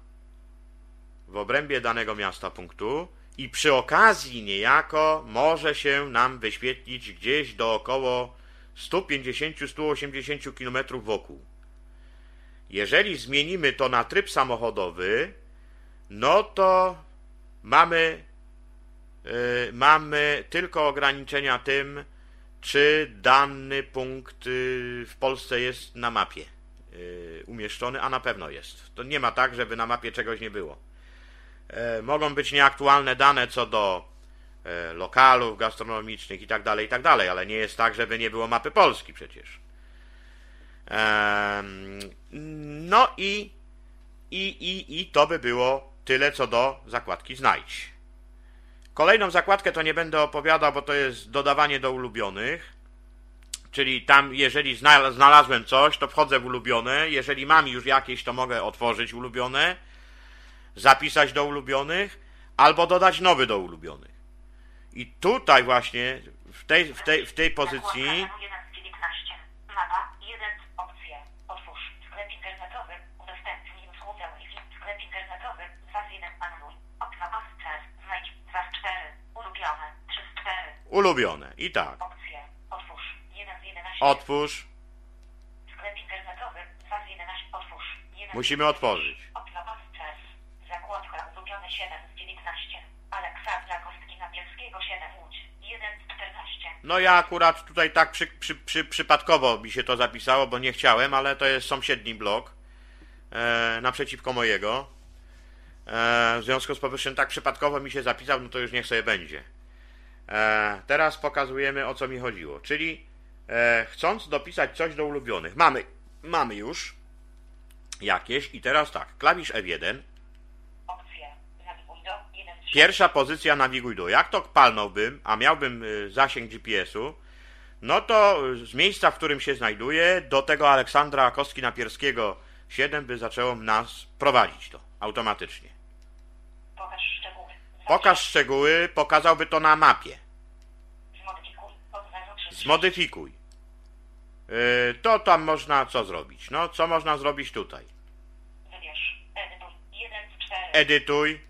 w 1.28 1.38
obrębie 1.38 1.82
danego 1.82 2.16
miasta 2.16 2.52
punktu 2.52 3.08
i 3.38 3.50
przy 3.50 3.74
okazji 3.74 4.44
niejako 4.44 5.24
może 5.28 5.76
się 5.76 6.10
nam 6.10 6.40
wyświetlić 6.40 7.14
gdzieś 7.14 7.54
do 7.54 7.74
około 7.74 8.36
150-180 8.78 10.54
km 10.54 11.02
wokół. 11.02 11.46
Jeżeli 12.70 13.18
zmienimy 13.18 13.74
to 13.74 13.90
na 13.90 14.04
tryb 14.04 14.30
samochodowy, 14.30 15.34
no 16.10 16.44
to 16.44 17.04
mamy, 17.64 18.24
yy, 19.24 19.32
mamy 19.74 20.44
tylko 20.50 20.88
ograniczenia 20.88 21.60
tym, 21.60 22.04
czy 22.62 23.12
dany 23.16 23.84
punkt 23.84 24.46
yy, 24.46 25.06
w 25.06 25.16
Polsce 25.20 25.60
jest 25.60 25.96
na 25.96 26.12
mapie 26.12 26.46
umieszczony, 27.46 28.02
a 28.02 28.10
na 28.10 28.20
pewno 28.20 28.50
jest. 28.50 28.96
To 28.96 29.04
nie 29.04 29.20
ma 29.20 29.32
tak, 29.32 29.56
żeby 29.56 29.76
na 29.76 29.88
mapie 29.88 30.12
czegoś 30.12 30.40
nie 30.40 30.52
było. 30.52 30.78
E, 31.68 32.02
mogą 32.02 32.36
być 32.36 32.52
nieaktualne 32.52 33.16
dane 33.16 33.48
co 33.48 33.66
do 33.66 34.06
e, 34.64 34.94
lokalów 34.94 35.58
gastronomicznych 35.58 36.42
i 36.42 36.48
tak 36.48 36.64
dalej, 36.64 36.86
i 36.86 36.90
tak 36.90 37.06
ale 37.06 37.46
nie 37.46 37.56
jest 37.56 37.78
tak, 37.78 37.96
żeby 37.96 38.20
nie 38.20 38.30
było 38.30 38.48
mapy 38.48 38.72
Polski 38.72 39.14
przecież. 39.14 39.60
No 42.32 43.08
i, 43.18 43.52
i, 44.32 44.48
i, 44.48 45.02
i 45.02 45.06
to 45.06 45.28
by 45.28 45.40
było 45.40 45.94
tyle 46.06 46.32
co 46.32 46.48
do 46.48 46.84
zakładki 46.88 47.36
znajdź. 47.36 47.92
Kolejną 48.94 49.32
zakładkę 49.32 49.72
to 49.72 49.82
nie 49.82 49.94
będę 49.94 50.22
opowiadał, 50.22 50.74
bo 50.74 50.82
to 50.82 50.94
jest 50.94 51.32
dodawanie 51.32 51.80
do 51.80 51.92
ulubionych. 51.92 52.74
Czyli 53.72 54.02
tam, 54.02 54.36
jeżeli 54.36 54.76
znalazłem 55.12 55.66
coś, 55.66 55.98
to 55.98 56.08
wchodzę 56.08 56.40
w 56.40 56.46
ulubione. 56.46 57.10
Jeżeli 57.10 57.46
mam 57.46 57.68
już 57.68 57.86
jakieś, 57.86 58.24
to 58.24 58.34
mogę 58.34 58.64
otworzyć 58.64 59.14
ulubione 59.14 59.76
zapisać 60.76 61.34
do 61.34 61.46
ulubionych, 61.46 62.20
albo 62.58 62.88
dodać 62.88 63.20
nowy 63.20 63.48
do 63.48 63.58
ulubionych. 63.58 64.12
I 64.94 65.06
tutaj 65.08 65.64
właśnie, 65.64 66.22
w 66.54 66.66
tej, 66.66 66.94
w 66.94 67.02
tej, 67.02 67.26
w 67.26 67.34
tej 67.34 67.52
pozycji... 67.52 68.28
Mapa 69.68 70.12
1, 70.22 70.40
opcje, 70.78 71.18
otwórz, 71.48 71.80
sklep 72.08 72.32
internetowy, 72.32 72.94
udostępnij 73.24 73.88
usługę 73.94 74.26
Wi-Fi, 74.38 74.58
sklep 74.78 75.02
internetowy, 75.02 75.64
2 75.90 76.10
z 76.10 76.12
1, 76.12 76.30
anuluj, 76.40 76.76
okno 77.00 77.26
access, 77.26 77.82
znajdź 78.06 78.28
2 78.50 78.60
z 78.70 78.80
4, 78.80 78.96
ulubione, 79.36 79.88
3 80.10 80.22
z 80.22 80.42
4. 80.42 80.56
Ulubione, 80.90 81.54
i 81.58 81.72
tak. 81.72 82.02
Opcje, 82.02 82.40
otwórz, 82.70 83.06
1 83.36 83.62
z 83.62 83.64
11. 83.64 83.91
Otwórz. 84.02 84.68
Sklep 85.74 85.98
internetowy, 85.98 86.60
2 86.86 87.06
z 87.06 87.10
11, 87.10 87.46
otwórz. 87.52 87.86
1 88.18 88.36
Musimy 88.36 88.66
otworzyć. 88.66 89.18
Okno 89.34 89.60
access, 89.60 90.18
zakładka 90.70 91.32
ulubione 91.36 91.72
7 91.72 91.90
z 92.16 92.20
19, 92.20 92.78
Aleksandra 93.12 93.82
Kostkina-Bielskiego 93.86 94.82
7 94.82 95.10
Łódź, 95.22 95.36
1 95.62 95.82
z 96.00 96.16
14. 96.16 96.70
No 96.84 97.00
ja 97.00 97.14
akurat 97.14 97.66
tutaj 97.66 97.92
tak 97.92 98.12
przy, 98.12 98.28
przy, 98.28 98.56
przy, 98.56 98.86
przypadkowo 98.86 99.58
mi 99.58 99.72
się 99.72 99.84
to 99.84 99.98
zapisało, 99.98 100.48
bo 100.48 100.60
nie 100.60 100.74
chciałem, 100.74 101.14
ale 101.14 101.36
to 101.36 101.46
jest 101.46 101.68
sąsiedni 101.68 102.16
blok 102.16 102.54
e, 103.32 103.80
naprzeciwko 103.82 104.34
mojego. 104.34 104.88
E, 105.88 106.38
w 106.40 106.44
związku 106.44 106.76
z 106.76 106.80
powyższym 106.80 107.16
tak 107.16 107.30
przypadkowo 107.30 107.80
mi 107.80 107.92
się 107.92 108.04
zapisał, 108.04 108.42
no 108.42 108.50
to 108.50 108.60
już 108.60 108.72
niech 108.72 108.88
sobie 108.88 109.04
będzie. 109.04 109.44
E, 110.30 110.82
teraz 110.88 111.18
pokazujemy 111.18 111.88
o 111.88 111.94
co 111.94 112.08
mi 112.08 112.20
chodziło, 112.20 112.60
czyli 112.60 113.11
chcąc 113.88 114.30
dopisać 114.30 114.78
coś 114.78 114.96
do 114.96 115.06
ulubionych, 115.06 115.56
mamy, 115.56 115.84
mamy 116.24 116.56
już 116.56 116.96
jakieś. 118.02 118.56
I 118.56 118.62
teraz 118.62 118.92
tak, 118.92 119.18
klawisz 119.18 119.54
F1, 119.54 120.02
Opcje, 120.88 121.28
nawiguj 121.66 122.04
do 122.04 122.12
1 122.38 122.56
z 122.70 122.74
Pierwsza 122.74 123.10
pozycja 123.10 123.56
nawiguj 123.56 123.96
do. 123.96 124.10
Jak 124.10 124.30
to 124.30 124.42
palnąłbym, 124.42 125.22
a 125.24 125.36
miałbym 125.36 125.84
y, 125.84 126.12
zasięg 126.12 126.52
GPS-u, 126.52 127.14
no 127.82 128.02
to 128.02 128.48
y, 128.50 128.66
z 128.66 128.74
miejsca, 128.74 129.12
w 129.12 129.16
którym 129.16 129.40
się 129.40 129.56
znajduję, 129.56 130.22
do 130.22 130.42
tego 130.42 130.70
Aleksandra 130.70 131.32
Kostki 131.32 131.62
Napierskiego 131.62 132.38
7 132.70 133.06
by 133.06 133.18
zaczęło 133.18 133.56
nas 133.56 134.08
prowadzić 134.20 134.70
to 134.70 134.80
automatycznie. 135.00 135.70
Pokaż 136.78 137.02
szczegóły. 137.20 137.52
Pokaż 137.88 138.22
szczegóły, 138.22 138.90
pokazałby 138.94 139.46
to 139.46 139.60
na 139.60 139.76
mapie. 139.76 140.18
Zmodyfikuj 141.22 141.74
od 141.92 142.04
03. 142.50 142.56
Zmodyfikuj. 142.56 143.32
Y, 143.32 143.36
To 145.02 145.20
tam 145.20 145.44
można 145.44 145.86
co 145.86 146.04
zrobić? 146.06 146.50
No, 146.52 146.70
co 146.70 146.88
można 146.88 147.18
zrobić 147.18 147.52
tutaj? 147.52 147.86
Wybierz. 148.72 149.22
Edytuj. 149.36 149.72
1 149.94 150.20
z 150.40 150.46
4. 150.46 150.62
Edytuj, 150.74 151.42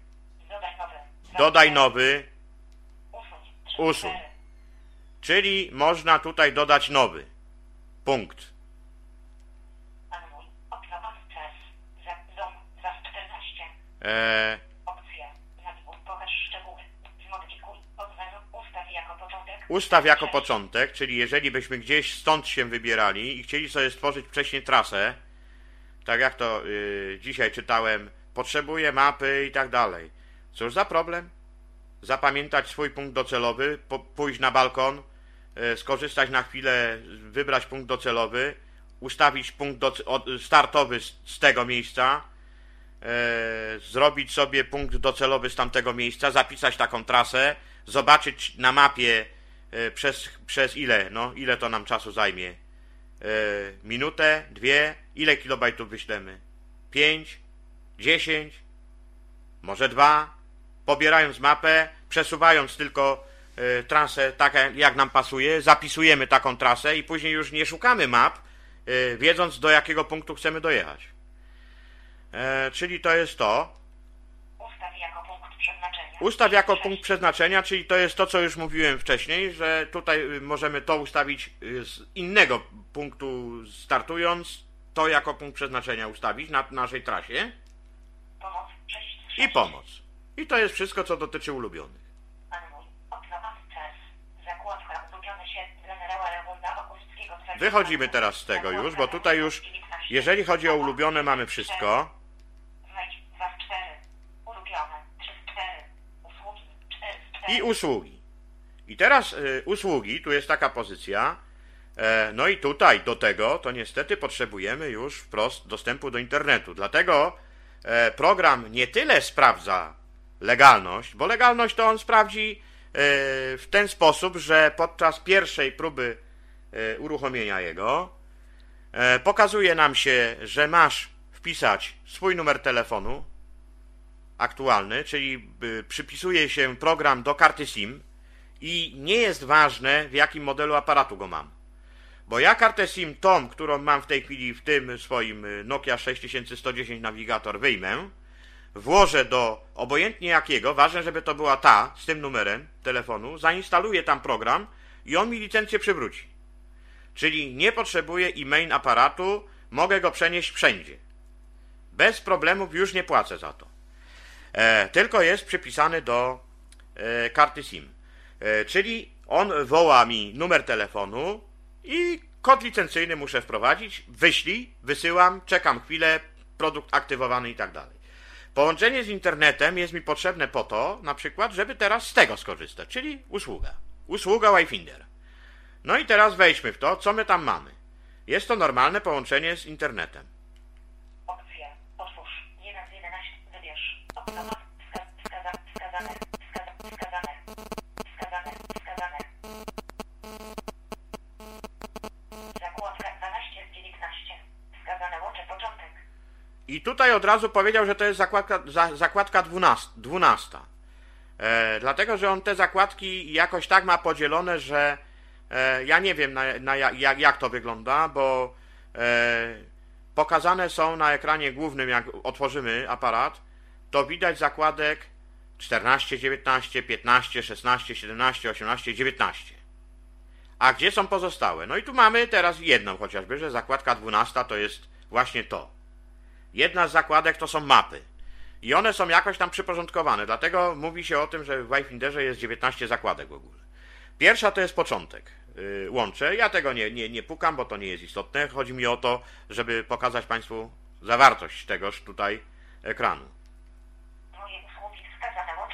Dodaj 0.50 0.78
nowy. 0.78 0.96
dodaj 1.38 1.72
nowy, 1.72 2.24
Usuń. 3.12 3.40
3 3.66 3.76
z 3.76 3.80
Usuń. 3.80 4.12
4. 4.12 4.26
czyli 5.22 5.70
można 5.74 6.20
tutaj 6.20 6.54
dodać 6.54 6.90
nowy 6.90 7.26
punkt. 8.06 8.38
Anuluj. 10.12 10.46
Okno 10.70 10.98
access. 10.98 11.56
Za- 12.06 12.36
Dom 12.44 12.54
2 12.80 12.94
z 12.94 13.10
14. 13.10 13.64
E, 14.02 14.60
Opcje. 14.86 15.26
Nawiguj. 15.64 15.96
Pokaż 16.06 16.30
szczegóły. 16.50 16.82
Zmodyfikuj. 17.28 17.78
Od 17.98 18.10
0. 18.16 18.42
Ustaw 18.52 18.92
jako 18.92 19.16
początek. 19.16 19.61
Ustaw 19.72 20.06
jako 20.06 20.28
początek, 20.28 20.92
czyli 20.92 21.16
jeżeli 21.16 21.52
byśmy 21.52 21.78
gdzieś 21.78 22.14
stąd 22.14 22.48
się 22.48 22.66
wybierali 22.66 23.40
i 23.40 23.44
chcieli 23.44 23.70
sobie 23.70 23.92
stworzyć 23.92 24.26
wcześniej 24.26 24.64
trasę, 24.64 25.14
tak 26.06 26.20
jak 26.20 26.36
to 26.36 26.66
y, 26.66 27.20
dzisiaj 27.22 27.52
czytałem, 27.52 28.10
potrzebuję 28.34 28.92
mapy 28.92 29.46
i 29.50 29.52
tak 29.52 29.70
dalej. 29.70 30.12
Cóż 30.54 30.74
za 30.74 30.86
problem? 30.86 31.30
Zapamiętać 32.02 32.68
swój 32.68 32.90
punkt 32.90 33.14
docelowy, 33.14 33.80
po, 33.90 34.00
pójść 34.00 34.40
na 34.40 34.52
balkon, 34.52 35.04
y, 35.74 35.78
skorzystać 35.78 36.30
na 36.30 36.44
chwilę, 36.44 36.98
wybrać 37.32 37.66
punkt 37.66 37.88
docelowy, 37.88 38.56
ustawić 39.00 39.52
punkt 39.52 39.80
startowy 40.42 41.00
z, 41.00 41.16
z 41.26 41.40
tego 41.40 41.66
miejsca, 41.66 42.24
e, 43.02 43.80
zrobić 43.80 44.32
sobie 44.32 44.64
punkt 44.64 44.96
docelowy 44.96 45.50
z 45.50 45.56
tamtego 45.56 45.94
miejsca, 45.94 46.32
zapisać 46.32 46.78
taką 46.78 47.04
trasę, 47.04 47.56
zobaczyć 47.86 48.56
na 48.58 48.72
mapie 48.72 49.26
przez, 49.96 50.30
przez 50.46 50.78
ile, 50.78 51.10
no 51.10 51.34
ile 51.34 51.58
to 51.58 51.70
nam 51.70 51.86
czasu 51.86 52.12
zajmie. 52.12 52.50
E, 52.50 52.56
minutę, 53.84 54.44
dwie, 54.52 54.96
ile 55.16 55.38
kilobajtów 55.38 55.90
wyślemy? 55.90 56.40
Pięć, 56.92 57.40
dziesięć, 58.00 58.54
może 59.62 59.90
dwa, 59.90 60.34
pobierając 60.86 61.40
mapę, 61.40 61.90
przesuwając 62.10 62.78
tylko 62.78 63.28
e, 63.56 63.84
trasę 63.84 64.32
tak 64.32 64.54
jak 64.76 64.96
nam 64.96 65.10
pasuje, 65.10 65.62
zapisujemy 65.62 66.28
taką 66.28 66.58
trasę 66.58 66.98
i 66.98 67.04
później 67.04 67.34
już 67.34 67.52
nie 67.52 67.66
szukamy 67.66 68.08
map, 68.08 68.38
e, 68.38 69.18
wiedząc 69.18 69.60
do 69.60 69.70
jakiego 69.70 70.06
punktu 70.06 70.36
chcemy 70.36 70.62
dojechać. 70.62 71.08
E, 72.34 72.72
czyli 72.72 73.00
to 73.00 73.16
jest 73.16 73.38
to. 73.38 73.80
Ustaw 74.60 74.98
jako 75.00 75.24
przeznaczenia. 75.62 76.20
Ustaw 76.20 76.52
jako 76.52 76.78
punkt 76.78 77.04
przeznaczenia, 77.04 77.64
czyli 77.64 77.86
to 77.86 77.96
jest 77.96 78.16
to, 78.16 78.28
co 78.28 78.40
już 78.40 78.58
mówiłem 78.58 79.00
wcześniej, 79.00 79.54
że 79.54 79.88
tutaj 79.92 80.36
y, 80.36 80.42
możemy 80.42 80.82
to 80.82 80.96
ustawić 80.96 81.50
y, 81.64 81.86
z 81.86 82.00
innego 82.16 82.64
punktu 82.94 83.52
startując, 83.66 84.64
to 84.94 85.08
jako 85.08 85.34
punkt 85.34 85.56
przeznaczenia 85.56 86.08
ustawić 86.08 86.50
na 86.50 86.66
naszej 86.72 87.04
trasie 87.04 87.52
Pomoc 88.40 88.68
6 88.88 89.20
z 89.36 89.40
i 89.40 89.42
6. 89.42 89.54
pomoc. 89.54 89.86
I 90.38 90.48
to 90.48 90.58
jest 90.58 90.74
wszystko, 90.74 91.04
co 91.04 91.18
dotyczy 91.18 91.52
ulubionych. 91.54 92.02
Wychodzimy 97.62 98.08
teraz 98.08 98.36
z 98.36 98.46
tego 98.46 98.72
już, 98.72 98.96
bo 98.96 99.08
tutaj 99.08 99.38
już, 99.38 99.62
jeżeli 100.10 100.44
chodzi 100.44 100.70
o 100.70 100.76
ulubione, 100.76 101.24
mamy 101.24 101.46
wszystko. 101.46 102.10
Znajdź 102.92 103.16
2 103.36 103.50
z 103.50 103.66
4. 103.66 103.82
Ulubione 104.46 104.96
3 105.20 105.32
z 105.32 105.52
4. 105.52 105.70
Usługi 106.24 106.62
4 106.90 107.14
z 107.14 107.30
4. 107.30 107.31
i 107.48 107.62
usługi. 107.62 108.22
I 108.88 108.98
teraz 108.98 109.34
y, 109.34 109.64
usługi, 109.66 110.22
tu 110.22 110.32
jest 110.32 110.48
taka 110.48 110.70
pozycja. 110.70 111.38
E, 111.98 112.32
no 112.34 112.48
i 112.48 112.58
tutaj 112.58 113.00
do 113.00 113.16
tego 113.16 113.60
to 113.60 113.72
niestety 113.72 114.18
potrzebujemy 114.18 114.90
już 114.90 115.18
wprost 115.18 115.68
dostępu 115.68 116.12
do 116.12 116.20
internetu. 116.20 116.74
Dlatego 116.74 117.38
e, 117.84 118.12
program 118.12 118.72
nie 118.72 118.88
tyle 118.88 119.22
sprawdza 119.22 119.94
legalność, 120.42 121.16
bo 121.16 121.28
legalność 121.28 121.76
to 121.76 121.88
on 121.88 122.00
sprawdzi 122.00 122.52
e, 122.52 122.62
w 123.58 123.68
ten 123.72 123.88
sposób, 123.88 124.38
że 124.38 124.72
podczas 124.78 125.20
pierwszej 125.20 125.72
próby 125.72 126.18
uruchomienia 127.00 127.62
jego 127.62 128.10
pokazuje 129.24 129.76
nam 129.76 129.96
się, 129.96 130.36
że 130.42 130.68
masz 130.68 131.10
wpisać 131.32 131.94
swój 132.06 132.36
numer 132.36 132.60
telefonu, 132.60 133.26
aktualny, 134.42 135.04
czyli 135.04 135.50
y, 135.64 135.84
przypisuje 135.84 136.50
się 136.50 136.76
program 136.76 137.24
do 137.24 137.36
karty 137.36 137.68
SIM 137.68 138.04
i 138.62 138.94
nie 138.98 139.16
jest 139.16 139.44
ważne 139.44 140.10
w 140.10 140.14
jakim 140.14 140.44
modelu 140.44 140.76
aparatu 140.76 141.18
go 141.18 141.28
mam. 141.28 141.50
Bo 142.28 142.40
ja 142.40 142.56
kartę 142.56 142.88
SIM 142.88 143.16
tą, 143.16 143.50
którą 143.50 143.78
mam 143.78 144.02
w 144.02 144.06
tej 144.06 144.22
chwili 144.22 144.54
w 144.54 144.62
tym 144.62 144.98
swoim 144.98 145.46
y, 145.46 145.64
Nokia 145.64 145.98
6110 145.98 147.02
nawigator 147.02 147.60
wyjmę, 147.60 148.10
włożę 148.76 149.26
do 149.26 149.66
obojętnie 149.76 150.30
jakiego, 150.30 150.74
ważne, 150.74 151.04
żeby 151.04 151.22
to 151.22 151.36
była 151.36 151.58
ta 151.58 151.94
z 151.98 152.06
tym 152.06 152.22
numerem 152.22 152.68
telefonu, 152.84 153.38
zainstaluję 153.38 154.04
tam 154.04 154.22
program 154.22 154.68
i 155.06 155.18
on 155.18 155.30
mi 155.30 155.40
licencję 155.40 155.80
przywróci. 155.80 156.28
Czyli 157.16 157.56
nie 157.56 157.72
potrzebuję 157.72 158.28
e-mail 158.28 158.74
aparatu, 158.74 159.48
mogę 159.72 160.02
go 160.02 160.12
przenieść 160.12 160.52
wszędzie. 160.52 160.98
Bez 161.94 162.22
problemów 162.22 162.76
już 162.76 162.94
nie 162.94 163.04
płacę 163.04 163.38
za 163.38 163.54
to. 163.54 163.71
E, 164.54 164.90
tylko 164.90 165.22
jest 165.22 165.46
przypisany 165.46 166.02
do 166.02 166.40
e, 166.96 167.30
karty 167.30 167.64
SIM. 167.64 167.94
E, 168.40 168.66
czyli 168.66 169.12
on 169.28 169.52
woła 169.66 170.06
mi 170.06 170.34
numer 170.34 170.64
telefonu 170.64 171.42
i 171.84 172.22
kod 172.42 172.64
licencyjny 172.64 173.16
muszę 173.16 173.42
wprowadzić, 173.42 174.04
wyślij, 174.08 174.74
wysyłam, 174.84 175.42
czekam 175.46 175.82
chwilę, 175.82 176.20
produkt 176.58 176.96
aktywowany 176.96 177.50
i 177.50 177.56
tak 177.56 177.72
dalej. 177.72 178.02
Połączenie 178.54 179.04
z 179.04 179.08
internetem 179.08 179.78
jest 179.78 179.94
mi 179.94 180.02
potrzebne 180.02 180.48
po 180.48 180.64
to, 180.64 181.00
na 181.04 181.16
przykład, 181.16 181.52
żeby 181.54 181.76
teraz 181.76 182.08
z 182.08 182.14
tego 182.14 182.38
skorzystać, 182.38 182.90
czyli 182.90 183.22
usługa. 183.30 183.74
Usługa 184.08 184.52
Wi-Finder. 184.52 185.06
No 185.84 185.98
i 185.98 186.06
teraz 186.06 186.36
wejdźmy 186.36 186.74
w 186.74 186.78
to, 186.78 186.96
co 186.96 187.14
my 187.14 187.26
tam 187.26 187.44
mamy. 187.44 187.72
Jest 188.28 188.48
to 188.48 188.56
normalne 188.56 189.02
połączenie 189.02 189.58
z 189.58 189.66
internetem. 189.66 190.26
Opcje. 191.28 191.68
Otwórz. 191.98 192.30
1 192.64 192.82
z 192.90 192.94
11. 192.94 193.30
Wybierz. 193.52 194.04
Opcja. 194.16 194.21
Wska- 194.21 194.21
Wskazane. 194.21 194.21
Wskazane. 194.21 194.21
Wskazane. 194.21 194.21
Wskazane. 194.21 194.21
Wskazane. 194.21 194.21
Wskazane. 194.21 194.21
Zakładka 194.21 194.21
12 194.21 194.21
z 194.21 194.21
19. 194.21 194.21
Wskazane 194.21 194.21
łącze 194.21 194.21
początek. 194.21 194.21
I 206.72 206.82
tutaj 206.82 207.14
od 207.14 207.26
razu 207.26 207.50
powiedział, 207.50 207.86
że 207.86 207.96
to 207.96 208.06
jest 208.06 208.18
zakładka, 208.18 208.60
za, 208.66 208.96
zakładka 208.96 209.44
12. 209.44 209.90
12. 209.98 210.58
E, 211.38 211.80
dlatego, 211.80 212.18
że 212.18 212.32
on 212.32 212.42
te 212.42 212.56
zakładki 212.56 213.34
jakoś 213.34 213.68
tak 213.68 213.86
ma 213.86 213.98
podzielone, 213.98 214.60
że 214.60 214.98
e, 215.50 215.84
ja 215.86 216.00
nie 216.00 216.16
wiem 216.16 216.34
na, 216.34 216.44
na 216.60 216.76
jak, 216.76 217.20
jak 217.20 217.38
to 217.38 217.50
wygląda, 217.50 218.08
bo 218.08 218.54
e, 218.96 219.56
pokazane 220.16 220.70
są 220.70 220.96
na 220.96 221.14
ekranie 221.14 221.54
głównym, 221.54 221.90
jak 221.90 222.06
otworzymy 222.24 222.86
aparat, 222.90 223.42
to 223.92 224.06
widać 224.06 224.40
zakładek 224.40 225.00
14, 225.58 226.20
19, 226.20 226.84
15, 226.84 227.44
16, 227.44 227.96
17, 227.96 228.50
18, 228.50 228.94
19. 228.94 229.56
A 230.60 230.74
gdzie 230.74 230.92
są 230.92 231.08
pozostałe? 231.08 231.68
No 231.68 231.78
i 231.78 231.84
tu 231.84 231.94
mamy 231.94 232.28
teraz 232.28 232.60
jedną 232.60 232.98
chociażby, 232.98 233.38
że 233.38 233.52
zakładka 233.52 233.96
12 233.96 234.46
to 234.46 234.58
jest 234.58 234.82
właśnie 235.10 235.44
to. 235.44 235.72
Jedna 236.54 236.88
z 236.88 236.92
zakładek 236.92 237.38
to 237.38 237.48
są 237.48 237.60
mapy. 237.60 238.02
I 238.62 238.74
one 238.74 238.94
są 238.94 239.08
jakoś 239.08 239.38
tam 239.38 239.50
przyporządkowane, 239.50 240.26
dlatego 240.26 240.76
mówi 240.76 241.04
się 241.04 241.20
o 241.20 241.28
tym, 241.28 241.44
że 241.44 241.64
w 241.64 241.68
Wi-Finderze 241.68 242.24
jest 242.24 242.40
19 242.40 242.88
zakładek 242.88 243.28
w 243.28 243.34
ogóle. 243.34 243.60
Pierwsza 244.18 244.52
to 244.52 244.62
jest 244.62 244.76
początek, 244.76 245.32
yy. 246.22 246.36
Ja 246.36 246.50
tego 246.50 246.74
nie, 246.74 246.92
nie, 246.92 247.10
nie 247.10 247.24
pukam, 247.24 247.56
bo 247.56 247.66
to 247.66 247.78
nie 247.78 247.88
jest 247.88 248.04
istotne. 248.04 248.48
Chodzi 248.48 248.74
mi 248.74 248.86
o 248.86 248.98
to, 248.98 249.22
żeby 249.50 249.84
pokazać 249.84 250.26
Państwu 250.26 250.72
zawartość 251.02 251.66
tegoż 251.66 252.02
tutaj 252.02 252.40
ekranu. 252.84 253.41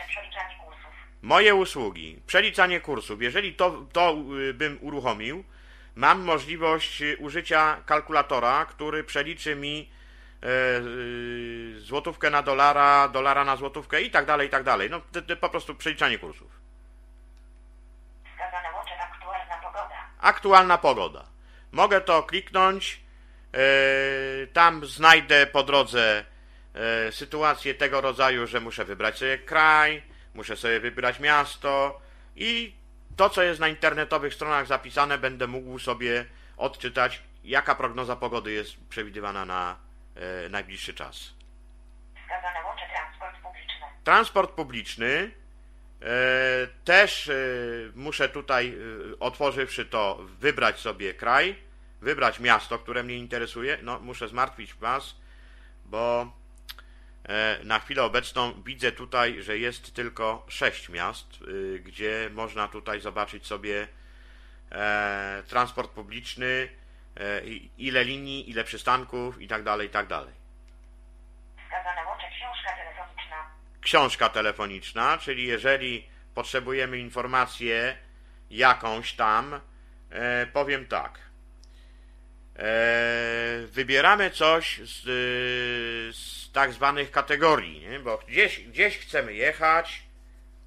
Przeliczanie 0.08 0.56
kursów. 0.56 0.92
Moje 1.22 1.56
usługi, 1.56 2.22
przeliczanie 2.28 2.80
kursów. 2.80 3.22
Jeżeli 3.22 3.54
to, 3.54 3.86
to 3.94 4.16
y, 4.50 4.54
bym 4.54 4.78
uruchomił, 4.82 5.44
mam 5.96 6.22
możliwość 6.22 7.02
y, 7.02 7.18
użycia 7.20 7.78
kalkulatora, 7.86 8.66
który 8.66 9.04
przeliczy 9.04 9.56
mi 9.56 9.90
e, 10.44 10.48
y, 10.48 11.80
złotówkę 11.80 12.30
na 12.30 12.42
dolara, 12.42 13.08
dolara 13.08 13.46
na 13.46 13.56
złotówkę 13.56 14.02
i 14.02 14.12
tak 14.12 14.26
dalej, 14.26 14.48
i 14.48 14.50
tak 14.50 14.64
dalej. 14.64 14.90
No 14.90 15.02
po 15.42 15.50
prostu 15.50 15.76
przeliczanie 15.76 16.20
kursów. 16.20 16.52
Wskazane 18.32 18.72
łącze 18.76 19.00
aktualna 19.00 19.58
pogoda. 19.58 19.96
Aktualna 20.22 20.78
pogoda. 20.78 21.26
Mogę 21.72 22.02
to 22.02 22.24
kliknąć, 22.24 23.02
e, 23.54 23.58
tam 24.48 24.86
znajdę 24.86 25.48
po 25.48 25.64
drodze 25.64 26.26
e, 26.78 27.12
sytuację 27.12 27.74
tego 27.74 28.02
rodzaju, 28.02 28.48
że 28.48 28.60
muszę 28.60 28.86
wybrać 28.86 29.18
sobie 29.18 29.38
kraj, 29.38 30.04
muszę 30.34 30.58
sobie 30.58 30.80
wybrać 30.80 31.20
miasto 31.20 32.02
i 32.36 32.76
to, 33.16 33.30
co 33.30 33.44
jest 33.44 33.60
na 33.60 33.68
internetowych 33.68 34.34
stronach 34.34 34.68
zapisane, 34.68 35.18
będę 35.18 35.48
mógł 35.48 35.80
sobie 35.80 36.26
odczytać, 36.58 37.22
jaka 37.44 37.76
prognoza 37.76 38.16
pogody 38.16 38.52
jest 38.52 38.78
przewidywana 38.90 39.46
na 39.46 39.76
e, 40.16 40.50
najbliższy 40.50 40.94
czas. 40.94 41.34
Wskazane 42.24 42.66
łącze 42.66 42.86
transport 42.96 43.42
publiczny. 43.44 43.88
Transport 44.04 44.52
publiczny 44.52 45.32
e, 46.02 46.08
też 46.86 47.32
muszę 47.96 48.30
tutaj, 48.30 48.78
otworzywszy 49.20 49.86
to, 49.86 50.20
wybrać 50.40 50.80
sobie 50.80 51.14
kraj, 51.14 51.56
wybrać 52.02 52.40
miasto, 52.40 52.80
które 52.80 53.04
mnie 53.04 53.16
interesuje. 53.16 53.78
No, 53.82 54.00
muszę 54.00 54.28
zmartwić 54.28 54.74
Was, 54.74 55.16
bo 55.86 56.32
na 57.64 57.80
chwilę 57.80 58.04
obecną 58.04 58.64
widzę 58.64 58.92
tutaj, 58.92 59.44
że 59.44 59.58
jest 59.58 59.94
tylko 59.94 60.46
sześć 60.50 60.90
miast, 60.90 61.28
e, 61.76 61.80
gdzie 61.80 62.30
można 62.34 62.68
tutaj 62.68 63.02
zobaczyć 63.02 63.48
sobie 63.48 63.88
e, 64.72 65.44
transport 65.48 65.92
publiczny, 65.92 66.70
e, 67.18 67.42
ile 67.78 68.04
linii, 68.04 68.50
ile 68.50 68.64
przystanków 68.64 69.42
i 69.42 69.48
tak 69.48 69.64
dalej, 69.64 69.88
i 69.88 69.90
tak 69.90 70.08
dalej. 70.08 70.34
Wskazane 71.66 72.06
łącze 72.06 72.28
książka 72.30 72.72
telefoniczna. 72.76 73.46
książka 73.82 74.30
telefoniczna, 74.30 75.18
czyli 75.18 75.46
jeżeli 75.46 76.08
potrzebujemy 76.36 76.98
informację 76.98 77.98
jakąś 78.50 79.14
tam, 79.14 79.62
e, 80.10 80.48
powiem 80.48 80.86
tak. 80.86 81.27
E, 82.58 83.68
wybieramy 83.68 84.32
coś 84.32 84.80
z, 84.84 85.08
y, 85.08 86.14
z 86.14 86.52
tak 86.52 86.74
zwanych 86.74 87.12
kategorii, 87.12 87.80
nie? 87.80 88.00
bo 88.00 88.18
gdzieś, 88.28 88.60
gdzieś 88.60 88.98
chcemy 88.98 89.34
jechać, 89.34 90.02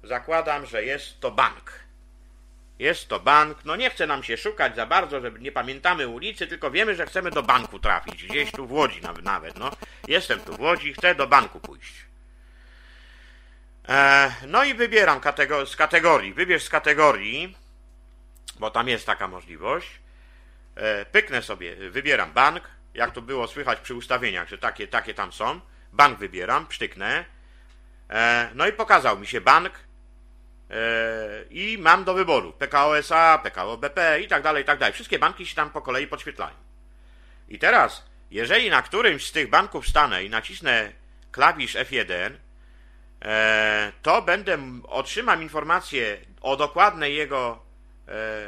zakładam, 0.03 0.65
że 0.65 0.83
jest 0.85 1.19
to 1.19 1.31
bank. 1.31 1.73
Jest 2.79 3.07
to 3.07 3.19
bank, 3.19 3.65
no 3.65 3.75
nie 3.75 3.89
chce 3.89 4.07
nam 4.07 4.23
się 4.23 4.37
szukać 4.37 4.75
za 4.75 4.85
bardzo, 4.85 5.21
żeby 5.21 5.39
nie 5.39 5.51
pamiętamy 5.51 6.07
ulicy, 6.07 6.47
tylko 6.47 6.71
wiemy, 6.71 6.95
że 6.95 7.05
chcemy 7.05 7.31
do 7.31 7.43
banku 7.43 7.79
trafić, 7.79 8.23
gdzieś 8.23 8.51
tu 8.51 8.67
w 8.67 8.71
Łodzi 8.71 9.01
nawet, 9.23 9.57
no. 9.57 9.71
Jestem 10.07 10.39
tu 10.39 10.53
w 10.53 10.59
Łodzi, 10.59 10.93
chcę 10.93 11.15
do 11.15 11.27
banku 11.27 11.59
pójść. 11.59 11.93
E, 13.89 14.31
No 14.47 14.63
i 14.63 14.73
wybieram 14.73 15.19
katego- 15.19 15.65
z 15.65 15.75
kategorii. 15.75 16.33
Wybierz 16.33 16.63
z 16.63 16.69
kategorii, 16.69 17.57
bo 18.59 18.71
tam 18.71 18.87
jest 18.87 19.05
taka 19.05 19.27
możliwość. 19.27 19.87
E, 20.75 21.05
Pyknę 21.05 21.41
sobie, 21.41 21.75
wybieram 21.75 22.31
bank, 22.33 22.63
jak 22.93 23.11
to 23.11 23.21
było 23.21 23.47
słychać 23.47 23.79
przy 23.79 23.95
ustawieniach, 23.95 24.49
że 24.49 24.57
takie, 24.57 24.87
takie 24.87 25.13
tam 25.13 25.33
są. 25.33 25.59
Bank 25.93 26.19
wybieram, 26.19 26.67
psztyknę. 26.67 27.25
E, 28.09 28.49
No 28.55 28.67
i 28.67 28.73
pokazał 28.73 29.19
mi 29.19 29.27
się 29.27 29.41
bank 29.41 29.73
e, 30.69 30.75
i 31.49 31.77
mam 31.77 32.03
do 32.03 32.13
wyboru 32.13 32.53
PKO 32.53 32.97
SA, 32.97 33.39
PKO 33.43 33.77
BP 33.77 34.21
i 34.21 34.27
tak 34.27 34.43
dalej, 34.43 34.63
i 34.63 34.65
tak 34.65 34.79
dalej. 34.79 34.93
Wszystkie 34.93 35.19
banki 35.19 35.45
się 35.45 35.55
tam 35.55 35.69
po 35.69 35.81
kolei 35.81 36.07
podświetlają. 36.07 36.55
I 37.49 37.59
teraz, 37.59 38.05
jeżeli 38.31 38.69
na 38.69 38.81
którymś 38.81 39.27
z 39.27 39.31
tych 39.31 39.49
banków 39.49 39.87
stanę 39.87 40.23
i 40.23 40.29
nacisnę 40.29 40.91
klawisz 41.31 41.75
F1, 41.75 42.31
e, 43.21 43.91
to 44.01 44.21
będę 44.21 44.57
otrzymam 44.83 45.43
informację 45.43 46.17
o 46.41 46.57
dokładnej 46.57 47.15
jego 47.15 47.71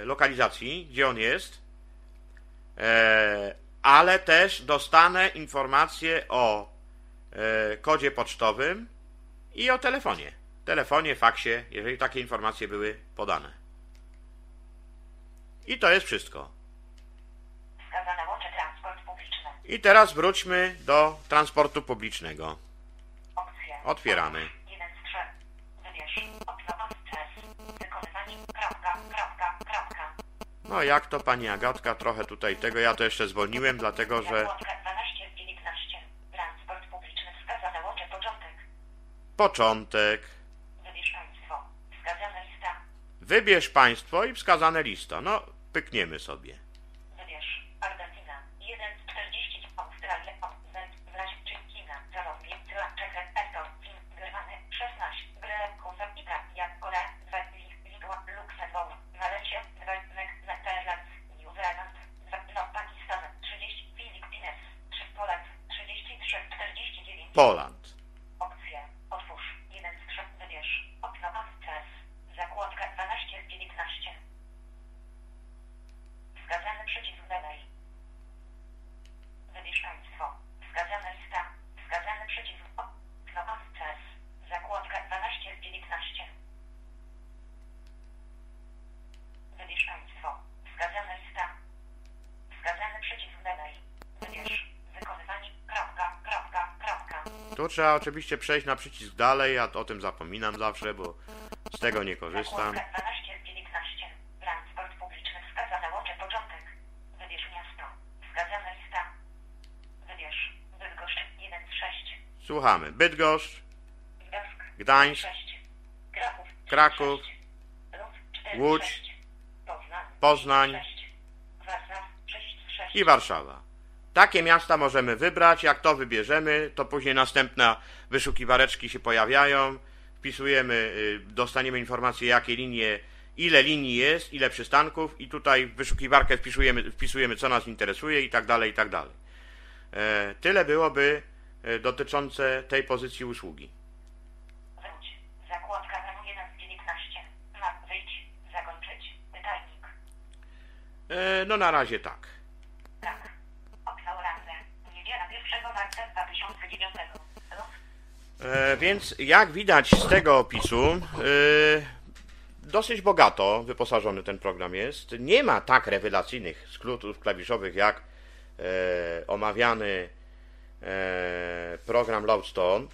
lokalizacji, 0.05 0.87
gdzie 0.91 1.07
on 1.07 1.17
jest, 1.17 1.62
ale 3.83 4.19
też 4.19 4.61
dostanę 4.61 5.27
informację 5.27 6.25
o 6.29 6.69
e, 7.31 7.77
kodzie 7.77 8.11
pocztowym 8.11 8.87
i 9.55 9.69
o 9.69 9.77
telefonie. 9.77 10.31
Telefonie, 10.65 11.15
faksie, 11.15 11.49
jeżeli 11.71 11.97
takie 11.97 12.19
informacje 12.19 12.67
były 12.67 12.99
podane. 13.15 13.51
I 15.67 15.79
to 15.79 15.91
jest 15.91 16.05
wszystko. 16.05 16.49
Wskazane 17.85 18.29
łącze 18.29 18.47
transport 18.57 19.05
publiczny. 19.05 19.49
I 19.65 19.79
teraz 19.79 20.13
wróćmy 20.13 20.75
do 20.79 21.19
transportu 21.29 21.81
publicznego. 21.81 22.57
Otwieramy. 23.83 24.49
No 30.73 30.83
jak 30.83 31.07
to 31.07 31.19
pani 31.19 31.47
Agatka, 31.47 31.95
trochę 31.95 32.25
tutaj 32.25 32.55
tego, 32.55 32.79
ja 32.79 32.95
to 32.95 33.03
jeszcze 33.03 33.27
zwolniłem, 33.27 33.77
dlatego 33.77 34.21
że 34.21 34.41
Zakładka 34.41 34.81
12 34.81 35.29
z 35.35 35.37
19. 35.37 35.97
Transport 36.31 36.85
publiczny. 36.91 37.31
Wskazane 37.41 37.85
łącze 37.85 38.03
początek. 38.11 38.55
początek, 39.37 40.21
Wybierz 40.83 41.11
państwo. 41.11 41.55
Wskazana 41.97 42.43
lista. 42.43 42.75
wybierz 43.21 43.69
państwo 43.69 44.25
i 44.25 44.33
wskazane 44.33 44.83
lista. 44.83 45.21
No, 45.21 45.41
pykniemy 45.73 46.19
sobie. 46.19 46.62
Poland. 67.33 67.72
Trzeba 97.73 97.95
oczywiście 97.95 98.37
przejść 98.37 98.67
na 98.67 98.75
przycisk 98.75 99.15
dalej, 99.15 99.55
ja 99.55 99.71
o 99.71 99.85
tym 99.85 100.01
zapominam 100.01 100.57
zawsze, 100.57 100.93
bo 100.93 101.17
z 101.75 101.79
tego 101.79 102.03
nie 102.03 102.15
korzystam. 102.15 102.75
Zakładka 102.75 103.01
12 103.01 103.39
z 103.43 103.47
19. 103.47 104.05
Transport 104.39 104.93
publiczny 104.99 105.39
wskazane 105.49 105.89
łącze 105.95 106.13
początek. 106.19 106.63
Wybierz 107.19 107.43
miasto. 107.55 107.83
Wskazana 108.29 108.73
lista. 108.73 109.03
Wybierz. 110.07 110.53
Bydgoszcz 110.79 111.17
1 111.39 111.61
z 111.67 111.73
6. 111.73 112.17
Słuchamy. 112.45 112.91
Bydgoszcz, 112.91 113.61
Gdańsk 114.29 114.57
Gdańsk, 114.77 115.21
6. 115.21 115.59
Kraków. 116.11 116.47
Kraków, 116.67 117.19
6. 117.21 117.39
Lud 117.91 118.41
4 118.41 118.59
Łódź, 118.61 118.83
6. 118.83 119.13
Poznań. 119.65 120.05
Poznań 120.19 120.71
6. 120.71 121.05
Warszawa 121.65 122.07
6 122.27 122.57
z 122.67 122.71
6. 122.71 122.95
i 122.95 123.03
Warszawa. 123.03 123.62
Takie 124.13 124.43
miasta 124.43 124.77
możemy 124.77 125.15
wybrać. 125.15 125.63
Jak 125.63 125.79
to 125.81 125.95
wybierzemy, 125.95 126.71
to 126.75 126.85
później 126.85 127.15
następne 127.15 127.75
wyszukiwareczki 128.09 128.89
się 128.89 128.99
pojawiają. 128.99 129.77
Wpisujemy, 130.15 130.73
y, 130.73 131.19
dostaniemy 131.27 131.79
informację, 131.79 132.27
jakie 132.27 132.55
linie, 132.55 132.99
ile 133.37 133.63
linii 133.63 133.95
jest, 133.95 134.33
ile 134.33 134.49
przystanków, 134.49 135.21
i 135.21 135.27
tutaj 135.27 135.65
w 135.65 135.75
wyszukiwarkę 135.75 136.37
wpisujemy, 136.37 136.91
wpisujemy 136.91 137.35
co 137.35 137.49
nas 137.49 137.67
interesuje 137.67 138.21
i 138.21 138.29
tak 138.29 138.45
dalej, 138.45 138.71
i 138.71 138.73
tak 138.73 138.89
dalej. 138.89 139.11
E, 139.93 140.35
Tyle 140.41 140.65
byłoby 140.65 141.21
e, 141.63 141.79
dotyczące 141.79 142.63
tej 142.67 142.83
pozycji 142.83 143.25
usługi. 143.25 143.69
Wróć. 144.75 145.07
Zakładka 145.49 145.97
menu 146.07 146.29
1 146.29 146.45
z 146.57 146.61
19. 146.61 147.19
Map 147.53 147.87
wyjdź. 147.87 148.11
Zakończyć. 148.51 149.13
Pytajnik. 149.33 149.85
E, 151.09 151.45
No 151.45 151.57
na 151.57 151.71
razie. 151.71 151.99
Tak. 151.99 152.32
2009. 156.77 157.09
Lud. 157.13 157.23
E, 158.43 158.77
Więc 158.77 159.15
jak 159.19 159.51
widać 159.51 159.89
z 159.89 160.07
tego 160.07 160.37
opisu, 160.37 160.81
e, 160.83 160.99
dosyć 162.61 163.01
bogato 163.01 163.63
wyposażony 163.63 164.23
ten 164.23 164.39
program 164.39 164.75
jest. 164.75 165.19
Nie 165.19 165.43
ma 165.43 165.61
tak 165.61 165.87
rewelacyjnych 165.87 166.67
skrótów 166.71 167.19
klawiszowych 167.19 167.75
jak 167.75 168.01
e, 168.59 168.63
omawiany 169.27 170.09
program 171.85 172.25
Loudstone. 172.25 172.87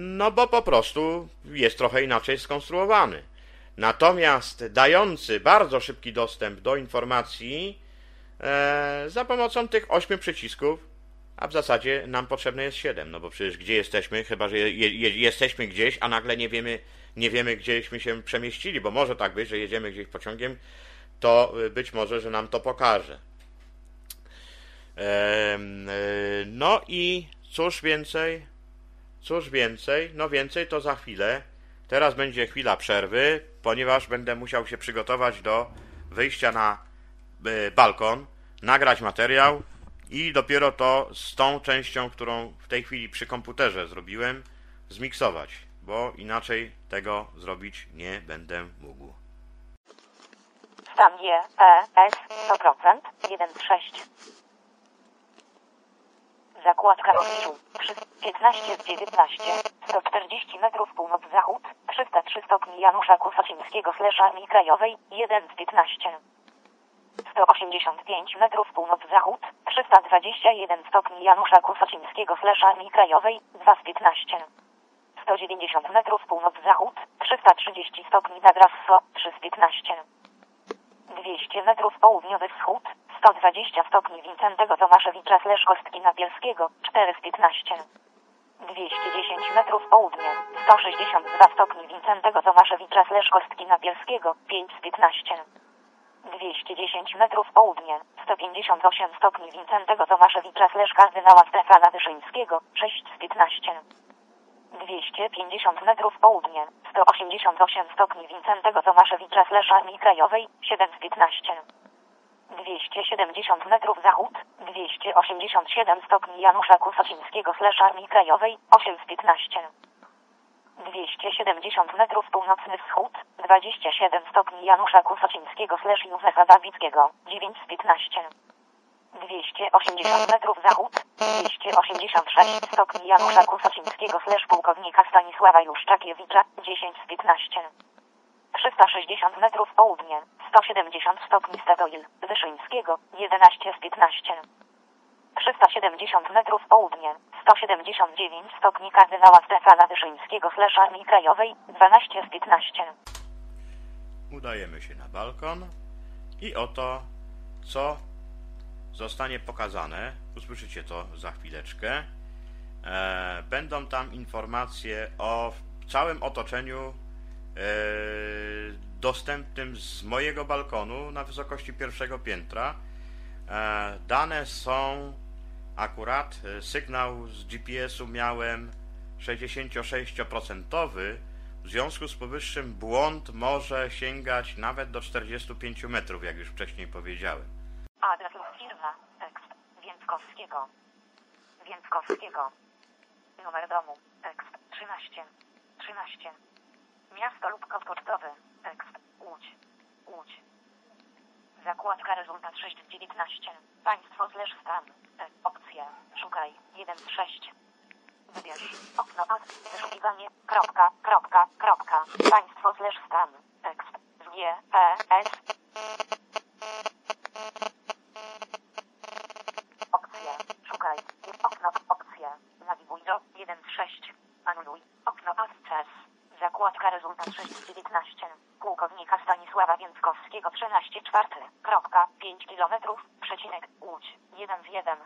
No 0.00 0.30
bo 0.30 0.48
po 0.48 0.62
prostu 0.62 1.28
jest 1.44 1.78
trochę 1.78 2.02
inaczej 2.02 2.38
skonstruowany. 2.38 3.22
Natomiast 3.76 4.66
dający 4.66 5.40
bardzo 5.40 5.80
szybki 5.80 6.12
dostęp 6.12 6.60
do 6.60 6.76
informacji 6.76 7.78
za 9.06 9.24
pomocą 9.24 9.68
tych 9.68 9.92
ośmiu 9.92 10.18
przycisków, 10.18 10.89
a 11.40 11.48
w 11.48 11.52
zasadzie 11.52 12.04
nam 12.06 12.26
potrzebne 12.26 12.64
jest 12.64 12.76
siedem, 12.76 13.10
no 13.10 13.20
bo 13.20 13.30
przecież 13.30 13.58
gdzie 13.58 13.74
jesteśmy, 13.74 14.24
chyba 14.24 14.48
że 14.48 14.58
je, 14.58 14.70
je, 14.70 15.10
jesteśmy 15.10 15.66
gdzieś, 15.66 15.98
a 16.00 16.08
nagle 16.08 16.36
nie 16.36 16.48
wiemy, 16.48 16.78
nie 17.16 17.30
wiemy 17.30 17.56
gdzieśmy 17.56 18.00
się 18.00 18.22
przemieścili, 18.22 18.80
bo 18.80 18.90
może 18.90 19.16
tak 19.16 19.34
być, 19.34 19.48
że 19.48 19.58
jedziemy 19.58 19.92
gdzieś 19.92 20.06
pociągiem, 20.06 20.56
to 21.20 21.54
y, 21.66 21.70
być 21.70 21.92
może, 21.92 22.20
że 22.20 22.30
nam 22.30 22.48
to 22.48 22.60
pokaże. 22.60 23.14
Y, 23.14 25.00
No 26.46 26.80
i 26.88 27.26
cóż 27.50 27.82
więcej, 27.82 28.46
cóż 29.22 29.50
więcej, 29.50 30.10
no 30.14 30.28
więcej 30.28 30.66
to 30.66 30.80
za 30.80 30.96
chwilę. 30.96 31.42
Teraz 31.88 32.14
będzie 32.14 32.46
chwila 32.46 32.76
przerwy, 32.76 33.40
ponieważ 33.62 34.06
będę 34.06 34.36
musiał 34.36 34.66
się 34.66 34.78
przygotować 34.78 35.42
do 35.42 35.70
wyjścia 36.10 36.52
na 36.52 36.78
y, 37.46 37.70
balkon, 37.70 38.26
nagrać 38.62 39.00
materiał 39.00 39.62
i 40.10 40.32
dopiero 40.32 40.72
to 40.72 41.08
z 41.14 41.34
tą 41.34 41.60
częścią, 41.60 42.10
którą 42.10 42.54
w 42.58 42.68
tej 42.68 42.82
chwili 42.82 43.08
przy 43.08 43.26
komputerze 43.26 43.88
zrobiłem, 43.88 44.42
zmiksować, 44.88 45.50
bo 45.82 46.12
inaczej 46.16 46.72
tego 46.88 47.26
zrobić 47.36 47.88
nie 47.94 48.20
będę 48.20 48.66
mógł. 48.80 49.14
Stan 50.92 51.12
E, 51.58 51.82
S, 51.96 52.14
100%, 52.48 53.00
1 53.30 53.48
z 53.48 53.62
6. 53.62 54.08
Zakładka 56.64 57.12
odbioru, 57.12 57.58
15 58.22 58.76
z 58.76 58.84
19, 58.86 59.44
140 59.88 60.58
metrów 60.58 60.88
północ-zachód, 60.94 61.62
303 61.88 62.42
stopni 62.46 62.80
Janusza 62.80 63.16
Kusocińskiego 63.18 63.92
slash 63.96 64.20
Armii 64.20 64.46
Krajowej, 64.46 64.96
1 65.10 65.42
z 65.52 65.56
15. 65.56 66.18
185 67.32 68.36
metrów 68.36 68.72
północ-zachód, 68.72 69.40
321 69.66 70.84
stopni 70.88 71.24
Janusza 71.24 71.60
Kusocińskiego 71.60 72.36
slash 72.36 72.64
Armii 72.64 72.90
Krajowej, 72.90 73.40
2 73.54 73.74
z 73.74 73.82
15. 73.82 74.36
190 75.22 75.90
metrów 75.90 76.26
północ-zachód, 76.26 76.94
330 77.18 78.04
stopni 78.08 78.40
nad 78.40 78.56
Rasso, 78.56 79.00
3 79.14 79.32
z 79.38 79.40
15. 79.40 79.94
200 81.22 81.62
metrów 81.62 81.98
południowy 82.00 82.48
wschód, 82.48 82.82
120 83.18 83.84
stopni 83.88 84.22
Wincentego 84.22 84.76
Tomaszewicza 84.76 85.38
Slesz 85.38 85.64
Kostki 85.64 86.00
Nabielskiego, 86.00 86.70
4 86.82 87.14
z 87.18 87.20
15. 87.20 87.74
210 88.60 89.54
metrów 89.54 89.82
południe, 89.90 90.30
162 90.64 91.48
stopni 91.54 91.88
Wincentego 91.88 92.42
Tomaszewicza 92.42 93.04
Slesz 93.04 93.30
Kostki 93.30 93.66
Nabielskiego, 93.66 94.34
5 94.48 94.72
z 94.78 94.80
15. 94.80 95.59
210 96.40 97.14
metrów 97.14 97.46
południe, 97.54 98.00
158 98.24 99.10
stopni 99.16 99.50
Wincentego 99.50 100.06
Tomaszewicza 100.06 100.68
Slesz 100.68 100.94
Kardynała 100.94 101.42
Stefana 101.48 101.90
Wyszyńskiego, 101.90 102.60
6 102.74 103.04
z 103.16 103.18
15. 103.18 103.72
250 104.86 105.82
metrów 105.82 106.18
południe, 106.20 106.66
188 106.90 107.86
stopni 107.94 108.28
Wincentego 108.28 108.82
Tomaszewicza 108.82 109.44
slash 109.44 109.72
Armii 109.72 109.98
Krajowej, 109.98 110.48
7 110.62 110.88
z 110.96 111.00
15. 111.00 111.52
270 112.50 113.66
metrów 113.66 114.02
zachód, 114.02 114.32
287 114.60 116.00
stopni 116.06 116.40
Janusza 116.40 116.78
Kusocińskiego 116.78 117.54
slash 117.54 117.80
Armii 117.80 118.08
Krajowej, 118.08 118.58
8 118.70 118.96
z 119.04 119.06
15. 119.06 119.60
270 120.80 121.98
metrów 121.98 122.30
północny 122.30 122.78
wschód, 122.78 123.12
27 123.44 124.22
stopni 124.30 124.64
Janusza 124.64 125.02
Kusocińskiego 125.02 125.78
slash 125.82 126.04
Józefa 126.04 126.44
Dawickiego, 126.44 127.10
9 127.26 127.56
z 127.64 127.66
15. 127.66 128.20
280 129.20 130.32
metrów 130.32 130.58
zachód, 130.62 130.92
286 131.40 132.50
stopni 132.72 133.08
Janusza 133.08 133.44
Kusocińskiego 133.44 134.20
slash 134.20 134.46
pułkownika 134.46 135.04
Stanisława 135.08 135.60
Juszczakiewicza, 135.60 136.44
10 136.62 136.96
z 137.04 137.06
15. 137.08 137.60
360 138.52 139.36
metrów 139.36 139.68
południe, 139.76 140.22
170 140.48 141.20
stopni 141.26 141.60
Stadoil, 141.60 142.04
Wyszyńskiego, 142.28 142.98
11 143.18 143.72
z 143.78 143.80
15. 143.80 144.34
370 145.40 146.30
metrów 146.34 146.62
południe, 146.68 147.14
179 147.42 148.52
stopni 148.58 148.90
kardynała 148.90 149.38
Stefana 149.46 149.86
Wyszyńskiego 149.86 150.50
slash 150.54 150.78
Armii 150.78 151.04
Krajowej, 151.04 151.54
12 151.68 152.22
z 152.26 152.30
15. 152.30 152.84
Udajemy 154.32 154.82
się 154.82 154.94
na 154.94 155.08
balkon 155.08 155.66
i 156.40 156.54
oto 156.54 157.02
co 157.64 157.96
zostanie 158.92 159.38
pokazane. 159.38 160.12
Usłyszycie 160.36 160.84
to 160.84 161.06
za 161.16 161.30
chwileczkę. 161.30 162.02
E, 162.84 163.42
będą 163.50 163.86
tam 163.86 164.12
informacje 164.12 165.10
o 165.18 165.52
całym 165.88 166.22
otoczeniu 166.22 166.80
e, 166.80 167.60
dostępnym 169.00 169.76
z 169.76 170.02
mojego 170.02 170.44
balkonu 170.44 171.10
na 171.10 171.24
wysokości 171.24 171.72
pierwszego 171.72 172.18
piętra. 172.18 172.74
E, 173.48 173.98
dane 174.08 174.46
są 174.46 175.12
akurat, 175.80 176.40
e, 176.58 176.62
sygnał 176.62 177.26
z 177.26 177.44
GPS-u 177.44 178.06
miałem 178.06 178.70
66%. 179.18 181.18
W 181.64 181.68
związku 181.68 182.08
z 182.08 182.16
powyższym 182.16 182.74
błąd 182.74 183.30
może 183.34 183.90
sięgać 183.90 184.56
nawet 184.56 184.90
do 184.90 185.00
45 185.00 185.88
metrów, 185.88 186.24
jak 186.24 186.36
już 186.36 186.48
wcześniej 186.48 186.86
powiedziałem. 186.86 187.44
Adres 188.00 188.32
firma, 188.58 188.94
tekst, 189.20 189.44
Więckowskiego. 189.82 190.68
Więckowskiego. 191.66 192.50
Numer 193.44 193.68
domu, 193.68 193.94
tekst, 194.22 194.48
13. 194.70 195.24
13. 195.78 196.30
Miasto 197.14 197.50
lub 197.50 197.66
kod 197.66 197.84
pocztowy, 197.84 198.26
tekst, 198.62 198.90
Łódź. 199.20 199.44
Łódź. 200.06 200.49
Zakładka 201.64 202.14
rezultat 202.14 202.58
6 202.58 202.76
z 202.86 202.88
19. 202.88 203.50
Państwo 203.84 204.28
slash 204.30 204.54
stan, 204.60 204.84
e, 205.18 205.26
opcje, 205.44 205.84
szukaj, 206.16 206.54
1 206.74 206.98
z 206.98 207.08
6. 207.08 207.50
Wybierz, 208.34 208.76
okno. 208.98 209.24
Ad, 209.28 209.42
wyszukiwanie, 209.46 210.28
kropka, 210.46 210.90
kropka, 211.02 211.46
kropka, 211.58 212.04
państwo 212.30 212.74
slash 212.74 213.06
stan, 213.06 213.28
tekst, 213.62 213.92
z 214.24 214.28
G, 214.34 214.54
E, 214.74 214.96
S, 215.10 215.28
opcje, 219.92 220.30
szukaj, 220.72 220.96
okno, 221.42 221.70
opcje, 221.88 222.28
nad 222.66 222.78
Okno. 225.06 225.30
Access. 225.36 225.88
Zakładka 226.40 226.90
rezultat 226.90 227.26
619. 227.26 227.99
Stanisława 229.60 229.86
Więckowskiego 229.86 230.50
13 230.50 231.02
czwarte. 231.02 231.36
Kropka 231.62 232.08
5 232.18 232.46
kilometrów. 232.46 233.00
Przecinek. 233.20 233.68
Łódź. 233.80 234.16
1 234.36 234.62
z 234.62 234.66
1. 234.66 234.98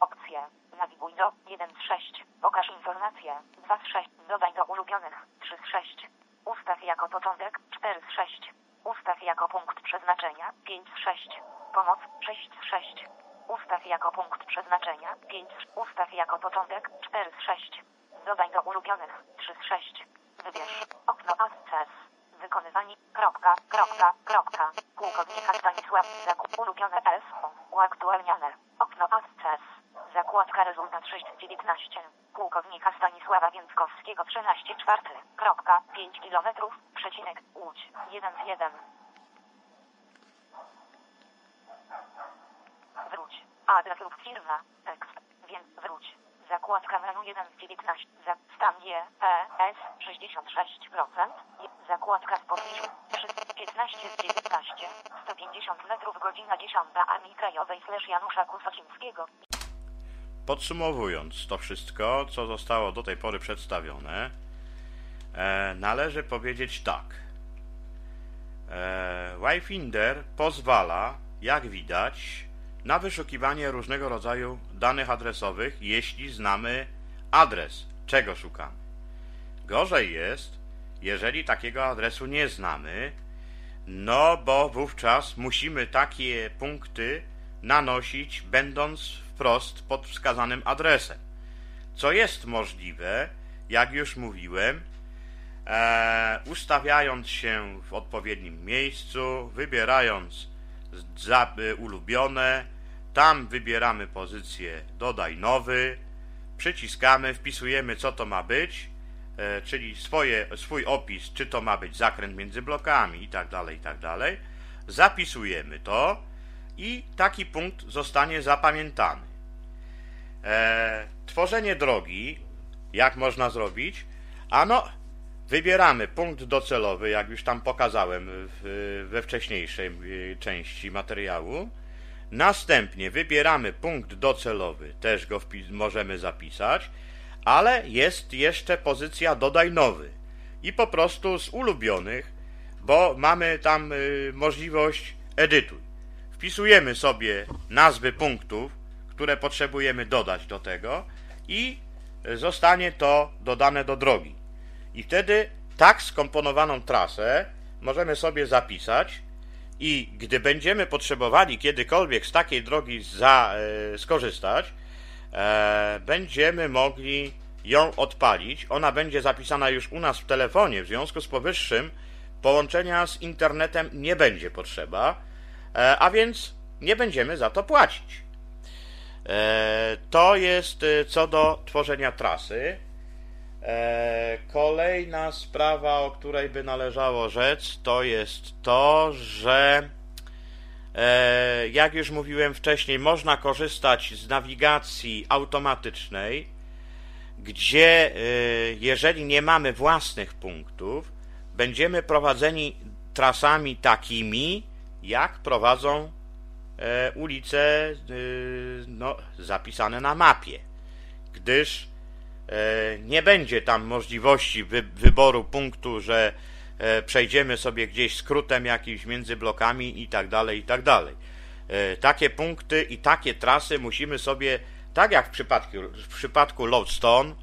Opcje. 0.00 0.46
Nawiguj 0.78 1.14
do 1.14 1.32
1 1.46 1.70
z 1.70 1.78
6. 1.78 2.24
Pokaż 2.42 2.70
informacje. 2.70 3.42
2 3.64 3.78
z 3.78 3.86
6. 3.86 4.08
Dodaj 4.28 4.54
do 4.54 4.64
ulubionych. 4.64 5.26
3 5.40 5.56
z 5.56 5.66
6. 5.66 6.06
Ustaw 6.44 6.82
jako 6.82 7.08
początek. 7.08 7.60
4 7.70 8.00
z 8.00 8.10
6. 8.12 8.54
Ustaw 8.84 9.22
jako 9.22 9.48
punkt 9.48 9.80
przeznaczenia. 9.80 10.52
5 10.64 10.88
z 10.88 10.98
6. 10.98 11.40
Pomoc. 11.74 11.98
6 12.26 12.50
z 12.62 12.64
6. 12.64 13.04
Ustaw 13.48 13.86
jako 13.86 14.12
punkt 14.12 14.44
przeznaczenia. 14.44 15.16
5 15.28 15.50
z 15.50 15.76
Ustaw 15.76 16.12
jako 16.12 16.38
początek. 16.38 16.90
4 17.00 17.30
z 17.38 17.42
6. 17.42 17.82
Dodaj 18.26 18.50
do 18.50 18.62
ulubionych. 18.62 19.24
3 19.38 19.54
z 19.54 19.64
6. 19.64 20.04
Wybierz. 20.44 20.84
Okno 21.06 21.32
Access. 21.38 21.88
Wykonywanie. 22.40 22.96
Kropka. 23.12 23.54
Kropka. 23.68 24.12
Kropka. 24.24 24.70
Pułkownika 24.96 25.52
Stanisław. 25.54 26.06
Zakup. 26.26 26.58
Ulubione 26.58 27.00
SO. 27.02 27.50
Uaktualniane. 27.70 28.52
Okno 28.78 29.04
Access. 29.04 29.60
Zakładka 30.14 30.64
rezultat 30.64 31.06
619. 31.06 32.00
Pułkownika 32.34 32.92
Stanisława 32.96 33.50
Więckowskiego 33.50 34.24
13 34.40 34.74
czwarte. 34.76 35.10
Kropka. 35.36 35.82
5 35.94 36.20
kilometrów. 36.20 36.74
Przecinek. 36.94 37.42
Łódź. 37.54 37.88
1 38.10 38.32
z 38.44 38.46
1. 38.46 38.72
Wróć. 43.10 43.44
Adres 43.66 44.00
lub 44.00 44.14
firma. 44.14 44.60
Tekst. 44.84 45.12
Więc 45.48 45.66
wróć. 45.82 46.16
Zakładka 46.48 46.98
menu 46.98 47.22
1 47.24 47.46
z 47.56 47.56
19. 47.56 48.06
Za 48.24 48.34
stan 48.56 48.74
G. 48.80 49.02
P. 49.20 49.26
S. 49.58 49.76
66%. 49.98 51.32
I- 51.64 51.86
Zakładka 51.88 52.36
z 52.36 52.44
podpisu. 52.44 52.90
15 53.56 54.08
z 54.08 54.16
19. 54.16 54.88
150 55.24 55.84
metrów 55.88 56.18
godzina 56.18 56.56
10 56.56 56.88
Armii 57.08 57.34
Krajowej 57.34 57.82
slash 57.86 58.08
Janusza 58.08 58.44
Kusocińskiego. 58.44 59.26
Podsumowując 60.46 61.46
to 61.46 61.58
wszystko, 61.58 62.26
co 62.30 62.46
zostało 62.46 62.92
do 62.92 63.02
tej 63.02 63.16
pory 63.16 63.38
przedstawione, 63.38 64.30
e, 65.34 65.74
należy 65.78 66.22
powiedzieć 66.22 66.80
tak. 66.80 67.04
E, 68.68 69.36
Wayfinder 69.38 70.24
pozwala, 70.36 71.18
jak 71.42 71.68
widać, 71.68 72.44
na 72.84 72.98
wyszukiwanie 72.98 73.70
różnego 73.70 74.08
rodzaju 74.08 74.58
danych 74.72 75.10
adresowych, 75.10 75.76
jeśli 75.80 76.32
znamy 76.32 76.86
adres, 77.30 77.86
czego 78.06 78.36
szukamy. 78.36 78.76
Gorzej 79.66 80.12
jest, 80.12 80.58
jeżeli 81.02 81.44
takiego 81.44 81.84
adresu 81.84 82.26
nie 82.26 82.48
znamy, 82.48 83.12
no 83.86 84.36
bo 84.36 84.68
wówczas 84.68 85.36
musimy 85.36 85.86
takie 85.86 86.50
punkty 86.58 87.22
nanosić, 87.62 88.42
będąc 88.42 89.12
wprost 89.40 89.82
pod 89.82 90.06
wskazanym 90.06 90.62
adresem. 90.64 91.18
Co 91.94 92.12
jest 92.12 92.44
możliwe, 92.44 93.28
jak 93.68 93.92
już 93.92 94.16
mówiłem, 94.16 94.80
e, 95.66 96.40
ustawiając 96.46 97.28
się 97.28 97.80
w 97.90 97.94
odpowiednim 97.94 98.64
miejscu, 98.64 99.50
wybierając 99.54 100.48
ulubione, 101.78 102.64
tam 103.14 103.46
wybieramy 103.48 104.06
pozycję 104.06 104.82
dodaj 104.98 105.36
nowy, 105.36 105.98
przyciskamy, 106.56 107.34
wpisujemy 107.34 107.96
co 107.96 108.12
to 108.12 108.26
ma 108.26 108.42
być, 108.42 108.90
e, 109.36 109.62
czyli 109.62 109.96
swoje, 109.96 110.46
swój 110.56 110.84
opis, 110.84 111.32
czy 111.32 111.46
to 111.46 111.60
ma 111.60 111.76
być 111.76 111.96
zakręt 111.96 112.36
między 112.36 112.62
blokami 112.62 113.22
i 113.22 113.28
tak 113.28 113.48
dalej, 113.48 113.76
i 113.76 113.80
tak. 113.80 113.98
Zapisujemy 114.88 115.78
to 115.78 116.22
i 116.76 117.04
taki 117.16 117.46
punkt 117.46 117.84
zostanie 117.88 118.42
zapamiętany. 118.42 119.29
E, 120.44 121.06
tworzenie 121.26 121.76
drogi, 121.76 122.38
jak 122.92 123.16
można 123.16 123.50
zrobić? 123.50 124.04
Ano, 124.50 124.88
wybieramy 125.48 126.08
punkt 126.08 126.44
docelowy, 126.44 127.10
jak 127.10 127.28
już 127.28 127.42
tam 127.42 127.60
pokazałem 127.60 128.28
w, 128.30 129.06
we 129.10 129.22
wcześniejszej 129.22 129.86
e, 129.86 130.36
części 130.36 130.90
materiału. 130.90 131.68
Następnie 132.30 133.10
wybieramy 133.10 133.72
punkt 133.72 134.14
docelowy, 134.14 134.94
też 135.00 135.26
go 135.26 135.40
możemy 135.70 136.18
zapisać, 136.18 136.90
ale 137.44 137.88
jest 137.88 138.32
jeszcze 138.32 138.78
pozycja 138.78 139.34
dodaj 139.34 139.72
nowy 139.72 140.10
i 140.62 140.72
po 140.72 140.86
prostu 140.86 141.38
z 141.38 141.48
ulubionych, 141.48 142.32
bo 142.80 143.14
mamy 143.18 143.58
tam 143.58 143.92
y, 143.92 144.32
możliwość 144.34 145.14
edytuj. 145.36 145.78
Wpisujemy 146.30 146.94
sobie 146.94 147.46
nazwy 147.70 148.12
punktów, 148.12 148.72
które 149.20 149.36
potrzebujemy 149.36 150.06
dodać 150.06 150.46
do 150.46 150.58
tego 150.58 151.04
i 151.48 151.78
zostanie 152.34 152.92
to 152.92 153.30
dodane 153.40 153.84
do 153.84 153.96
drogi. 153.96 154.34
I 154.94 155.02
wtedy 155.02 155.50
tak 155.76 156.02
skomponowaną 156.02 156.80
trasę 156.80 157.44
możemy 157.80 158.16
sobie 158.16 158.46
zapisać 158.46 159.22
i 159.80 160.08
gdy 160.18 160.40
będziemy 160.40 160.86
potrzebowali 160.86 161.58
kiedykolwiek 161.58 162.26
z 162.26 162.32
takiej 162.32 162.62
drogi 162.62 163.02
za, 163.02 163.54
e, 163.94 163.98
skorzystać, 163.98 164.72
e, 165.32 166.00
będziemy 166.06 166.68
mogli 166.68 167.32
ją 167.64 167.96
odpalić. 167.96 168.66
Ona 168.68 168.92
będzie 168.92 169.22
zapisana 169.22 169.70
już 169.70 169.92
u 169.92 170.00
nas 170.00 170.18
w 170.18 170.26
telefonie, 170.26 170.82
w 170.82 170.86
związku 170.86 171.20
z 171.20 171.28
powyższym 171.28 171.90
połączenia 172.42 173.06
z 173.06 173.22
internetem 173.22 173.90
nie 173.92 174.16
będzie 174.16 174.50
potrzeba, 174.50 175.20
e, 175.74 175.98
a 175.98 176.10
więc 176.10 176.54
nie 176.80 176.96
będziemy 176.96 177.36
za 177.36 177.50
to 177.50 177.62
płacić. 177.62 178.29
E, 179.26 179.96
To 180.10 180.36
jest 180.36 180.82
e, 180.82 181.04
co 181.04 181.26
do 181.26 181.62
tworzenia 181.66 182.12
trasy. 182.12 182.76
E, 183.62 184.38
Kolejna 184.52 185.32
sprawa, 185.32 185.98
o 186.00 186.10
której 186.10 186.48
by 186.48 186.64
należało 186.64 187.28
rzec, 187.28 187.78
to 187.82 188.02
jest 188.02 188.62
to, 188.62 189.12
że 189.12 189.88
jak 191.72 191.94
już 191.94 192.10
mówiłem 192.10 192.54
wcześniej, 192.54 192.98
można 192.98 193.36
korzystać 193.36 194.14
z 194.14 194.28
nawigacji 194.28 195.26
automatycznej, 195.28 196.48
gdzie 197.38 198.12
jeżeli 198.80 199.24
nie 199.24 199.42
mamy 199.42 199.72
własnych 199.72 200.34
punktów, 200.34 201.12
będziemy 201.54 202.02
prowadzeni 202.02 202.76
trasami 203.14 203.76
takimi, 203.76 204.62
jak 205.02 205.38
prowadzą 205.38 206.10
ulice 207.14 207.90
e, 207.90 207.94
no, 208.86 209.16
zapisane 209.38 210.00
na 210.00 210.14
mapie, 210.14 210.58
gdyż 211.32 211.88
e, 212.48 212.98
nie 212.98 213.22
będzie 213.22 213.62
tam 213.62 213.84
możliwości 213.84 214.64
wy, 214.64 214.82
wyboru 214.82 215.44
punktu, 215.44 216.00
że 216.00 216.32
e, 216.78 217.02
przejdziemy 217.02 217.56
sobie 217.56 217.88
gdzieś 217.88 218.16
skrótem 218.16 218.64
jakimś 218.64 219.06
między 219.06 219.36
blokami 219.36 220.02
i 220.02 220.08
tak 220.08 220.28
dalej, 220.28 220.58
i 220.58 220.62
tak 220.62 220.82
dalej. 220.82 221.14
E, 221.68 221.96
Takie 221.96 222.30
punkty 222.30 222.82
i 222.82 222.98
takie 222.98 223.34
trasy 223.34 223.78
musimy 223.78 224.18
sobie, 224.18 224.58
tak 224.94 225.12
jak 225.12 225.26
w 225.26 225.30
przypadku, 225.30 225.76
w 225.94 226.08
przypadku 226.14 226.66
Lodestone, 226.66 227.34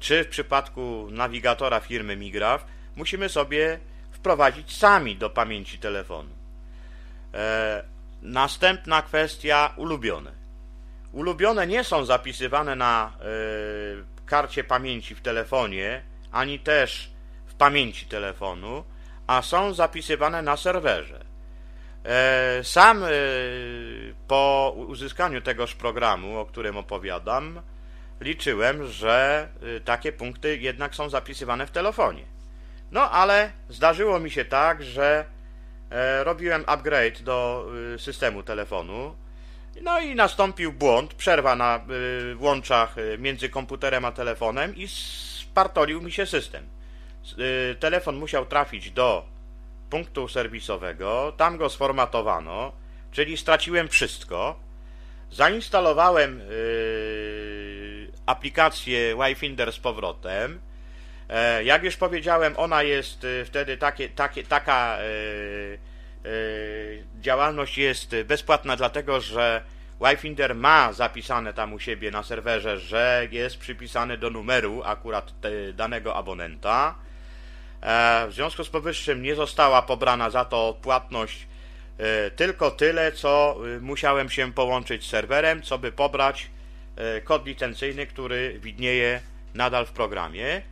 czy 0.00 0.24
w 0.24 0.28
przypadku 0.28 1.08
nawigatora 1.10 1.80
firmy 1.80 2.16
Migraf, 2.16 2.66
musimy 2.96 3.28
sobie 3.28 3.78
wprowadzić 4.10 4.76
sami 4.76 5.16
do 5.16 5.30
pamięci 5.30 5.78
telefonu. 5.78 6.30
Następna 8.22 9.02
kwestia 9.02 9.74
ulubione. 9.76 10.32
Ulubione 11.12 11.66
nie 11.66 11.84
są 11.84 12.04
zapisywane 12.04 12.76
na 12.76 13.12
e, 13.20 13.24
karcie 14.26 14.64
pamięci 14.64 15.14
w 15.14 15.20
telefonie, 15.20 16.02
ani 16.32 16.58
też 16.58 17.10
w 17.46 17.54
pamięci 17.54 18.06
telefonu, 18.06 18.84
a 19.26 19.42
są 19.42 19.74
zapisywane 19.74 20.42
na 20.42 20.56
serwerze. 20.56 21.24
E, 22.04 22.64
Sam 22.64 23.04
e, 23.04 23.08
po 24.28 24.74
uzyskaniu 24.76 25.40
tegoż 25.40 25.74
programu, 25.74 26.38
o 26.38 26.46
którym 26.46 26.76
opowiadam, 26.76 27.62
liczyłem, 28.20 28.86
że 28.86 29.48
e, 29.76 29.80
takie 29.80 30.12
punkty 30.12 30.58
jednak 30.58 30.94
są 30.94 31.08
zapisywane 31.08 31.66
w 31.66 31.70
telefonie. 31.70 32.24
No 32.90 33.10
ale 33.10 33.52
zdarzyło 33.68 34.20
mi 34.20 34.30
się 34.30 34.44
tak, 34.44 34.82
że 34.82 35.24
robiłem 36.24 36.64
upgrade 36.66 37.22
do 37.22 37.66
y, 37.94 37.98
systemu 37.98 38.42
telefonu. 38.42 39.16
No 39.82 40.00
i 40.00 40.14
nastąpił 40.14 40.72
błąd, 40.72 41.14
przerwa 41.14 41.56
na 41.56 41.80
y, 42.32 42.36
łączach 42.36 42.98
y, 42.98 43.18
między 43.18 43.48
komputerem 43.48 44.04
a 44.04 44.12
telefonem 44.12 44.76
i 44.76 44.88
spartolił 44.88 46.02
mi 46.02 46.12
się 46.12 46.26
system. 46.26 46.68
Telefon 47.80 48.16
musiał 48.16 48.46
trafić 48.46 48.90
do 48.90 49.24
punktu 49.90 50.28
serwisowego, 50.28 51.32
tam 51.36 51.56
go 51.56 51.68
sformatowano, 51.68 52.72
czyli 53.12 53.36
straciłem 53.36 53.88
wszystko. 53.88 54.60
Zainstalowałem 55.30 56.40
aplikację 58.26 59.16
Wi-Finder 59.16 59.72
z 59.72 59.78
powrotem. 59.78 60.60
E, 61.28 61.64
jak 61.64 61.82
już 61.82 61.96
powiedziałem, 61.96 62.54
ona 62.56 62.82
jest 62.82 63.24
e, 63.24 63.44
wtedy 63.44 63.76
takie, 63.76 64.08
takie, 64.08 64.44
taka 64.44 64.98
e, 64.98 65.02
działalność 67.20 67.78
jest 67.78 68.16
bezpłatna, 68.24 68.76
dlatego 68.76 69.20
że 69.20 69.62
Wifinder 70.00 70.54
ma 70.54 70.92
zapisane 70.92 71.54
tam 71.54 71.72
u 71.72 71.80
siebie 71.80 72.10
na 72.10 72.22
serwerze, 72.22 72.78
że 72.78 73.28
jest 73.30 73.58
przypisany 73.58 74.18
do 74.18 74.30
numeru 74.30 74.82
akurat 74.84 75.32
danego 75.74 76.16
abonenta. 76.16 76.94
W 78.28 78.30
związku 78.30 78.64
z 78.64 78.68
powyższym 78.68 79.22
nie 79.22 79.34
została 79.34 79.82
pobrana 79.82 80.30
za 80.30 80.44
to 80.44 80.78
płatność 80.82 81.46
tylko 82.36 82.70
tyle, 82.70 83.12
co 83.12 83.56
musiałem 83.80 84.30
się 84.30 84.52
połączyć 84.52 85.04
z 85.04 85.10
serwerem, 85.10 85.62
co 85.62 85.78
by 85.78 85.92
pobrać 85.92 86.50
kod 87.24 87.46
licencyjny, 87.46 88.06
który 88.06 88.58
widnieje 88.60 89.20
nadal 89.54 89.86
w 89.86 89.92
programie. 89.92 90.62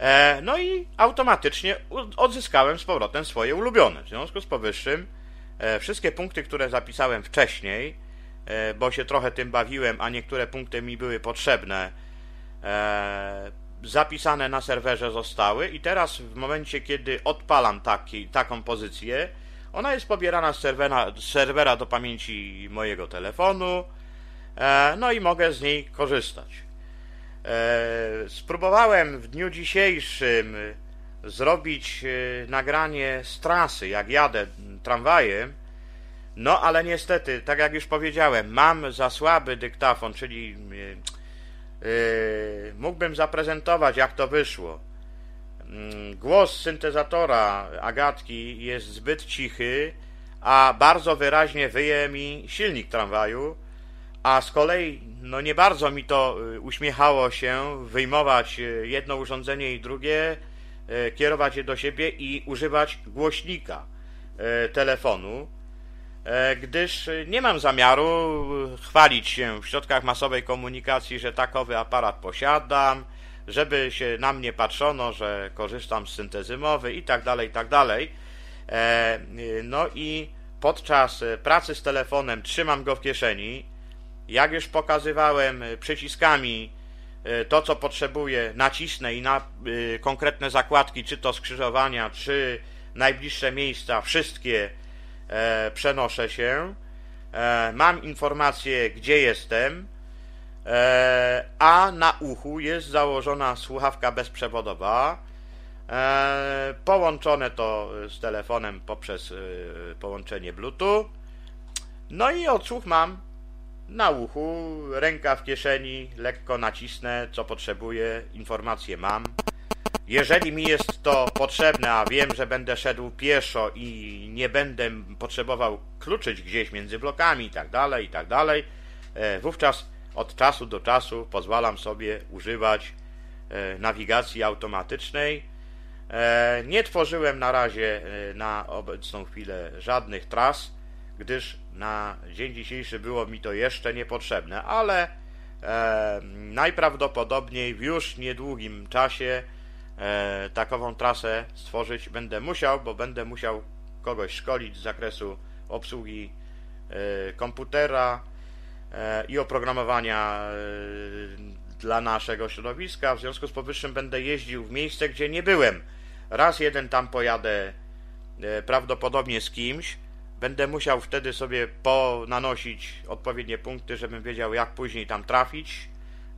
E, 0.00 0.40
no 0.42 0.58
i 0.58 0.86
automatycznie 0.96 1.76
odzyskałem 2.16 2.78
z 2.78 2.84
powrotem 2.84 3.24
swoje 3.24 3.54
ulubione. 3.54 4.02
W 4.02 4.08
związku 4.08 4.40
z 4.40 4.46
powyższym 4.46 5.06
e, 5.58 5.80
wszystkie 5.80 6.12
punkty, 6.12 6.42
które 6.42 6.68
zapisałem 6.68 7.22
wcześniej, 7.22 7.96
e, 8.46 8.74
bo 8.74 8.90
się 8.90 9.04
trochę 9.04 9.30
tym 9.30 9.50
bawiłem, 9.50 10.00
a 10.00 10.08
niektóre 10.08 10.46
punkty 10.46 10.82
mi 10.82 10.96
były 10.96 11.20
potrzebne, 11.20 12.10
zapisane 13.82 14.48
na 14.48 14.60
serwerze 14.60 15.10
zostały 15.10 15.68
i 15.68 15.80
teraz 15.80 16.18
w 16.18 16.34
momencie, 16.34 16.80
kiedy 16.80 17.20
odpalam 17.24 17.80
taki, 17.80 18.28
taką 18.28 18.62
pozycję, 18.62 19.28
ona 19.72 19.94
jest 19.94 20.08
pobierana 20.08 20.52
z 20.52 20.58
serwera, 20.58 21.12
z 21.16 21.24
serwera 21.24 21.76
do 21.76 21.86
pamięci 21.86 22.68
mojego 22.70 23.06
telefonu, 23.06 23.84
no 24.96 25.12
i 25.12 25.20
mogę 25.20 25.52
z 25.52 25.60
niej 25.60 25.84
korzystać. 25.84 26.69
E, 27.44 28.28
spróbowałem 28.28 29.20
w 29.20 29.28
dniu 29.28 29.50
dzisiejszym 29.50 30.56
zrobić 31.24 32.04
e, 32.04 32.08
nagranie 32.50 33.20
z 33.24 33.40
trasy, 33.40 33.88
jak 33.88 34.08
jadę 34.08 34.46
tramwajem, 34.82 35.52
no 36.36 36.60
ale 36.60 36.84
niestety, 36.84 37.40
tak 37.40 37.58
jak 37.58 37.74
już 37.74 37.86
powiedziałem, 37.86 38.52
mam 38.52 38.92
za 38.92 39.10
słaby 39.10 39.56
dyktafon, 39.56 40.14
czyli 40.14 40.56
e, 41.82 41.86
mógłbym 42.78 43.16
zaprezentować, 43.16 43.96
jak 43.96 44.12
to 44.12 44.28
wyszło. 44.28 44.80
Mm, 45.66 46.16
głos 46.16 46.60
syntezatora 46.60 47.70
Agatki 47.80 48.64
jest 48.64 48.86
zbyt 48.86 49.24
cichy, 49.24 49.92
a 50.40 50.74
bardzo 50.78 51.16
wyraźnie 51.16 51.68
wyje 51.68 52.08
mi 52.08 52.44
silnik 52.48 52.88
tramwaju, 52.88 53.56
a 54.22 54.40
z 54.40 54.50
kolei 54.50 55.00
no 55.22 55.40
nie 55.40 55.54
bardzo 55.54 55.90
mi 55.90 56.04
to 56.04 56.36
y, 56.54 56.60
uśmiechało 56.60 57.30
się 57.30 57.84
wyjmować 57.86 58.60
y, 58.60 58.86
jedno 58.88 59.16
urządzenie 59.16 59.72
i 59.72 59.80
drugie, 59.80 60.36
y, 61.06 61.12
kierować 61.12 61.56
je 61.56 61.64
do 61.64 61.76
siebie 61.76 62.08
i 62.08 62.42
używać 62.46 62.98
głośnika 63.06 63.86
telefonu, 64.72 65.48
gdyż 66.62 67.10
nie 67.26 67.42
mam 67.42 67.60
zamiaru 67.60 68.42
chwalić 68.82 69.28
się 69.28 69.60
w 69.62 69.66
środkach 69.66 70.04
masowej 70.04 70.42
komunikacji, 70.42 71.18
że 71.18 71.32
takowy 71.32 71.78
aparat 71.78 72.16
posiadam, 72.16 73.04
żeby 73.48 73.88
się 73.90 74.16
na 74.20 74.32
mnie 74.32 74.52
patrzono, 74.52 75.12
że 75.12 75.50
korzystam 75.54 76.06
z 76.06 76.14
syntezy 76.14 76.56
mowy 76.56 76.92
i 76.92 77.02
tak 77.02 77.24
dalej, 77.24 77.48
i 77.48 77.50
tak 77.50 77.68
dalej. 77.68 78.12
No 79.62 79.86
i 79.94 80.28
podczas 80.60 81.24
pracy 81.42 81.74
z 81.74 81.82
telefonem 81.82 82.42
trzymam 82.42 82.84
go 82.84 82.96
w 82.96 83.00
kieszeni, 83.00 83.64
jak 84.30 84.52
już 84.52 84.66
pokazywałem 84.66 85.62
e, 85.62 85.76
przyciskami 85.76 86.72
e, 87.24 87.44
to, 87.44 87.62
co 87.62 87.76
potrzebuję, 87.76 88.52
nacisnę 88.54 89.14
i 89.14 89.22
na 89.22 89.36
e, 89.36 89.98
konkretne 89.98 90.50
zakładki, 90.50 91.04
czy 91.04 91.18
to 91.18 91.32
skrzyżowania, 91.32 92.10
czy 92.10 92.60
najbliższe 92.94 93.52
miejsca, 93.52 94.00
wszystkie 94.00 94.70
przenoszę 95.74 96.28
się. 96.28 96.74
Mam 97.72 98.02
informację, 98.02 98.90
gdzie 98.90 99.18
jestem, 99.18 99.88
a 101.58 101.92
na 101.94 102.16
uchu 102.20 102.60
jest 102.60 102.86
założona 102.88 103.56
słuchawka 103.56 104.12
bezprzewodowa. 104.12 105.22
Połączone 106.84 107.50
to 107.50 107.90
z 108.08 108.20
telefonem 108.20 108.80
poprzez 108.80 109.34
połączenie 110.00 110.52
Bluetooth. 110.52 111.04
No 112.10 112.30
i 112.30 112.48
odsłuch 112.48 112.86
mam 112.86 113.20
na 113.90 114.10
uchu, 114.10 114.80
ręka 114.92 115.36
w 115.36 115.44
kieszeni, 115.44 116.10
lekko 116.16 116.58
nacisnę, 116.58 117.28
co 117.32 117.44
potrzebuję, 117.44 118.22
informacje 118.34 118.96
mam. 118.96 119.24
Jeżeli 120.08 120.52
mi 120.52 120.62
jest 120.62 121.02
to 121.02 121.26
potrzebne, 121.34 121.92
a 121.92 122.04
wiem, 122.04 122.34
że 122.34 122.46
będę 122.46 122.76
szedł 122.76 123.10
pieszo 123.10 123.70
i 123.74 124.28
nie 124.32 124.48
będę 124.48 124.90
potrzebował 125.18 125.80
kluczyć 125.98 126.42
gdzieś 126.42 126.72
między 126.72 126.98
blokami 126.98 127.46
i 127.46 127.50
tak 127.50 127.70
dalej, 127.70 128.06
i 128.06 128.08
tak 128.08 128.26
dalej, 128.26 128.64
e, 129.14 129.40
wówczas 129.40 129.86
od 130.14 130.36
czasu 130.36 130.66
do 130.66 130.80
czasu 130.80 131.26
pozwalam 131.30 131.78
sobie 131.78 132.20
używać 132.30 132.92
e, 133.48 133.78
nawigacji 133.78 134.42
automatycznej. 134.42 135.42
E, 136.10 136.62
nie 136.66 136.82
tworzyłem 136.84 137.38
na 137.38 137.52
razie 137.52 138.02
na 138.34 138.66
obecną 138.66 139.24
chwilę 139.24 139.72
żadnych 139.78 140.26
tras, 140.26 140.79
gdyż 141.20 141.58
na 141.72 142.16
dzień 142.34 142.54
dzisiejszy 142.54 142.98
było 142.98 143.26
mi 143.26 143.40
to 143.40 143.52
jeszcze 143.52 143.94
niepotrzebne, 143.94 144.62
ale 144.62 145.08
e, 145.62 146.20
najprawdopodobniej 146.34 147.74
w 147.74 147.82
już 147.82 148.16
niedługim 148.16 148.86
czasie 148.86 149.42
e, 149.98 150.50
takową 150.54 150.94
trasę 150.94 151.44
stworzyć 151.54 152.08
będę 152.08 152.40
musiał, 152.40 152.80
bo 152.80 152.94
będę 152.94 153.24
musiał 153.24 153.62
kogoś 154.02 154.32
szkolić 154.32 154.76
z 154.76 154.82
zakresu 154.82 155.36
obsługi 155.68 156.32
e, 156.90 157.32
komputera 157.32 158.22
e, 158.92 159.24
i 159.28 159.38
oprogramowania 159.38 160.40
e, 160.40 161.78
dla 161.78 162.00
naszego 162.00 162.48
środowiska. 162.48 163.14
W 163.14 163.20
związku 163.20 163.46
z 163.46 163.52
powyższym 163.52 163.92
będę 163.92 164.22
jeździł 164.22 164.64
w 164.64 164.70
miejsce, 164.70 165.08
gdzie 165.08 165.28
nie 165.28 165.42
byłem. 165.42 165.82
Raz 166.30 166.60
jeden 166.60 166.88
tam 166.88 167.08
pojadę 167.08 167.72
e, 168.42 168.62
prawdopodobnie 168.62 169.40
z 169.40 169.50
kimś, 169.50 169.96
Będę 170.40 170.66
musiał 170.66 171.00
wtedy 171.00 171.32
sobie 171.32 171.68
ponanosić 171.68 173.02
odpowiednie 173.08 173.58
punkty, 173.58 173.96
żebym 173.96 174.22
wiedział, 174.22 174.54
jak 174.54 174.74
później 174.74 175.06
tam 175.06 175.24
trafić. 175.24 175.88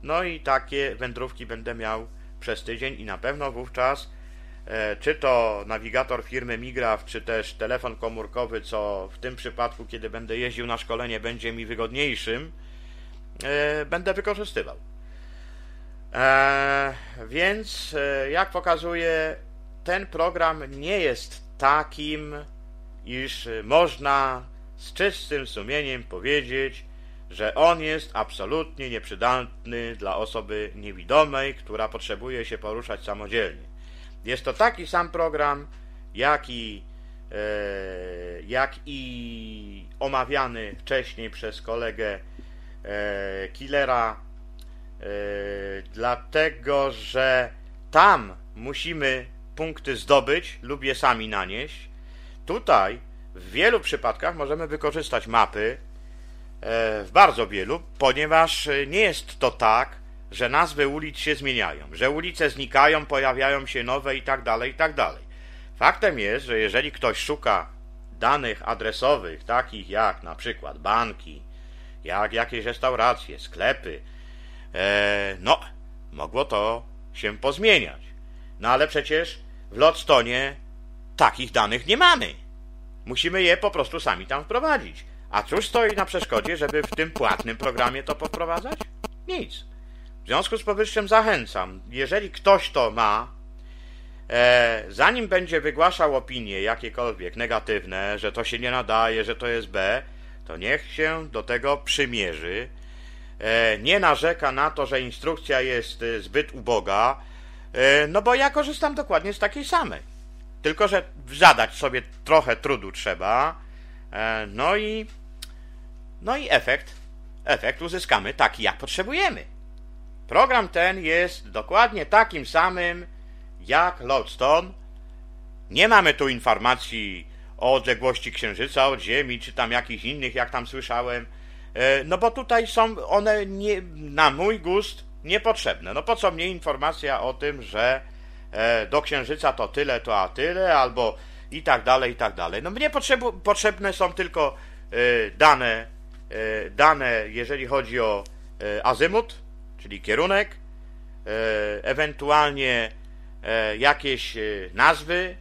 No 0.03 0.23
i 0.23 0.39
takie 0.39 0.95
wędrówki 0.95 1.45
będę 1.45 1.75
miał 1.75 2.07
przez 2.39 2.63
tydzień 2.63 2.99
i 2.99 3.05
na 3.05 3.17
pewno 3.17 3.51
wówczas 3.51 4.09
e, 4.65 4.95
czy 4.95 5.15
to 5.15 5.63
nawigator 5.67 6.23
firmy 6.23 6.57
Migraf, 6.57 7.05
czy 7.05 7.21
też 7.21 7.53
telefon 7.53 7.95
komórkowy, 7.95 8.61
co 8.61 9.09
w 9.13 9.17
tym 9.17 9.35
przypadku, 9.35 9.85
kiedy 9.85 10.09
będę 10.09 10.37
jeździł 10.37 10.65
na 10.67 10.77
szkolenie, 10.77 11.19
będzie 11.19 11.53
mi 11.53 11.65
wygodniejszym, 11.65 12.51
e, 13.43 13.85
będę 13.85 14.13
wykorzystywał. 14.13 14.77
E, 16.13 16.93
więc, 17.27 17.95
jak 18.31 18.49
pokazuje, 18.49 19.35
ten 19.83 20.07
program 20.07 20.63
nie 20.71 20.99
jest 20.99 21.57
takim 21.57 22.35
iż 23.05 23.49
można 23.63 24.43
z 24.75 24.93
czystym 24.93 25.47
sumieniem 25.47 26.03
powiedzieć, 26.03 26.85
że 27.29 27.55
on 27.55 27.81
jest 27.81 28.11
absolutnie 28.13 28.89
nieprzydatny 28.89 29.95
dla 29.95 30.15
osoby 30.17 30.71
niewidomej, 30.75 31.53
która 31.53 31.89
potrzebuje 31.89 32.45
się 32.45 32.57
poruszać 32.57 33.03
samodzielnie. 33.03 33.63
Jest 34.25 34.45
to 34.45 34.53
taki 34.53 34.87
sam 34.87 35.09
program, 35.09 35.67
jak 36.15 36.49
i, 36.49 36.83
e, 37.31 37.35
jak 38.41 38.75
i 38.85 39.85
omawiany 39.99 40.75
wcześniej 40.79 41.29
przez 41.29 41.61
kolegę 41.61 42.19
e, 42.83 43.47
Killera, 43.53 44.19
e, 44.99 45.05
dlatego 45.93 46.91
że 46.91 47.49
tam 47.91 48.35
musimy 48.55 49.25
punkty 49.55 49.95
zdobyć 49.95 50.59
lub 50.61 50.83
je 50.83 50.95
sami 50.95 51.27
nanieść, 51.27 51.89
Tutaj 52.45 52.99
w 53.35 53.51
wielu 53.51 53.79
przypadkach 53.79 54.35
możemy 54.35 54.67
wykorzystać 54.67 55.27
mapy, 55.27 55.77
e, 56.61 57.03
w 57.03 57.11
bardzo 57.11 57.47
wielu, 57.47 57.81
ponieważ 57.97 58.67
e, 58.67 58.87
nie 58.87 58.99
jest 58.99 59.39
to 59.39 59.51
tak, 59.51 59.95
że 60.31 60.49
nazwy 60.49 60.87
ulic 60.87 61.17
się 61.17 61.35
zmieniają, 61.35 61.87
że 61.91 62.09
ulice 62.09 62.49
znikają, 62.49 63.05
pojawiają 63.05 63.65
się 63.65 63.83
nowe 63.83 64.15
i 64.15 64.21
tak 64.21 64.43
dalej, 64.43 64.71
i 64.71 64.73
tak 64.73 64.93
dalej. 64.93 65.23
Faktem 65.75 66.19
jest, 66.19 66.45
że 66.45 66.59
jeżeli 66.59 66.91
ktoś 66.91 67.17
szuka 67.17 67.69
danych 68.19 68.69
adresowych, 68.69 69.43
takich 69.43 69.89
jak 69.89 70.23
na 70.23 70.35
przykład 70.35 70.77
banki, 70.77 71.41
jak 72.03 72.33
jakieś 72.33 72.65
restauracje, 72.65 73.39
sklepy, 73.39 74.01
e, 74.75 75.37
no, 75.39 75.59
mogło 76.11 76.45
to 76.45 76.85
się 77.13 77.37
pozmieniać. 77.37 78.01
No 78.59 78.69
ale 78.69 78.87
przecież 78.87 79.39
w 79.71 79.77
Lodstonie 79.77 80.55
takich 81.17 81.51
danych 81.51 81.87
nie 81.87 81.97
mamy. 81.97 82.33
Musimy 83.05 83.43
je 83.43 83.57
po 83.57 83.71
prostu 83.71 83.99
sami 83.99 84.27
tam 84.27 84.43
wprowadzić. 84.43 85.05
A 85.31 85.43
cóż 85.43 85.67
stoi 85.67 85.95
na 85.95 86.05
przeszkodzie, 86.05 86.57
żeby 86.57 86.83
w 86.83 86.95
tym 86.95 87.11
płatnym 87.11 87.57
programie 87.57 88.03
to 88.03 88.15
poprowadzać? 88.15 88.79
Nic. 89.27 89.65
W 90.23 90.27
związku 90.27 90.57
z 90.57 90.63
powyższym 90.63 91.07
zachęcam, 91.07 91.81
jeżeli 91.89 92.31
ktoś 92.31 92.69
to 92.69 92.91
ma, 92.91 93.27
e, 94.29 94.83
zanim 94.89 95.27
będzie 95.27 95.61
wygłaszał 95.61 96.15
opinie 96.15 96.61
jakiekolwiek 96.61 97.35
negatywne, 97.35 98.19
że 98.19 98.31
to 98.31 98.43
się 98.43 98.59
nie 98.59 98.71
nadaje, 98.71 99.23
że 99.23 99.35
to 99.35 99.47
jest 99.47 99.67
B, 99.67 100.03
to 100.45 100.57
niech 100.57 100.93
się 100.93 101.27
do 101.31 101.43
tego 101.43 101.77
przymierzy. 101.77 102.69
E, 103.39 103.77
nie 103.77 103.99
narzeka 103.99 104.51
na 104.51 104.71
to, 104.71 104.85
że 104.85 105.01
instrukcja 105.01 105.61
jest 105.61 106.03
e, 106.03 106.19
zbyt 106.19 106.53
uboga, 106.53 107.19
e, 107.73 108.07
no 108.07 108.21
bo 108.21 108.35
ja 108.35 108.49
korzystam 108.49 108.95
dokładnie 108.95 109.33
z 109.33 109.39
takiej 109.39 109.65
samej. 109.65 110.12
Tylko, 110.63 110.87
że 110.87 111.03
zadać 111.27 111.73
sobie 111.73 112.01
trochę 112.25 112.55
trudu 112.55 112.91
trzeba, 112.91 113.61
e, 114.11 114.45
no 114.47 114.75
i 114.77 115.05
no 116.21 116.37
i 116.37 116.47
efekt, 116.49 116.95
efekt 117.45 117.81
uzyskamy 117.81 118.33
taki, 118.33 118.63
jak 118.63 118.77
potrzebujemy. 118.77 119.45
Program 120.27 120.69
ten 120.69 121.03
jest 121.03 121.49
dokładnie 121.49 122.05
takim 122.05 122.45
samym 122.45 123.05
jak 123.61 123.99
Lodestone. 123.99 124.69
Nie 125.69 125.87
mamy 125.87 126.13
tu 126.13 126.27
informacji 126.29 127.27
o 127.57 127.73
odległości 127.73 128.31
Księżyca 128.31 128.87
od 128.87 129.01
Ziemi, 129.01 129.39
czy 129.39 129.53
tam 129.53 129.71
jakichś 129.71 130.03
innych, 130.03 130.35
jak 130.35 130.49
tam 130.49 130.67
słyszałem. 130.67 131.25
E, 131.73 132.03
no 132.03 132.17
bo 132.17 132.31
tutaj 132.31 132.67
są 132.67 133.07
one 133.07 133.45
nie, 133.45 133.81
na 133.95 134.31
mój 134.31 134.59
gust 134.59 135.03
niepotrzebne. 135.23 135.93
No 135.93 136.03
po 136.03 136.15
co 136.15 136.31
mnie 136.31 136.47
informacja 136.47 137.21
o 137.21 137.33
tym, 137.33 137.61
że 137.61 138.12
do 138.89 139.01
Księżyca 139.01 139.53
to 139.53 139.67
tyle, 139.67 140.01
to 140.01 140.19
a 140.19 140.27
tyle, 140.27 140.75
albo 140.77 141.17
i 141.51 141.63
tak 141.63 141.83
dalej, 141.83 142.11
i 142.11 142.15
tak 142.15 142.35
dalej. 142.35 142.63
No 142.63 142.71
mnie 142.71 142.89
potrzebne 143.43 143.93
są 143.93 144.13
tylko 144.13 144.57
e, 144.91 145.31
dane, 145.31 145.87
dane, 146.71 147.23
jeżeli 147.27 147.65
chodzi 147.65 147.99
o 147.99 148.23
azymut, 148.83 149.35
czyli 149.77 150.01
kierunek, 150.01 150.55
ewentualnie 151.83 152.91
jakieś 153.77 154.37
nazwy 154.73 155.35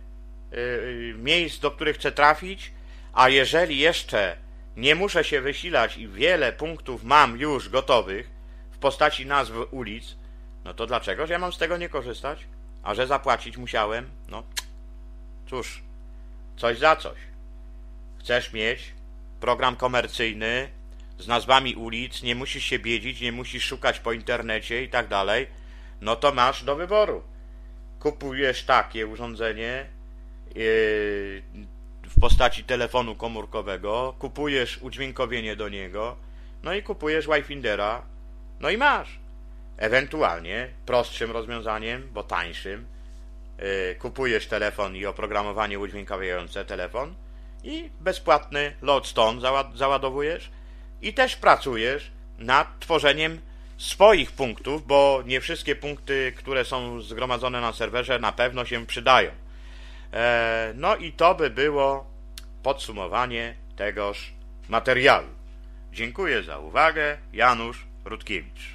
miejsc, 1.17 1.61
do 1.61 1.71
których 1.71 1.97
chcę 1.97 2.13
trafić, 2.13 2.73
a 3.13 3.29
jeżeli 3.29 3.79
jeszcze 3.79 4.37
nie 4.77 4.95
muszę 4.95 5.25
się 5.25 5.41
wysilać 5.41 5.97
i 5.97 6.09
wiele 6.09 6.53
punktów 6.53 7.05
mam 7.05 7.39
już 7.39 7.69
gotowych 7.69 8.31
w 8.71 8.79
postaci 8.79 9.27
nazw 9.27 9.53
ulic, 9.71 10.17
no 10.65 10.75
to 10.75 10.87
dlaczegoż 10.87 11.31
ja 11.31 11.39
mam 11.39 11.53
z 11.53 11.59
tego 11.59 11.77
nie 11.77 11.89
korzystać? 11.89 12.47
A 12.83 12.95
że 12.95 13.07
zapłacić 13.07 13.57
musiałem? 13.57 14.11
No 14.29 14.43
cóż, 15.47 15.83
coś 16.57 16.79
za 16.79 16.97
coś. 16.97 17.19
Chcesz 18.19 18.53
mieć 18.53 18.93
program 19.41 19.77
komercyjny 19.77 20.69
z 21.19 21.27
nazwami 21.27 21.75
ulic, 21.75 22.23
nie 22.23 22.35
musisz 22.35 22.65
się 22.65 22.79
biedzić, 22.79 23.21
nie 23.21 23.33
musisz 23.33 23.65
szukać 23.65 24.01
po 24.01 24.13
internecie 24.13 24.83
i 24.83 24.89
tak 24.89 25.09
dalej, 25.09 25.47
no 26.01 26.17
to 26.17 26.33
masz 26.33 26.65
do 26.65 26.77
wyboru. 26.77 27.23
Kupujesz 28.01 28.65
takie 28.65 29.07
urządzenie, 29.07 29.87
yy, 30.47 30.63
w 32.03 32.21
postaci 32.21 32.65
telefonu 32.65 33.17
komórkowego, 33.17 34.15
kupujesz 34.19 34.79
udźwiękowienie 34.83 35.57
do 35.57 35.69
niego, 35.69 36.17
no 36.63 36.75
i 36.75 36.83
kupujesz 36.83 37.27
Wifindera, 37.27 38.03
no 38.61 38.71
i 38.71 38.77
masz. 38.77 39.22
Ewentualnie 39.77 40.69
prostszym 40.86 41.31
rozwiązaniem, 41.31 42.09
bo 42.12 42.23
tańszym, 42.23 42.86
yy, 43.59 43.94
kupujesz 43.99 44.47
telefon 44.47 44.97
i 44.97 45.07
oprogramowanie 45.07 45.78
udźwiękawiające 45.78 46.65
telefon 46.65 47.15
i 47.65 47.90
bezpłatny 48.01 48.77
Lodestone 48.82 49.40
załadowujesz 49.74 50.51
i 51.03 51.15
też 51.15 51.36
pracujesz 51.36 52.11
nad 52.39 52.81
tworzeniem 52.81 53.40
swoich 53.78 54.32
punktów, 54.32 54.86
bo 54.86 55.23
nie 55.27 55.40
wszystkie 55.40 55.77
punkty, 55.77 56.32
które 56.36 56.65
są 56.65 57.01
zgromadzone 57.01 57.61
na 57.61 57.73
serwerze, 57.73 58.19
na 58.19 58.32
pewno 58.32 58.65
się 58.65 58.86
przydają. 58.86 59.31
E, 60.12 60.73
no 60.77 60.97
i 60.97 61.12
to 61.12 61.35
by 61.35 61.51
było 61.51 62.07
podsumowanie 62.62 63.55
tegoż 63.77 64.32
materiału. 64.69 65.28
Dziękuję 65.93 66.43
za 66.43 66.59
uwagę. 66.59 67.19
Janusz 67.32 67.86
Rutkiewicz. 68.05 68.72